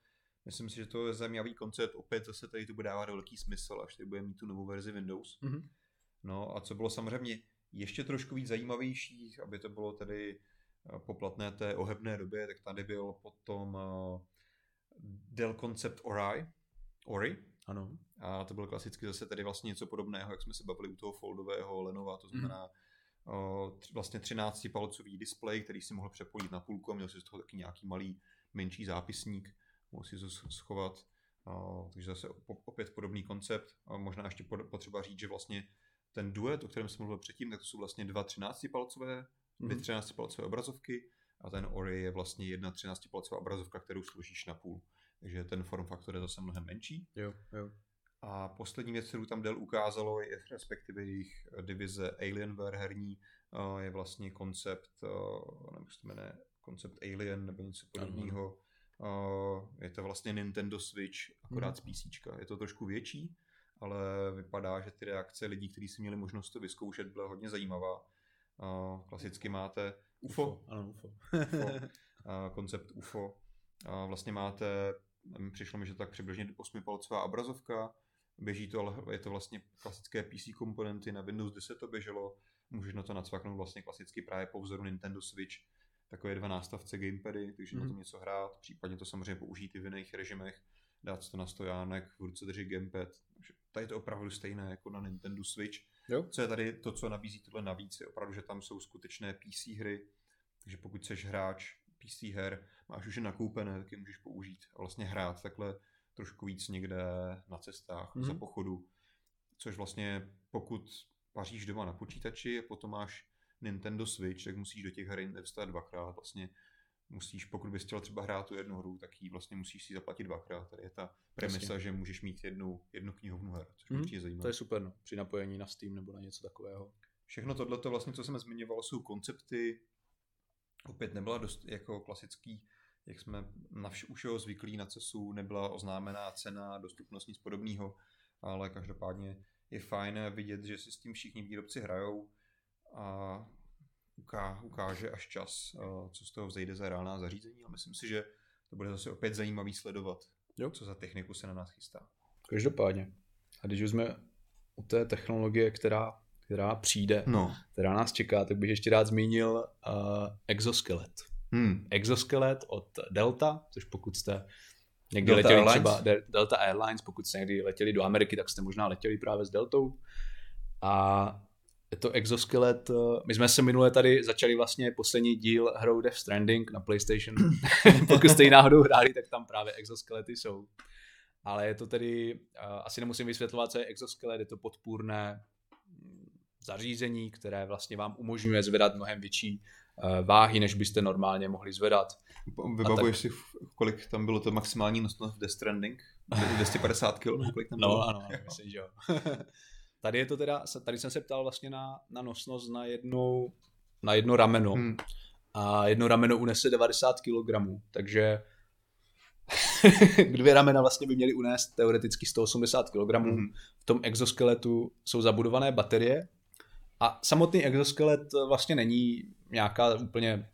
myslím 0.44 0.70
si, 0.70 0.76
že 0.76 0.86
to 0.86 1.06
je 1.06 1.14
zajímavý 1.14 1.54
koncept. 1.54 1.94
Opět 1.94 2.24
zase 2.24 2.48
tady 2.48 2.66
to 2.66 2.74
bude 2.74 2.88
dávat 2.88 3.08
velký 3.08 3.36
smysl, 3.36 3.80
až 3.84 3.96
tady 3.96 4.08
bude 4.08 4.22
mít 4.22 4.34
tu 4.34 4.46
novou 4.46 4.66
verzi 4.66 4.92
Windows. 4.92 5.38
Mm-hmm. 5.42 5.68
No 6.22 6.56
a 6.56 6.60
co 6.60 6.74
bylo 6.74 6.90
samozřejmě 6.90 7.42
ještě 7.72 8.04
trošku 8.04 8.34
víc 8.34 8.48
zajímavější, 8.48 9.36
aby 9.42 9.58
to 9.58 9.68
bylo 9.68 9.92
tedy 9.92 10.40
eh, 10.94 10.98
poplatné 10.98 11.52
té 11.52 11.76
ohebné 11.76 12.16
době, 12.16 12.46
tak 12.46 12.62
tady 12.62 12.84
byl 12.84 13.12
potom 13.12 13.74
uh, 13.74 14.20
Dell 15.28 15.54
Concept 15.54 16.00
Ori, 16.02 16.46
Ori, 17.06 17.44
ano. 17.66 17.98
A 18.20 18.44
to 18.44 18.54
bylo 18.54 18.66
klasicky 18.66 19.06
zase 19.06 19.26
tady 19.26 19.42
vlastně 19.42 19.68
něco 19.68 19.86
podobného, 19.86 20.30
jak 20.30 20.42
jsme 20.42 20.54
se 20.54 20.64
bavili 20.64 20.88
u 20.88 20.96
toho 20.96 21.12
foldového 21.12 21.82
Lenova, 21.82 22.16
to 22.16 22.28
znamená 22.28 22.66
mm. 23.26 23.34
o, 23.34 23.78
vlastně 23.92 24.20
13-palcový 24.20 25.18
displej, 25.18 25.62
který 25.62 25.82
si 25.82 25.94
mohl 25.94 26.08
přepojit 26.08 26.50
na 26.50 26.60
půlku 26.60 26.92
a 26.92 26.94
měl 26.94 27.08
si 27.08 27.20
z 27.20 27.24
toho 27.24 27.42
taky 27.42 27.56
nějaký 27.56 27.86
malý 27.86 28.20
menší 28.54 28.84
zápisník, 28.84 29.48
mohl 29.92 30.04
si 30.04 30.18
to 30.18 30.30
schovat. 30.30 31.06
O, 31.46 31.90
takže 31.92 32.06
zase 32.06 32.28
opět 32.46 32.94
podobný 32.94 33.22
koncept. 33.22 33.74
A 33.86 33.96
možná 33.96 34.24
ještě 34.24 34.44
potřeba 34.70 35.02
říct, 35.02 35.18
že 35.18 35.28
vlastně 35.28 35.68
ten 36.12 36.32
duet, 36.32 36.64
o 36.64 36.68
kterém 36.68 36.88
jsem 36.88 36.98
mluvil 36.98 37.18
předtím, 37.18 37.50
tak 37.50 37.60
to 37.60 37.64
jsou 37.64 37.78
vlastně 37.78 38.04
dva 38.04 38.24
13-palcové, 38.24 39.26
dvě 39.60 39.76
13-palcové 39.76 40.42
mhm. 40.42 40.46
obrazovky 40.46 41.10
a 41.42 41.50
ten 41.50 41.68
Ori 41.70 42.02
je 42.02 42.10
vlastně 42.10 42.46
jedna 42.46 42.72
13-palcová 42.72 43.38
obrazovka, 43.38 43.80
kterou 43.80 44.02
složíš 44.02 44.46
na 44.46 44.54
půl 44.54 44.82
takže 45.22 45.44
ten 45.44 45.62
form 45.62 45.86
faktor 45.86 46.14
je 46.14 46.20
zase 46.20 46.40
mnohem 46.40 46.64
menší. 46.64 47.06
Jo, 47.16 47.34
jo. 47.52 47.70
A 48.22 48.48
poslední 48.48 48.92
věc, 48.92 49.08
kterou 49.08 49.24
tam 49.24 49.42
Dell 49.42 49.58
ukázalo, 49.58 50.20
je 50.20 50.42
respektive 50.50 51.04
jejich 51.04 51.48
divize 51.60 52.10
Alienware 52.10 52.76
herní, 52.76 53.18
je 53.78 53.90
vlastně 53.90 54.30
koncept, 54.30 54.90
nevím, 55.72 55.84
jak 55.84 55.92
se 55.92 56.06
jmenuje, 56.06 56.32
koncept 56.60 56.98
Alien 57.02 57.46
nebo 57.46 57.62
něco 57.62 57.86
podobného. 57.92 58.58
Je 59.80 59.90
to 59.90 60.02
vlastně 60.02 60.32
Nintendo 60.32 60.78
Switch, 60.78 61.18
akorát 61.42 61.80
hmm. 61.80 61.94
z 61.94 62.02
PC. 62.02 62.06
Je 62.38 62.46
to 62.46 62.56
trošku 62.56 62.86
větší, 62.86 63.36
ale 63.80 63.98
vypadá, 64.36 64.80
že 64.80 64.90
ty 64.90 65.04
reakce 65.04 65.46
lidí, 65.46 65.68
kteří 65.68 65.88
si 65.88 66.02
měli 66.02 66.16
možnost 66.16 66.50
to 66.50 66.60
vyzkoušet, 66.60 67.06
byla 67.06 67.28
hodně 67.28 67.50
zajímavá. 67.50 68.06
Klasicky 69.08 69.48
máte 69.48 69.94
UFO. 70.22 70.42
UFO, 70.42 70.64
ano, 70.68 70.90
UFO. 70.90 71.08
UFO. 71.08 72.50
koncept 72.54 72.90
UFO. 72.90 73.36
Vlastně 74.06 74.32
máte 74.32 74.94
Přišlo 75.52 75.78
mi, 75.78 75.86
že 75.86 75.94
tak 75.94 76.10
přibližně 76.10 76.44
8-palcová 76.44 77.22
obrazovka, 77.22 77.94
běží 78.38 78.68
to, 78.68 78.80
ale 78.80 79.12
je 79.12 79.18
to 79.18 79.30
vlastně 79.30 79.62
klasické 79.78 80.22
PC 80.22 80.54
komponenty, 80.56 81.12
na 81.12 81.20
Windows 81.20 81.52
10 81.52 81.78
to 81.78 81.88
běželo, 81.88 82.36
můžeš 82.70 82.94
na 82.94 83.02
to 83.02 83.14
nacvaknout 83.14 83.56
vlastně 83.56 83.82
klasicky 83.82 84.22
právě 84.22 84.46
po 84.46 84.60
vzoru 84.62 84.84
Nintendo 84.84 85.22
Switch, 85.22 85.56
takové 86.08 86.34
dva 86.34 86.48
nástavce 86.48 86.98
gamepady, 86.98 87.52
takže 87.52 87.76
mm-hmm. 87.76 87.80
na 87.80 87.84
tom 87.84 87.90
mhm. 87.90 87.98
něco 87.98 88.18
hrát, 88.18 88.58
případně 88.60 88.96
to 88.96 89.04
samozřejmě 89.04 89.34
použít 89.34 89.74
i 89.74 89.78
v 89.78 89.84
jiných 89.84 90.14
režimech, 90.14 90.62
dát 91.02 91.30
to 91.30 91.36
na 91.36 91.46
stojánek, 91.46 92.08
v 92.18 92.20
ruce 92.20 92.44
drží 92.44 92.64
gamepad. 92.64 93.08
Takže 93.34 93.54
tady 93.72 93.84
je 93.84 93.88
to 93.88 93.96
opravdu 93.96 94.30
stejné 94.30 94.70
jako 94.70 94.90
na 94.90 95.00
Nintendo 95.00 95.44
Switch. 95.44 95.78
Jo. 96.12 96.26
Co 96.30 96.42
je 96.42 96.48
tady 96.48 96.72
to, 96.72 96.92
co 96.92 97.08
nabízí 97.08 97.40
tohle 97.40 97.62
navíc, 97.62 98.00
je 98.00 98.06
opravdu, 98.06 98.34
že 98.34 98.42
tam 98.42 98.62
jsou 98.62 98.80
skutečné 98.80 99.34
PC 99.34 99.66
hry, 99.66 100.06
takže 100.62 100.76
pokud 100.76 101.04
jsi 101.04 101.14
hráč 101.14 101.74
PC 101.98 102.22
her 102.22 102.68
máš 102.88 103.06
už 103.06 103.16
je 103.16 103.22
nakoupené, 103.22 103.78
tak 103.78 103.92
je 103.92 103.98
můžeš 103.98 104.16
použít 104.16 104.64
a 104.76 104.78
vlastně 104.78 105.04
hrát 105.04 105.42
takhle 105.42 105.78
trošku 106.14 106.46
víc 106.46 106.68
někde 106.68 106.96
na 107.48 107.58
cestách, 107.58 108.16
mm-hmm. 108.16 108.24
za 108.24 108.34
pochodu. 108.34 108.86
Což 109.56 109.76
vlastně 109.76 110.32
pokud 110.50 111.06
paříš 111.32 111.66
doma 111.66 111.84
na 111.84 111.92
počítači 111.92 112.58
a 112.58 112.62
potom 112.68 112.90
máš 112.90 113.26
Nintendo 113.60 114.06
Switch, 114.06 114.44
tak 114.44 114.56
musíš 114.56 114.82
do 114.82 114.90
těch 114.90 115.08
her 115.08 115.18
investovat 115.18 115.66
dvakrát. 115.66 116.10
Vlastně 116.10 116.48
musíš, 117.12 117.44
pokud 117.44 117.70
bys 117.70 117.84
chtěl 117.84 118.00
třeba 118.00 118.22
hrát 118.22 118.46
tu 118.46 118.54
jednu 118.54 118.76
hru, 118.76 118.98
tak 118.98 119.22
ji 119.22 119.28
vlastně 119.28 119.56
musíš 119.56 119.84
si 119.84 119.94
zaplatit 119.94 120.24
dvakrát. 120.24 120.70
Tady 120.70 120.82
je 120.82 120.90
ta 120.90 121.16
premisa, 121.34 121.72
Jasně. 121.72 121.80
že 121.80 121.92
můžeš 121.92 122.22
mít 122.22 122.44
jednu, 122.44 122.80
jednu 122.92 123.12
knihovnu 123.12 123.52
her, 123.52 123.66
což 123.76 123.90
mm, 123.90 124.04
zajímavé. 124.20 124.42
To 124.42 124.48
je 124.48 124.54
super, 124.54 124.82
no. 124.82 124.92
při 125.02 125.16
napojení 125.16 125.58
na 125.58 125.66
Steam 125.66 125.94
nebo 125.94 126.12
na 126.12 126.20
něco 126.20 126.42
takového. 126.42 126.92
Všechno 127.26 127.54
tohle, 127.54 127.78
vlastně, 127.84 128.12
co 128.12 128.24
jsem 128.24 128.38
zmiňoval, 128.38 128.82
jsou 128.82 129.02
koncepty, 129.02 129.80
opět 130.84 131.14
nebyla 131.14 131.38
dost 131.38 131.64
jako 131.64 132.00
klasický, 132.00 132.64
jak 133.06 133.20
jsme 133.20 133.44
na 133.70 133.90
vš- 133.90 134.06
už 134.08 134.42
zvyklí 134.42 134.76
na 134.76 134.86
CESu, 134.86 135.32
nebyla 135.32 135.68
oznámená 135.68 136.30
cena, 136.30 136.78
dostupnost, 136.78 137.26
nic 137.26 137.38
podobného, 137.38 137.96
ale 138.42 138.70
každopádně 138.70 139.44
je 139.70 139.80
fajn 139.80 140.18
vidět, 140.30 140.64
že 140.64 140.78
si 140.78 140.92
s 140.92 140.98
tím 140.98 141.12
všichni 141.14 141.42
výrobci 141.42 141.80
hrajou 141.80 142.30
a 142.94 143.36
uká- 144.16 144.60
ukáže 144.62 145.10
až 145.10 145.28
čas, 145.28 145.72
eh, 145.74 146.08
co 146.12 146.24
z 146.24 146.32
toho 146.32 146.46
vzejde 146.46 146.74
za 146.74 146.88
reálná 146.88 147.18
zařízení, 147.18 147.62
ale 147.62 147.72
myslím 147.72 147.94
si, 147.94 148.08
že 148.08 148.24
to 148.70 148.76
bude 148.76 148.90
zase 148.90 149.10
opět 149.10 149.34
zajímavý 149.34 149.72
sledovat, 149.72 150.18
jo. 150.58 150.70
co 150.70 150.84
za 150.84 150.94
techniku 150.94 151.34
se 151.34 151.46
na 151.46 151.54
nás 151.54 151.70
chystá. 151.70 152.06
Každopádně. 152.48 153.12
A 153.62 153.66
když 153.66 153.80
už 153.82 153.90
jsme 153.90 154.16
u 154.76 154.82
té 154.82 155.04
technologie, 155.04 155.70
která 155.70 156.22
která 156.44 156.74
přijde, 156.74 157.24
no. 157.26 157.56
která 157.72 157.94
nás 157.94 158.12
čeká, 158.12 158.44
tak 158.44 158.56
bych 158.56 158.70
ještě 158.70 158.90
rád 158.90 159.06
zmínil 159.06 159.66
uh, 159.88 160.28
exoskelet. 160.48 161.12
Hmm. 161.52 161.86
Exoskelet 161.90 162.64
od 162.68 162.88
Delta, 163.10 163.64
což 163.70 163.84
pokud 163.84 164.16
jste 164.16 164.46
někdy 165.12 165.32
Delta 165.32 165.48
letěli 165.48 165.68
Airlines. 165.68 165.94
třeba 165.94 166.16
Delta 166.28 166.56
Airlines, 166.56 167.02
pokud 167.02 167.26
jste 167.26 167.38
někdy 167.38 167.62
letěli 167.62 167.92
do 167.92 168.02
Ameriky, 168.02 168.36
tak 168.36 168.48
jste 168.48 168.62
možná 168.62 168.86
letěli 168.86 169.18
právě 169.18 169.44
s 169.44 169.50
Deltou. 169.50 169.98
A 170.82 171.42
je 171.92 171.96
to 171.96 172.10
exoskelet. 172.10 172.90
Eh, 172.90 172.94
my 173.26 173.34
jsme 173.34 173.48
se 173.48 173.62
minule 173.62 173.90
tady 173.90 174.24
začali 174.24 174.54
vlastně 174.54 174.92
poslední 174.92 175.36
díl 175.36 175.72
hrou 175.76 176.00
Death 176.00 176.16
Stranding 176.16 176.72
na 176.72 176.80
PlayStation. 176.80 177.36
pokud 178.08 178.30
jste 178.30 178.44
ji 178.44 178.50
náhodou 178.50 178.82
hráli, 178.82 179.14
tak 179.14 179.28
tam 179.28 179.46
právě 179.46 179.72
exoskelety 179.72 180.36
jsou. 180.36 180.66
ale 181.44 181.66
je 181.66 181.74
to 181.74 181.86
tedy, 181.86 182.40
asi 182.84 183.00
nemusím 183.00 183.26
vysvětlovat, 183.26 183.72
co 183.72 183.78
je 183.78 183.84
exoskelet, 183.84 184.40
je 184.40 184.46
to 184.46 184.56
podpůrné 184.56 185.40
mm, 185.88 186.30
zařízení, 186.66 187.30
které 187.30 187.66
vlastně 187.66 187.96
vám 187.96 188.14
umožňuje 188.18 188.62
zvedat 188.62 188.94
mnohem 188.94 189.20
větší 189.20 189.62
eh, 190.04 190.22
váhy, 190.22 190.60
než 190.60 190.74
byste 190.74 191.02
normálně 191.02 191.48
mohli 191.48 191.72
zvedat. 191.72 192.18
Vybavuješ 192.76 193.22
tak... 193.22 193.32
si, 193.32 193.38
kolik 193.74 194.06
tam 194.06 194.26
bylo 194.26 194.40
to 194.40 194.50
maximální 194.50 195.00
nosnost 195.00 195.36
v 195.36 195.38
Death 195.38 195.52
Stranding? 195.52 196.02
250 196.56 197.18
kg? 197.18 197.24
Kolik 197.52 197.68
tam 197.68 197.78
no, 197.78 197.88
bylo? 197.88 198.08
ano, 198.08 198.18
ano 198.28 198.38
myslím, 198.44 198.70
že 198.70 198.78
jo. 198.78 198.88
tady 200.02 200.18
je 200.18 200.26
to 200.26 200.36
teda, 200.36 200.64
tady 200.84 200.98
jsem 200.98 201.10
se 201.10 201.20
ptal 201.20 201.42
vlastně 201.42 201.70
na, 201.70 202.00
na 202.10 202.22
nosnost 202.22 202.70
na 202.70 202.84
jednu, 202.84 203.52
na 204.02 204.14
jedno 204.14 204.36
rameno. 204.36 204.72
Hmm. 204.72 204.96
A 205.54 205.88
jedno 205.88 206.08
rameno 206.08 206.38
unese 206.38 206.70
90 206.70 207.16
kg, 207.20 207.80
takže 207.90 208.42
dvě 210.32 210.54
ramena 210.54 210.80
vlastně 210.80 211.06
by 211.06 211.16
měly 211.16 211.34
unést 211.34 211.68
teoreticky 211.68 212.26
180 212.26 212.90
kg. 212.90 212.96
Mm-hmm. 212.96 213.52
V 213.78 213.84
tom 213.84 214.00
exoskeletu 214.02 214.92
jsou 215.04 215.22
zabudované 215.22 215.72
baterie 215.72 216.28
a 217.00 217.18
samotný 217.22 217.64
exoskelet 217.64 218.20
vlastně 218.48 218.74
není 218.74 219.22
nějaká 219.50 219.94
úplně 219.94 220.48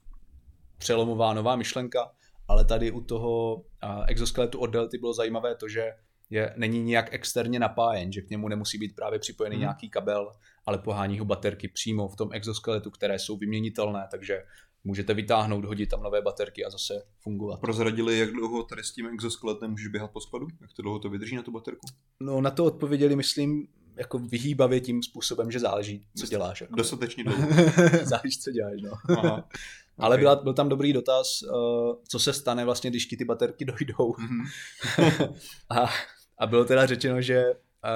přelomová 0.78 1.34
nová 1.34 1.57
myšlenka, 1.57 2.11
ale 2.49 2.64
tady 2.64 2.90
u 2.90 3.01
toho 3.01 3.64
exoskeletu 4.07 4.59
od 4.59 4.66
Delty 4.66 4.99
bylo 4.99 5.12
zajímavé 5.12 5.55
to, 5.55 5.68
že 5.68 5.92
je, 6.31 6.55
není 6.57 6.83
nijak 6.83 7.14
externě 7.14 7.59
napájen, 7.59 8.12
že 8.12 8.20
k 8.20 8.31
němu 8.31 8.49
nemusí 8.49 8.79
být 8.79 8.95
právě 8.97 9.18
připojený 9.18 9.55
hmm. 9.55 9.61
nějaký 9.61 9.91
kabel, 9.91 10.33
ale 10.66 10.79
pohání 10.79 11.18
ho 11.18 11.24
baterky 11.24 11.68
přímo 11.68 12.09
v 12.09 12.16
tom 12.16 12.29
exoskeletu, 12.33 12.91
které 12.91 13.18
jsou 13.18 13.37
vyměnitelné, 13.37 14.09
takže 14.11 14.43
můžete 14.85 15.14
vytáhnout, 15.14 15.64
hodit 15.64 15.87
tam 15.87 16.03
nové 16.03 16.22
baterky 16.22 16.64
a 16.64 16.70
zase 16.70 17.03
fungovat. 17.20 17.61
Prozradili, 17.61 18.18
jak 18.18 18.31
dlouho 18.31 18.62
tady 18.62 18.85
s 18.85 18.93
tím 18.93 19.07
exoskeletem 19.07 19.70
můžeš 19.70 19.89
běhat 19.89 20.11
po 20.11 20.20
skladu? 20.20 20.47
Jak 20.61 20.72
to 20.72 20.83
dlouho 20.83 20.99
to 20.99 21.11
vydrží 21.11 21.37
na 21.37 21.43
tu 21.43 21.53
baterku? 21.53 21.87
No 22.20 22.41
na 22.41 22.51
to 22.51 22.64
odpověděli, 22.64 23.16
myslím, 23.16 23.68
jako 23.97 24.18
vyhýbavě 24.18 24.81
tím 24.81 25.03
způsobem, 25.03 25.51
že 25.51 25.61
záleží, 25.61 26.07
co 26.16 26.26
děláš. 26.26 26.61
Jako. 26.61 26.76
Dostatečně 26.76 27.24
dlouho. 27.24 27.49
záleží, 28.03 28.39
co 28.41 28.51
děláš, 28.51 28.83
no. 28.83 29.16
Aha. 29.18 29.49
Ale 29.99 30.14
okay. 30.14 30.22
byla, 30.22 30.37
byl 30.37 30.55
tam 30.55 30.68
dobrý 30.68 30.93
dotaz, 30.93 31.43
uh, 31.43 31.95
co 32.09 32.18
se 32.18 32.33
stane 32.33 32.64
vlastně, 32.64 32.91
když 32.91 33.07
ti 33.07 33.16
ty 33.16 33.24
baterky 33.24 33.64
dojdou. 33.79 34.12
Mm-hmm. 34.12 35.35
a, 35.70 35.91
a 36.39 36.47
bylo 36.47 36.64
teda 36.64 36.86
řečeno, 36.86 37.22
že 37.22 37.45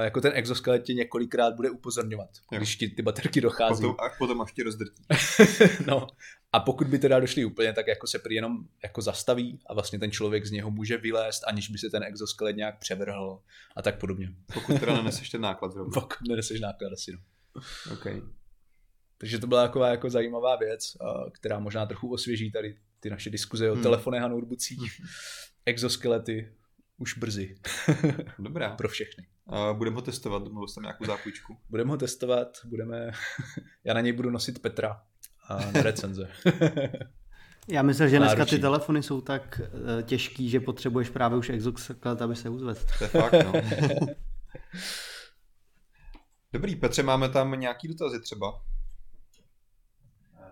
jako 0.03 0.21
ten 0.21 0.33
exoskelet 0.35 0.83
tě 0.83 0.95
několikrát 0.95 1.55
bude 1.55 1.71
upozorňovat, 1.71 2.31
jo. 2.53 2.59
když 2.59 2.77
ti 2.77 2.89
ty 2.89 3.03
baterky 3.03 3.41
dochází. 3.41 3.83
Potom, 3.83 3.97
a 3.99 4.09
potom 4.19 4.41
až 4.41 4.53
tě 4.53 4.63
rozdrtí. 4.63 5.03
no, 5.87 6.07
a 6.53 6.61
pokud 6.61 6.87
by 6.87 6.99
teda 6.99 7.21
došli 7.21 7.45
úplně, 7.45 7.73
tak 7.73 7.87
jako 7.87 8.07
se 8.07 8.19
prý 8.19 8.35
jenom 8.35 8.59
jako 8.83 9.03
zastaví 9.03 9.61
a 9.67 9.75
vlastně 9.75 9.99
ten 9.99 10.11
člověk 10.11 10.47
z 10.47 10.51
něho 10.51 10.71
může 10.71 10.97
vylézt, 10.97 11.43
aniž 11.47 11.69
by 11.69 11.79
se 11.79 11.91
ten 11.91 12.03
exoskelet 12.03 12.57
nějak 12.57 12.79
převrhl 12.79 13.43
a 13.77 13.83
tak 13.83 13.99
podobně. 13.99 14.29
Pokud 14.55 14.81
teda 14.81 14.95
neneseš 14.97 15.31
ten 15.31 15.41
náklad 15.41 15.73
zrovna. 15.73 16.01
Pokud 16.01 16.29
neneseš 16.29 16.61
náklad 16.61 16.93
asi, 16.93 17.13
no. 17.13 17.19
Okay. 17.93 18.23
Takže 19.19 19.39
to 19.39 19.47
byla 19.47 19.63
taková 19.63 19.89
jako 19.89 20.11
zajímavá 20.11 20.57
věc, 20.57 20.97
která 21.33 21.59
možná 21.59 21.87
trochu 21.87 22.13
osvěží 22.13 22.53
tady 22.53 22.79
ty 23.01 23.11
naše 23.11 23.31
diskuze 23.31 23.71
o 23.71 23.75
hmm. 23.75 23.83
telefonech 23.83 24.23
a 24.23 24.29
notebookcích. 24.29 24.79
Hmm. 24.79 25.09
Exoskelety 25.67 26.53
už 27.03 27.19
brzy. 27.19 27.55
Dobrá. 28.39 28.77
Pro 28.77 28.89
všechny. 28.89 29.27
A 29.47 29.73
budeme 29.73 29.97
ho 29.97 30.03
testovat, 30.03 30.43
domluvil 30.43 30.69
jsem 30.69 30.83
nějakou 30.83 31.05
zápůjčku. 31.05 31.59
Budeme 31.71 31.91
ho 31.91 31.97
testovat, 31.97 32.49
budeme... 32.65 33.11
Já 33.85 33.95
na 33.95 34.01
něj 34.01 34.13
budu 34.13 34.31
nosit 34.31 34.59
Petra 34.59 35.03
a 35.49 35.71
na 35.71 35.83
recenze. 35.83 36.29
Já 37.69 37.83
myslím, 37.83 38.09
že 38.09 38.19
dneska 38.19 38.45
ty 38.45 38.59
telefony 38.59 39.03
jsou 39.03 39.21
tak 39.21 39.61
uh, 39.61 40.03
těžký, 40.03 40.49
že 40.49 40.61
potřebuješ 40.61 41.11
právě 41.11 41.39
už 41.39 41.49
exoskelet, 41.49 42.23
aby 42.23 42.37
se 42.37 42.49
uzvedl. 42.49 42.81
To 42.99 43.05
je 43.05 43.09
fakt, 43.11 43.33
no. 43.33 43.53
Dobrý, 46.53 46.77
Petře, 46.77 47.03
máme 47.03 47.29
tam 47.29 47.61
nějaký 47.61 47.89
dotazy 47.89 48.21
třeba? 48.21 48.63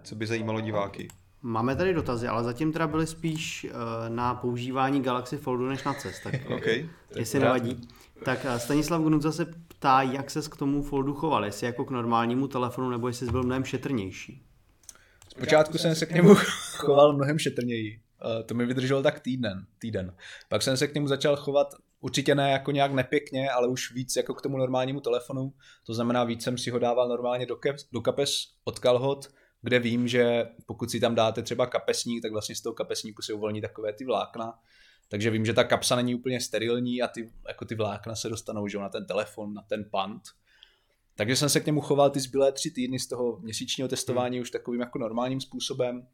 Co 0.03 0.15
by 0.15 0.27
zajímalo 0.27 0.61
diváky? 0.61 1.09
Máme 1.43 1.77
tady 1.77 1.95
dotazy, 1.95 2.29
ale 2.29 2.45
zatím 2.45 2.73
teda 2.73 2.87
byly 2.87 3.07
spíš 3.07 3.67
uh, 3.71 4.15
na 4.15 4.35
používání 4.35 5.03
Galaxy 5.03 5.37
Foldu 5.37 5.69
než 5.69 5.85
na 5.85 5.95
cest. 5.95 6.23
Tak 6.25 6.35
okay. 6.57 6.89
jestli 7.17 7.41
nevadí. 7.41 7.81
Tak 8.25 8.45
uh, 8.45 8.57
Stanislav 8.57 9.03
Gunudza 9.03 9.33
se 9.33 9.47
ptá, 9.69 10.03
jak 10.03 10.31
ses 10.31 10.49
k 10.49 10.57
tomu 10.57 10.83
Foldu 10.83 11.15
choval, 11.15 11.45
jestli 11.45 11.67
jako 11.67 11.85
k 11.85 11.91
normálnímu 11.91 12.49
telefonu, 12.49 12.91
nebo 12.91 13.09
jestli 13.09 13.27
jsi 13.27 13.33
byl 13.33 13.43
mnohem 13.43 13.65
šetrnější. 13.65 14.43
Zpočátku 15.29 15.79
jsem 15.79 15.95
se 15.95 16.07
k 16.07 16.11
němu 16.11 16.35
choval 16.77 17.13
mnohem 17.13 17.39
šetrněji. 17.39 18.01
To 18.47 18.55
mi 18.55 18.67
vydrželo 18.67 19.03
tak 19.03 19.21
týden, 19.21 19.67
týden. 19.79 20.15
Pak 20.49 20.63
jsem 20.63 20.77
se 20.77 20.87
k 20.87 20.95
němu 20.95 21.09
začal 21.09 21.37
chovat 21.37 21.75
určitě 22.01 22.35
ne 22.35 22.51
jako 22.51 22.71
nějak 22.71 22.93
nepěkně, 22.93 23.51
ale 23.51 23.69
už 23.69 23.93
víc 23.93 24.17
jako 24.17 24.35
k 24.35 24.43
tomu 24.43 24.59
normálnímu 24.59 25.01
telefonu. 25.01 25.53
To 25.87 25.95
znamená, 25.95 26.25
víc 26.25 26.45
jsem 26.45 26.59
si 26.59 26.71
ho 26.71 26.79
dával 26.79 27.09
normálně 27.09 27.47
do, 27.47 27.57
kep, 27.57 27.77
do 27.93 28.01
kapes 28.01 28.47
od 28.65 28.79
kalhot, 28.79 29.29
kde 29.63 29.79
vím, 29.79 30.09
že 30.09 30.49
pokud 30.67 30.91
si 30.91 31.01
tam 31.01 31.15
dáte 31.15 31.43
třeba 31.43 31.67
kapesník, 31.67 32.23
tak 32.23 32.33
vlastně 32.33 32.55
z 32.55 32.61
toho 32.61 32.75
kapesníku 32.75 33.23
se 33.23 33.33
uvolní 33.33 33.61
takové 33.61 33.93
ty 33.93 34.05
vlákna. 34.05 34.59
Takže 35.09 35.31
vím, 35.31 35.45
že 35.45 35.53
ta 35.53 35.65
kapsa 35.65 35.97
není 35.97 36.15
úplně 36.15 36.41
sterilní 36.41 37.03
a 37.03 37.09
ty, 37.09 37.33
jako 37.49 37.65
ty 37.65 37.75
vlákna 37.75 38.15
se 38.15 38.29
dostanou 38.29 38.69
že 38.69 38.79
na 38.79 38.89
ten 38.89 39.07
telefon, 39.07 39.55
na 39.55 39.63
ten 39.63 39.85
pant. 39.91 40.23
Takže 41.15 41.37
jsem 41.37 41.49
se 41.49 41.61
k 41.61 41.67
němu 41.67 41.81
choval 41.81 42.11
ty 42.11 42.21
zbylé 42.21 42.53
tři 42.53 42.71
týdny 42.71 42.99
z 42.99 43.07
toho 43.07 43.39
měsíčního 43.41 43.89
testování 43.89 44.37
hmm. 44.37 44.43
už 44.43 44.51
takovým 44.51 44.81
jako 44.81 44.99
normálním 44.99 45.41
způsobem. 45.41 46.07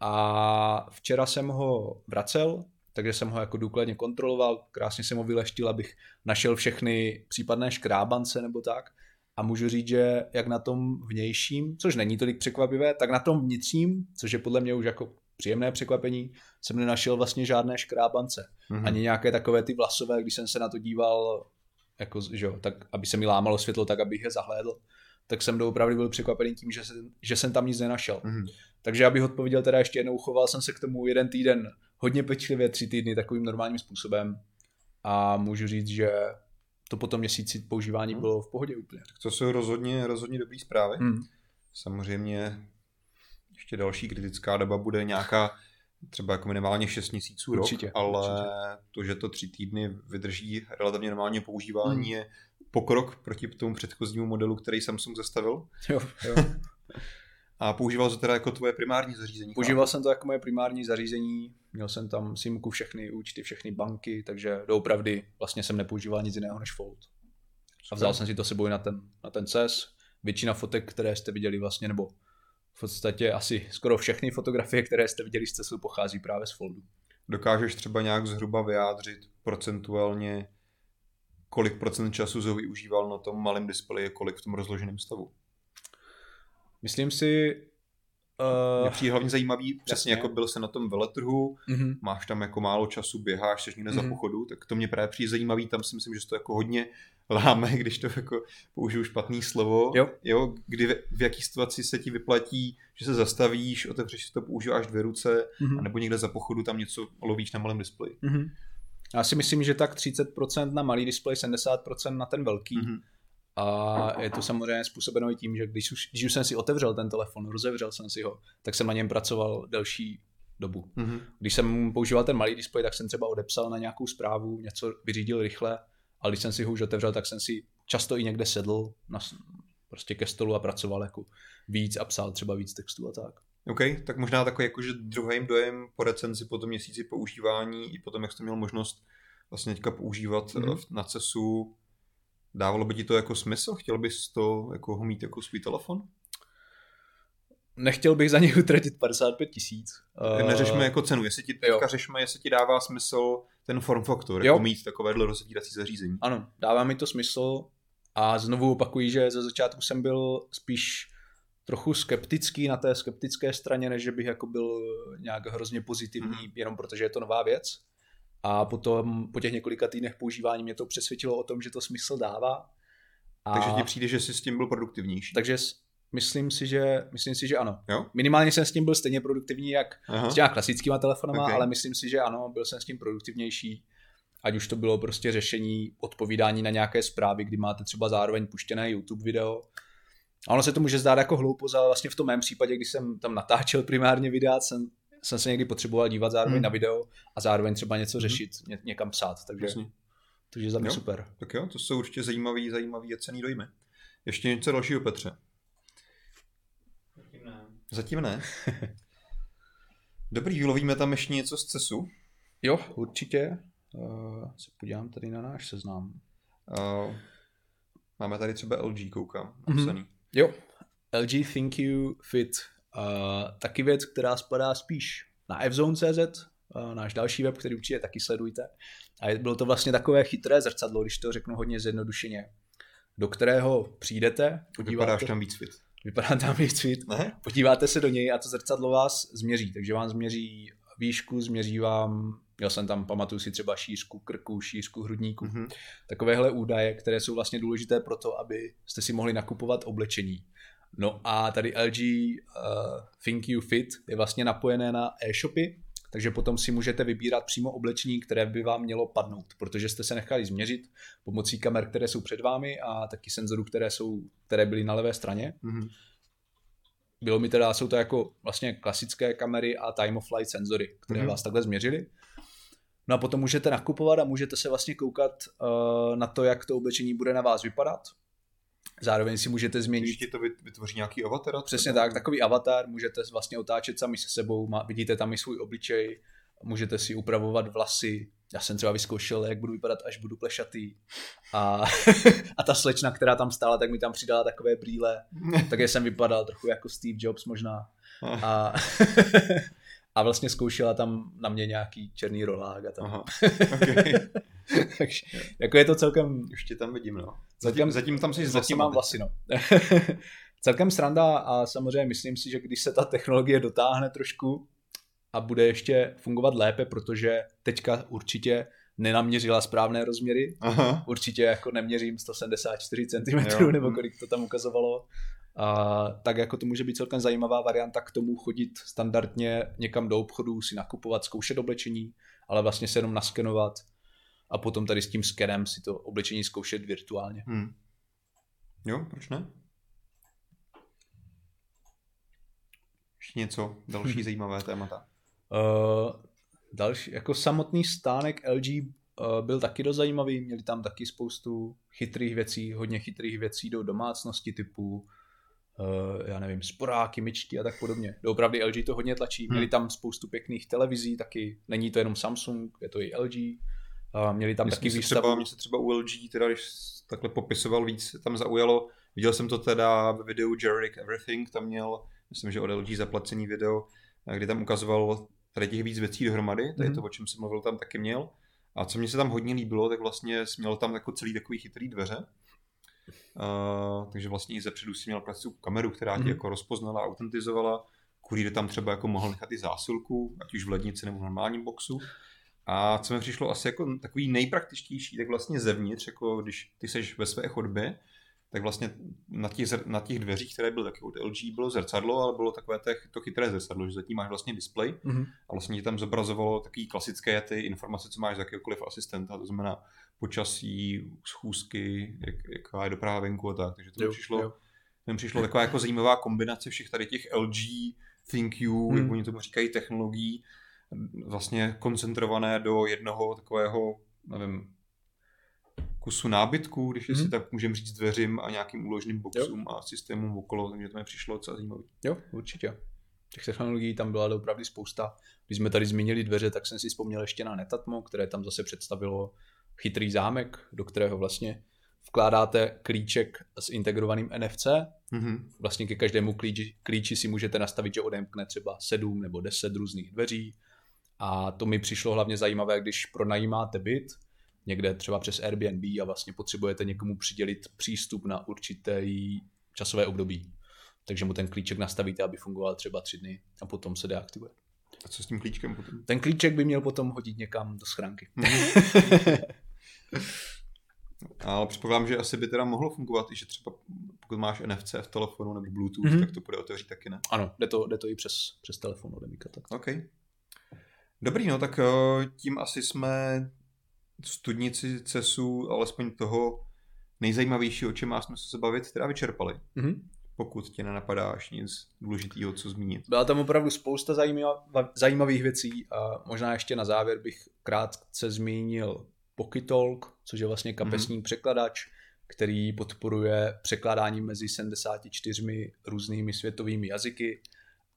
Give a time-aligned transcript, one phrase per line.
[0.00, 5.68] A včera jsem ho vracel, takže jsem ho jako důkladně kontroloval, krásně jsem ho vyleštil,
[5.68, 8.90] abych našel všechny případné škrábance nebo tak.
[9.38, 13.40] A můžu říct, že jak na tom vnějším, což není tolik překvapivé, tak na tom
[13.40, 16.32] vnitřním, což je podle mě už jako příjemné překvapení,
[16.62, 18.48] jsem nenašel vlastně žádné škrábance.
[18.70, 18.86] Mm-hmm.
[18.86, 21.46] Ani nějaké takové ty vlasové, když jsem se na to díval,
[21.98, 24.78] jako, že jo, tak aby se mi lámalo světlo, tak abych je zahlédl,
[25.26, 28.20] tak jsem doopravdy byl překvapený tím, že, jsem, že jsem tam nic nenašel.
[28.24, 28.46] Mm-hmm.
[28.82, 32.68] Takže abych odpověděl teda ještě jednou, choval jsem se k tomu jeden týden hodně pečlivě,
[32.68, 34.40] tři týdny takovým normálním způsobem
[35.04, 36.10] a můžu říct, že
[36.88, 38.20] to potom měsíci používání hmm.
[38.20, 39.02] bylo v pohodě úplně.
[39.06, 40.96] Tak to jsou rozhodně, rozhodně dobrý zprávy.
[40.96, 41.24] Hmm.
[41.72, 42.68] Samozřejmě
[43.50, 45.50] ještě další kritická doba bude nějaká
[46.10, 48.50] třeba jako minimálně 6 měsíců určitě, rok, ale určitě.
[48.90, 52.12] to, že to tři týdny vydrží relativně normálně používání hmm.
[52.12, 52.30] je
[52.70, 55.68] pokrok proti tomu předchozímu modelu, který Samsung zastavil.
[55.88, 56.34] Jo, jo.
[57.58, 59.54] A používal to teda jako tvoje primární zařízení?
[59.54, 64.22] Používal jsem to jako moje primární zařízení, měl jsem tam simku, všechny účty, všechny banky,
[64.22, 66.98] takže doopravdy vlastně jsem nepoužíval nic jiného než Fold.
[67.92, 69.88] A vzal jsem si to sebou na ten, na ten CES.
[70.24, 72.08] Většina fotek, které jste viděli vlastně, nebo
[72.72, 76.82] v podstatě asi skoro všechny fotografie, které jste viděli z CESu, pochází právě z Foldu.
[77.28, 80.48] Dokážeš třeba nějak zhruba vyjádřit procentuálně,
[81.48, 85.32] kolik procent času Zoe využíval na tom malém displeji, kolik v tom rozloženém stavu?
[86.82, 87.62] Myslím si,
[88.40, 89.82] Uh, Mě přijde hlavně zajímavý, jasně.
[89.84, 91.96] přesně jako byl se na tom veletrhu, mm-hmm.
[92.02, 93.94] máš tam jako málo času, běháš, jsi někde mm-hmm.
[93.94, 94.10] za mhm.
[94.10, 96.86] pochodu, tak to mě právě přijde zajímavý, tam si myslím, že to jako hodně
[97.30, 98.42] láme, když to jako
[98.74, 100.10] použiju špatný slovo, jo.
[100.24, 104.42] jo kdy v, v jaký situaci se ti vyplatí, že se zastavíš, otevřeš si to,
[104.42, 105.78] používáš dvě ruce, mm-hmm.
[105.78, 108.16] anebo někde za pochodu tam něco lovíš na malém displeji.
[108.22, 108.50] Mm-hmm.
[109.14, 112.78] Já si myslím, že tak 30% na malý displej, 70% na ten velký.
[112.78, 113.00] Mm-hmm.
[113.58, 116.94] A je to samozřejmě způsobeno i tím, že když už, když už jsem si otevřel
[116.94, 120.20] ten telefon, rozevřel jsem si ho, tak jsem na něm pracoval delší
[120.60, 120.90] dobu.
[120.96, 121.20] Mm-hmm.
[121.38, 125.42] Když jsem používal ten malý displej, tak jsem třeba odepsal na nějakou zprávu, něco vyřídil
[125.42, 125.78] rychle,
[126.20, 129.18] ale když jsem si ho už otevřel, tak jsem si často i někde sedl na,
[129.88, 131.24] prostě ke stolu a pracoval jako
[131.68, 133.34] víc a psal třeba víc textů a tak.
[133.66, 138.22] OK, tak možná takový jakože druhým dojem po recenzi po tom měsíci používání i potom,
[138.22, 139.04] jak jste měl možnost
[139.50, 140.86] vlastně teďka používat mm-hmm.
[140.90, 141.76] na CESu,
[142.58, 143.74] dávalo by ti to jako smysl?
[143.74, 146.02] Chtěl bys to jako ho mít jako svůj telefon?
[147.76, 149.90] Nechtěl bych za něj utratit 55 tisíc.
[150.46, 154.52] Neřešme jako cenu, jestli ti teďka řešme, jestli ti dává smysl ten form factor, jo.
[154.52, 156.18] jako mít takovéhle rozvírací zařízení.
[156.20, 157.64] Ano, dává mi to smysl
[158.14, 161.08] a znovu opakuji, že ze začátku jsem byl spíš
[161.64, 164.80] trochu skeptický na té skeptické straně, než že bych jako byl
[165.18, 166.52] nějak hrozně pozitivní, mm.
[166.54, 167.78] jenom protože je to nová věc.
[168.50, 172.18] A potom po těch několika týdnech používání mě to přesvědčilo o tom, že to smysl
[172.18, 172.70] dává.
[173.44, 173.52] A...
[173.52, 175.34] Takže ti přijde, že jsi s tím byl produktivnější.
[175.34, 175.56] Takže
[176.12, 177.78] myslím si, že, myslím si, že ano.
[177.88, 178.06] Jo?
[178.14, 180.30] Minimálně jsem s tím byl stejně produktivní, jak Aha.
[180.30, 181.54] s těma klasickýma telefonama, okay.
[181.54, 183.84] ale myslím si, že ano, byl jsem s tím produktivnější.
[184.42, 188.90] Ať už to bylo prostě řešení odpovídání na nějaké zprávy, kdy máte třeba zároveň puštěné
[188.90, 189.62] YouTube video.
[190.48, 192.90] A ono se to může zdát jako hloupost, ale vlastně v tom mém případě, když
[192.90, 194.90] jsem tam natáčel primárně videa, jsem
[195.22, 196.62] jsem se někdy potřeboval dívat zároveň hmm.
[196.62, 197.04] na video
[197.36, 198.22] a zároveň třeba něco hmm.
[198.22, 199.90] řešit, ně, někam psát, takže, Jasně.
[200.50, 201.26] takže za mě jo, super.
[201.38, 203.64] Tak jo, to jsou určitě zajímavý, zajímavý a cený dojmy.
[204.26, 205.36] Ještě něco dalšího, Petře?
[207.16, 207.66] Zatím ne.
[207.90, 208.42] Zatím ne?
[210.32, 212.08] Dobrý, vylovíme tam ještě něco z CESu?
[212.62, 213.58] Jo, určitě.
[213.92, 216.20] Uh, se podívám tady na náš seznam.
[216.78, 217.14] Uh,
[218.18, 220.00] máme tady třeba LG, koukám, napsaný.
[220.00, 220.06] Mm-hmm.
[220.32, 220.54] Jo,
[221.12, 222.50] LG ThinQ Fit
[222.96, 226.18] Uh, taky věc, která spadá spíš na fzone.cz,
[226.74, 228.68] uh, náš další web, který určitě taky sledujte.
[229.22, 232.50] A bylo to vlastně takové chytré zrcadlo, když to řeknu hodně zjednodušeně,
[233.18, 235.06] do kterého přijdete, podíváte...
[235.06, 235.70] Vypadáš tam víc fit.
[236.04, 237.08] Vypadá tam víc fit.
[237.08, 237.40] Ne?
[237.44, 242.40] Podíváte se do něj a to zrcadlo vás změří, takže vám změří výšku, změří vám,
[242.58, 245.68] měl jsem tam, pamatuju si třeba šířku krku, šířku hrudníku, mm-hmm.
[246.08, 250.44] takovéhle údaje, které jsou vlastně důležité pro to, aby jste si mohli nakupovat oblečení.
[250.96, 252.40] No a tady LG uh,
[253.24, 258.46] ThinQ Fit je vlastně napojené na e-shopy, takže potom si můžete vybírat přímo oblečení, které
[258.46, 260.80] by vám mělo padnout, protože jste se nechali změřit
[261.24, 265.14] pomocí kamer, které jsou před vámi a taky senzorů, které, jsou, které byly na levé
[265.14, 265.54] straně.
[265.64, 265.88] Mm-hmm.
[267.24, 271.22] Bylo mi teda, jsou to jako vlastně klasické kamery a time of flight senzory, které
[271.22, 271.28] mm-hmm.
[271.28, 272.06] vás takhle změřily.
[273.08, 276.76] No a potom můžete nakupovat a můžete se vlastně koukat uh, na to, jak to
[276.76, 278.00] oblečení bude na vás vypadat.
[279.02, 280.06] Zároveň si můžete změnit...
[280.06, 281.62] Ještě to vytvoří nějaký avatar?
[281.64, 285.60] Přesně tak, takový avatar, můžete vlastně otáčet sami se sebou, má, vidíte tam i svůj
[285.60, 286.20] obličej,
[286.62, 288.30] můžete si upravovat vlasy.
[288.54, 290.94] Já jsem třeba vyzkoušel, jak budu vypadat, až budu plešatý.
[291.52, 291.84] A,
[292.56, 295.24] a ta slečna, která tam stála, tak mi tam přidala takové brýle.
[295.70, 297.88] Takže jsem vypadal trochu jako Steve Jobs možná.
[298.22, 298.74] A,
[300.18, 303.04] a vlastně zkoušela tam na mě nějaký černý rolák a tam.
[303.04, 303.24] Aha,
[303.74, 304.12] okay.
[304.98, 305.20] Takže
[305.60, 306.46] jako je to celkem...
[306.52, 307.34] Už tě tam vidím, no.
[307.62, 309.28] Zatím, zatím tam jsi Zatím mám vlasy, no.
[310.60, 314.68] celkem sranda a samozřejmě myslím si, že když se ta technologie dotáhne trošku
[315.32, 318.66] a bude ještě fungovat lépe, protože teďka určitě
[318.98, 320.56] nenaměřila správné rozměry.
[320.60, 321.04] Aha.
[321.06, 323.72] Určitě jako neměřím 174 cm jo.
[323.72, 325.06] nebo kolik to tam ukazovalo.
[325.58, 330.18] A, tak jako to může být celkem zajímavá varianta k tomu chodit standardně někam do
[330.18, 332.14] obchodu, si nakupovat, zkoušet oblečení,
[332.48, 333.72] ale vlastně se jenom naskenovat
[334.50, 337.44] a potom tady s tím skenem si to oblečení zkoušet virtuálně.
[337.46, 337.74] Hmm.
[338.84, 339.50] Jo, proč ne?
[343.18, 344.22] Ještě něco, další hmm.
[344.22, 345.06] zajímavé témata.
[345.50, 346.22] Uh,
[346.72, 352.34] další, jako samotný stánek LG uh, byl taky dost zajímavý, měli tam taky spoustu chytrých
[352.34, 355.10] věcí, hodně chytrých věcí do domácnosti typu uh,
[356.26, 358.14] já nevím, sporáky, myčky a tak podobně.
[358.22, 359.46] Doopravdy LG to hodně tlačí.
[359.46, 359.54] Hmm.
[359.54, 363.34] Měli tam spoustu pěkných televizí, taky není to jenom Samsung, je to i LG.
[363.34, 365.20] Uh, měli tam taky výstavu.
[365.20, 366.62] Třeba, mě se třeba u LG, teda když
[367.08, 372.02] takhle popisoval víc, tam zaujalo, viděl jsem to teda ve videu Jerick Everything, tam měl,
[372.30, 373.86] myslím, že od LG zaplacený video,
[374.34, 376.94] kdy tam ukazoval tady těch víc věcí dohromady, tady mm-hmm.
[376.94, 378.28] to, o čem jsem mluvil, tam taky měl.
[378.74, 381.88] A co mě se tam hodně líbilo, tak vlastně měl tam jako celý takový chytrý
[381.88, 382.26] dveře,
[383.08, 386.18] Uh, takže vlastně i zepředu si měl klasickou kameru, která mm.
[386.18, 386.30] tě mhm.
[386.30, 387.86] jako rozpoznala, autentizovala.
[388.20, 391.64] Kurýr tam třeba jako mohl nechat i zásilku, ať už v lednici nebo v normálním
[391.64, 391.98] boxu.
[392.66, 397.18] A co mi přišlo asi jako takový nejpraktičtější, tak vlastně zevnitř, jako když ty seš
[397.18, 397.98] ve své chodbě,
[398.50, 398.94] tak vlastně
[399.28, 402.78] na těch, na těch dveřích, které byly taky od LG, bylo zrcadlo, ale bylo takové
[403.10, 405.26] to chytré zrcadlo, že zatím máš vlastně display mm-hmm.
[405.48, 409.46] a vlastně ti tam zobrazovalo takové klasické ty informace, co máš z jakéhokoliv asistenta, to
[409.46, 409.82] znamená
[410.18, 415.16] počasí, schůzky, jak, jaká je doprava venku a tak, takže to mi přišlo, jo.
[415.16, 417.56] přišlo taková jako zajímavá kombinace všech tady těch LG
[418.30, 418.98] ThinkU, hmm.
[418.98, 420.44] jak oni tomu říkají, technologií,
[421.26, 424.74] vlastně koncentrované do jednoho takového, nevím,
[426.08, 427.22] kusu nábytku, když mm-hmm.
[427.22, 429.76] si tak můžeme říct dveřím a nějakým úložným boxům jo.
[429.76, 431.82] a systémům okolo, takže to mi přišlo docela zajímavé.
[432.04, 432.76] Jo, určitě.
[433.28, 435.16] Těch technologií tam byla opravdu spousta.
[435.46, 438.64] Když jsme tady zmínili dveře, tak jsem si vzpomněl ještě na Netatmo, které tam zase
[438.64, 439.34] představilo
[439.76, 441.62] chytrý zámek, do kterého vlastně
[442.08, 444.66] vkládáte klíček s integrovaným NFC.
[445.12, 445.48] Mm-hmm.
[445.60, 450.12] Vlastně ke každému klíči, klíči si můžete nastavit, že odemkne třeba 7 nebo 10 různých
[450.12, 450.54] dveří.
[451.18, 454.06] A to mi přišlo hlavně zajímavé, když pronajímáte byt,
[454.68, 459.02] někde třeba přes Airbnb a vlastně potřebujete někomu přidělit přístup na určité
[459.74, 460.52] časové období.
[461.04, 464.50] Takže mu ten klíček nastavíte, aby fungoval třeba tři dny a potom se deaktivuje.
[465.04, 466.04] A co s tím klíčkem potom?
[466.04, 468.28] Ten klíček by měl potom hodit někam do schránky.
[471.40, 473.76] Ale předpokládám, že asi by teda mohlo fungovat i, že třeba
[474.20, 476.20] pokud máš NFC v telefonu nebo Bluetooth, mm-hmm.
[476.20, 477.20] tak to bude otevřít taky, ne?
[477.30, 479.70] Ano, jde to, jde to i přes, přes telefon ode tak.
[479.70, 479.86] OK.
[481.22, 483.10] Dobrý, no tak eh, tím asi jsme
[484.24, 486.64] studnici CESu, alespoň toho
[487.20, 489.54] nejzajímavějšího, o čem má smysl se bavit, teda vyčerpali.
[489.76, 490.00] Mm-hmm.
[490.36, 493.08] Pokud tě nenapadá až nic důležitého, co zmínit.
[493.08, 494.14] Byla tam opravdu spousta
[494.94, 501.18] zajímavých věcí a možná ještě na závěr bych krátce zmínil Pokytalk, což je vlastně kapesní
[501.18, 501.22] mm-hmm.
[501.22, 501.86] překladač,
[502.26, 507.42] který podporuje překládání mezi 74 různými světovými jazyky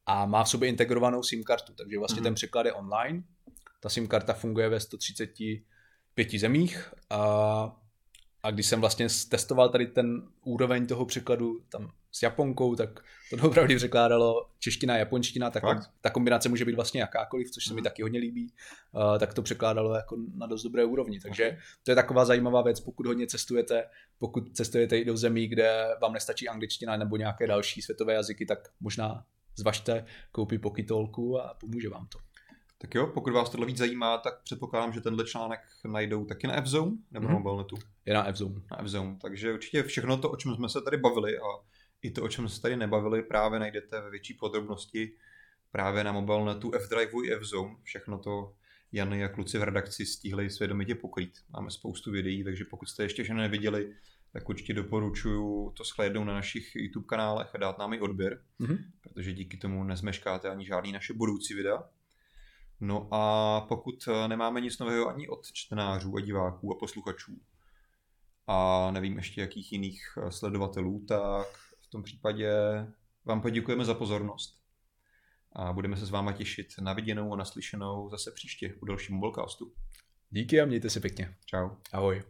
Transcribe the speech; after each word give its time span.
a 0.06 0.26
má 0.26 0.44
v 0.44 0.50
sobě 0.50 0.70
integrovanou 0.70 1.24
SIM 1.24 1.44
kartu, 1.44 1.74
takže 1.74 2.00
vlastně 2.00 2.20
mm-hmm. 2.20 2.24
ten 2.24 2.36
překlad 2.36 2.66
je 2.66 2.74
online. 2.74 3.24
Ta 3.80 3.90
SIM 3.90 4.08
karta 4.08 4.34
funguje 4.34 4.70
ve 4.70 4.80
130 4.80 5.30
pěti 6.14 6.39
zemích 6.39 6.93
a, 7.09 7.22
a 8.43 8.51
když 8.51 8.66
jsem 8.66 8.80
vlastně 8.80 9.07
testoval 9.30 9.70
tady 9.70 9.88
ten 9.88 10.28
úroveň 10.43 10.88
toho 10.88 11.05
překladu 11.05 11.59
tam 11.70 11.91
s 12.12 12.24
Japonkou, 12.24 12.76
tak 12.76 13.03
to 13.30 13.47
opravdu 13.47 13.76
překládalo 13.76 14.49
čeština 14.59 14.93
a 14.93 14.97
japonština, 14.97 15.49
tak 15.49 15.64
ta 16.01 16.09
kombinace 16.09 16.49
může 16.49 16.66
být 16.66 16.76
vlastně 16.76 17.01
jakákoliv, 17.01 17.51
což 17.51 17.66
se 17.66 17.74
mi 17.74 17.82
mhm. 17.82 17.84
taky 17.84 18.01
hodně 18.01 18.20
líbí, 18.20 18.53
uh, 18.91 19.18
tak 19.20 19.34
to 19.34 19.41
překládalo 19.41 19.95
jako 19.95 20.18
na 20.36 20.47
dost 20.47 20.64
dobré 20.64 20.86
úrovni. 20.86 21.20
Takže 21.20 21.57
to 21.84 21.91
je 21.91 21.95
taková 21.95 22.26
zajímavá 22.26 22.62
věc, 22.62 22.80
pokud 22.80 23.05
hodně 23.05 23.28
cestujete, 23.28 23.84
pokud 24.18 24.55
cestujete 24.55 24.97
i 24.97 25.05
do 25.05 25.18
zemí, 25.18 25.47
kde 25.47 25.88
vám 26.01 26.14
nestačí 26.14 26.47
angličtina 26.47 26.97
nebo 26.97 27.18
nějaké 27.18 27.47
další 27.47 27.82
světové 27.82 28.14
jazyky, 28.14 28.45
tak 28.45 28.70
možná 28.80 29.26
zvažte 29.55 30.05
koupit 30.32 30.62
pokitolku 30.62 31.39
a 31.41 31.53
pomůže 31.53 31.89
vám 31.89 32.07
to. 32.07 32.20
Tak 32.82 32.96
jo, 32.96 33.08
pokud 33.08 33.34
vás 33.34 33.50
tohle 33.50 33.66
víc 33.66 33.78
zajímá, 33.78 34.18
tak 34.18 34.42
předpokládám, 34.44 34.94
že 34.94 35.02
tenhle 35.02 35.26
článek 35.26 35.60
najdou 35.86 36.26
taky 36.26 36.48
na 36.48 36.62
Fzone 36.62 36.92
nebo 37.12 37.26
mm-hmm. 37.26 37.30
na 37.30 37.38
mobilnetu. 37.38 37.76
Je 38.06 38.14
na 38.14 38.32
Fzone. 38.32 38.62
Na 38.72 38.84
Fzone. 38.84 39.18
Takže 39.22 39.54
určitě 39.54 39.84
všechno 39.84 40.18
to, 40.18 40.32
o 40.32 40.36
čem 40.36 40.56
jsme 40.56 40.70
se 40.70 40.82
tady 40.82 40.98
bavili 40.98 41.38
a 41.38 41.66
i 42.02 42.12
to, 42.12 42.24
o 42.24 42.28
čem 42.28 42.50
se 42.50 42.62
tady 42.62 42.76
nebavili, 42.76 43.24
právě 43.24 43.60
najdete 43.60 44.02
ve 44.02 44.10
větší 44.10 44.34
podrobnosti 44.34 45.12
právě 45.72 46.04
na 46.04 46.12
mobilnetu 46.12 46.72
F-Drive 46.74 47.12
i 47.26 47.32
F-Zone. 47.32 47.76
Všechno 47.84 48.20
to 48.20 48.56
Jany 48.92 49.24
a 49.24 49.28
kluci 49.28 49.58
v 49.58 49.64
redakci 49.64 50.06
stihli 50.06 50.50
svědomitě 50.50 50.96
pokrýt. 50.96 51.34
Máme 51.50 51.72
spoustu 51.72 52.12
videí, 52.12 52.44
takže 52.44 52.66
pokud 52.66 52.90
jste 52.90 53.04
ještě 53.04 53.24
všechno 53.24 53.42
neviděli, 53.42 53.94
tak 54.34 54.50
určitě 54.50 54.74
doporučuji 54.74 55.72
to 55.72 55.84
shlédnout 55.84 56.28
na 56.28 56.34
našich 56.34 56.76
YouTube 56.76 57.06
kanálech 57.06 57.56
a 57.56 57.58
dát 57.58 57.78
nám 57.78 57.94
i 57.94 58.00
odběr, 58.00 58.42
mm-hmm. 58.60 58.78
protože 59.02 59.34
díky 59.34 59.58
tomu 59.58 59.84
nezmeškáte 59.84 60.50
ani 60.50 60.66
žádný 60.66 60.92
naše 60.92 61.14
budoucí 61.14 61.54
videa. 61.54 61.84
No 62.82 63.08
a 63.12 63.62
pokud 63.62 64.08
eh, 64.08 64.28
nemáme 64.28 64.62
nic 64.62 64.80
nového 64.80 65.08
ani 65.08 65.28
od 65.28 65.52
čtenářů 65.52 66.18
a 66.18 66.22
diváků 66.22 66.76
a 66.76 66.80
posluchačů 66.80 67.42
a 68.48 68.92
nevím 68.92 69.18
ještě 69.18 69.42
jakých 69.42 69.72
jiných 69.72 70.18
eh, 70.18 70.32
sledovatelů, 70.32 71.06
tak 71.08 71.48
v 71.82 71.90
tom 71.90 72.04
případě 72.04 72.54
vám 73.26 73.42
poděkujeme 73.42 73.86
za 73.86 73.94
pozornost 73.94 74.62
a 75.54 75.74
budeme 75.74 75.98
se 75.98 76.06
s 76.06 76.10
váma 76.10 76.34
těšit 76.34 76.68
na 76.82 76.94
viděnou 76.94 77.34
a 77.34 77.36
naslyšenou 77.36 78.10
zase 78.10 78.32
příště 78.32 78.76
u 78.82 78.86
dalšímu 78.86 79.20
Mobilecastu. 79.20 79.74
Díky 80.30 80.62
a 80.62 80.66
mějte 80.66 80.90
se 80.90 81.00
pěkně. 81.00 81.36
Čau. 81.46 81.70
Ahoj. 81.92 82.24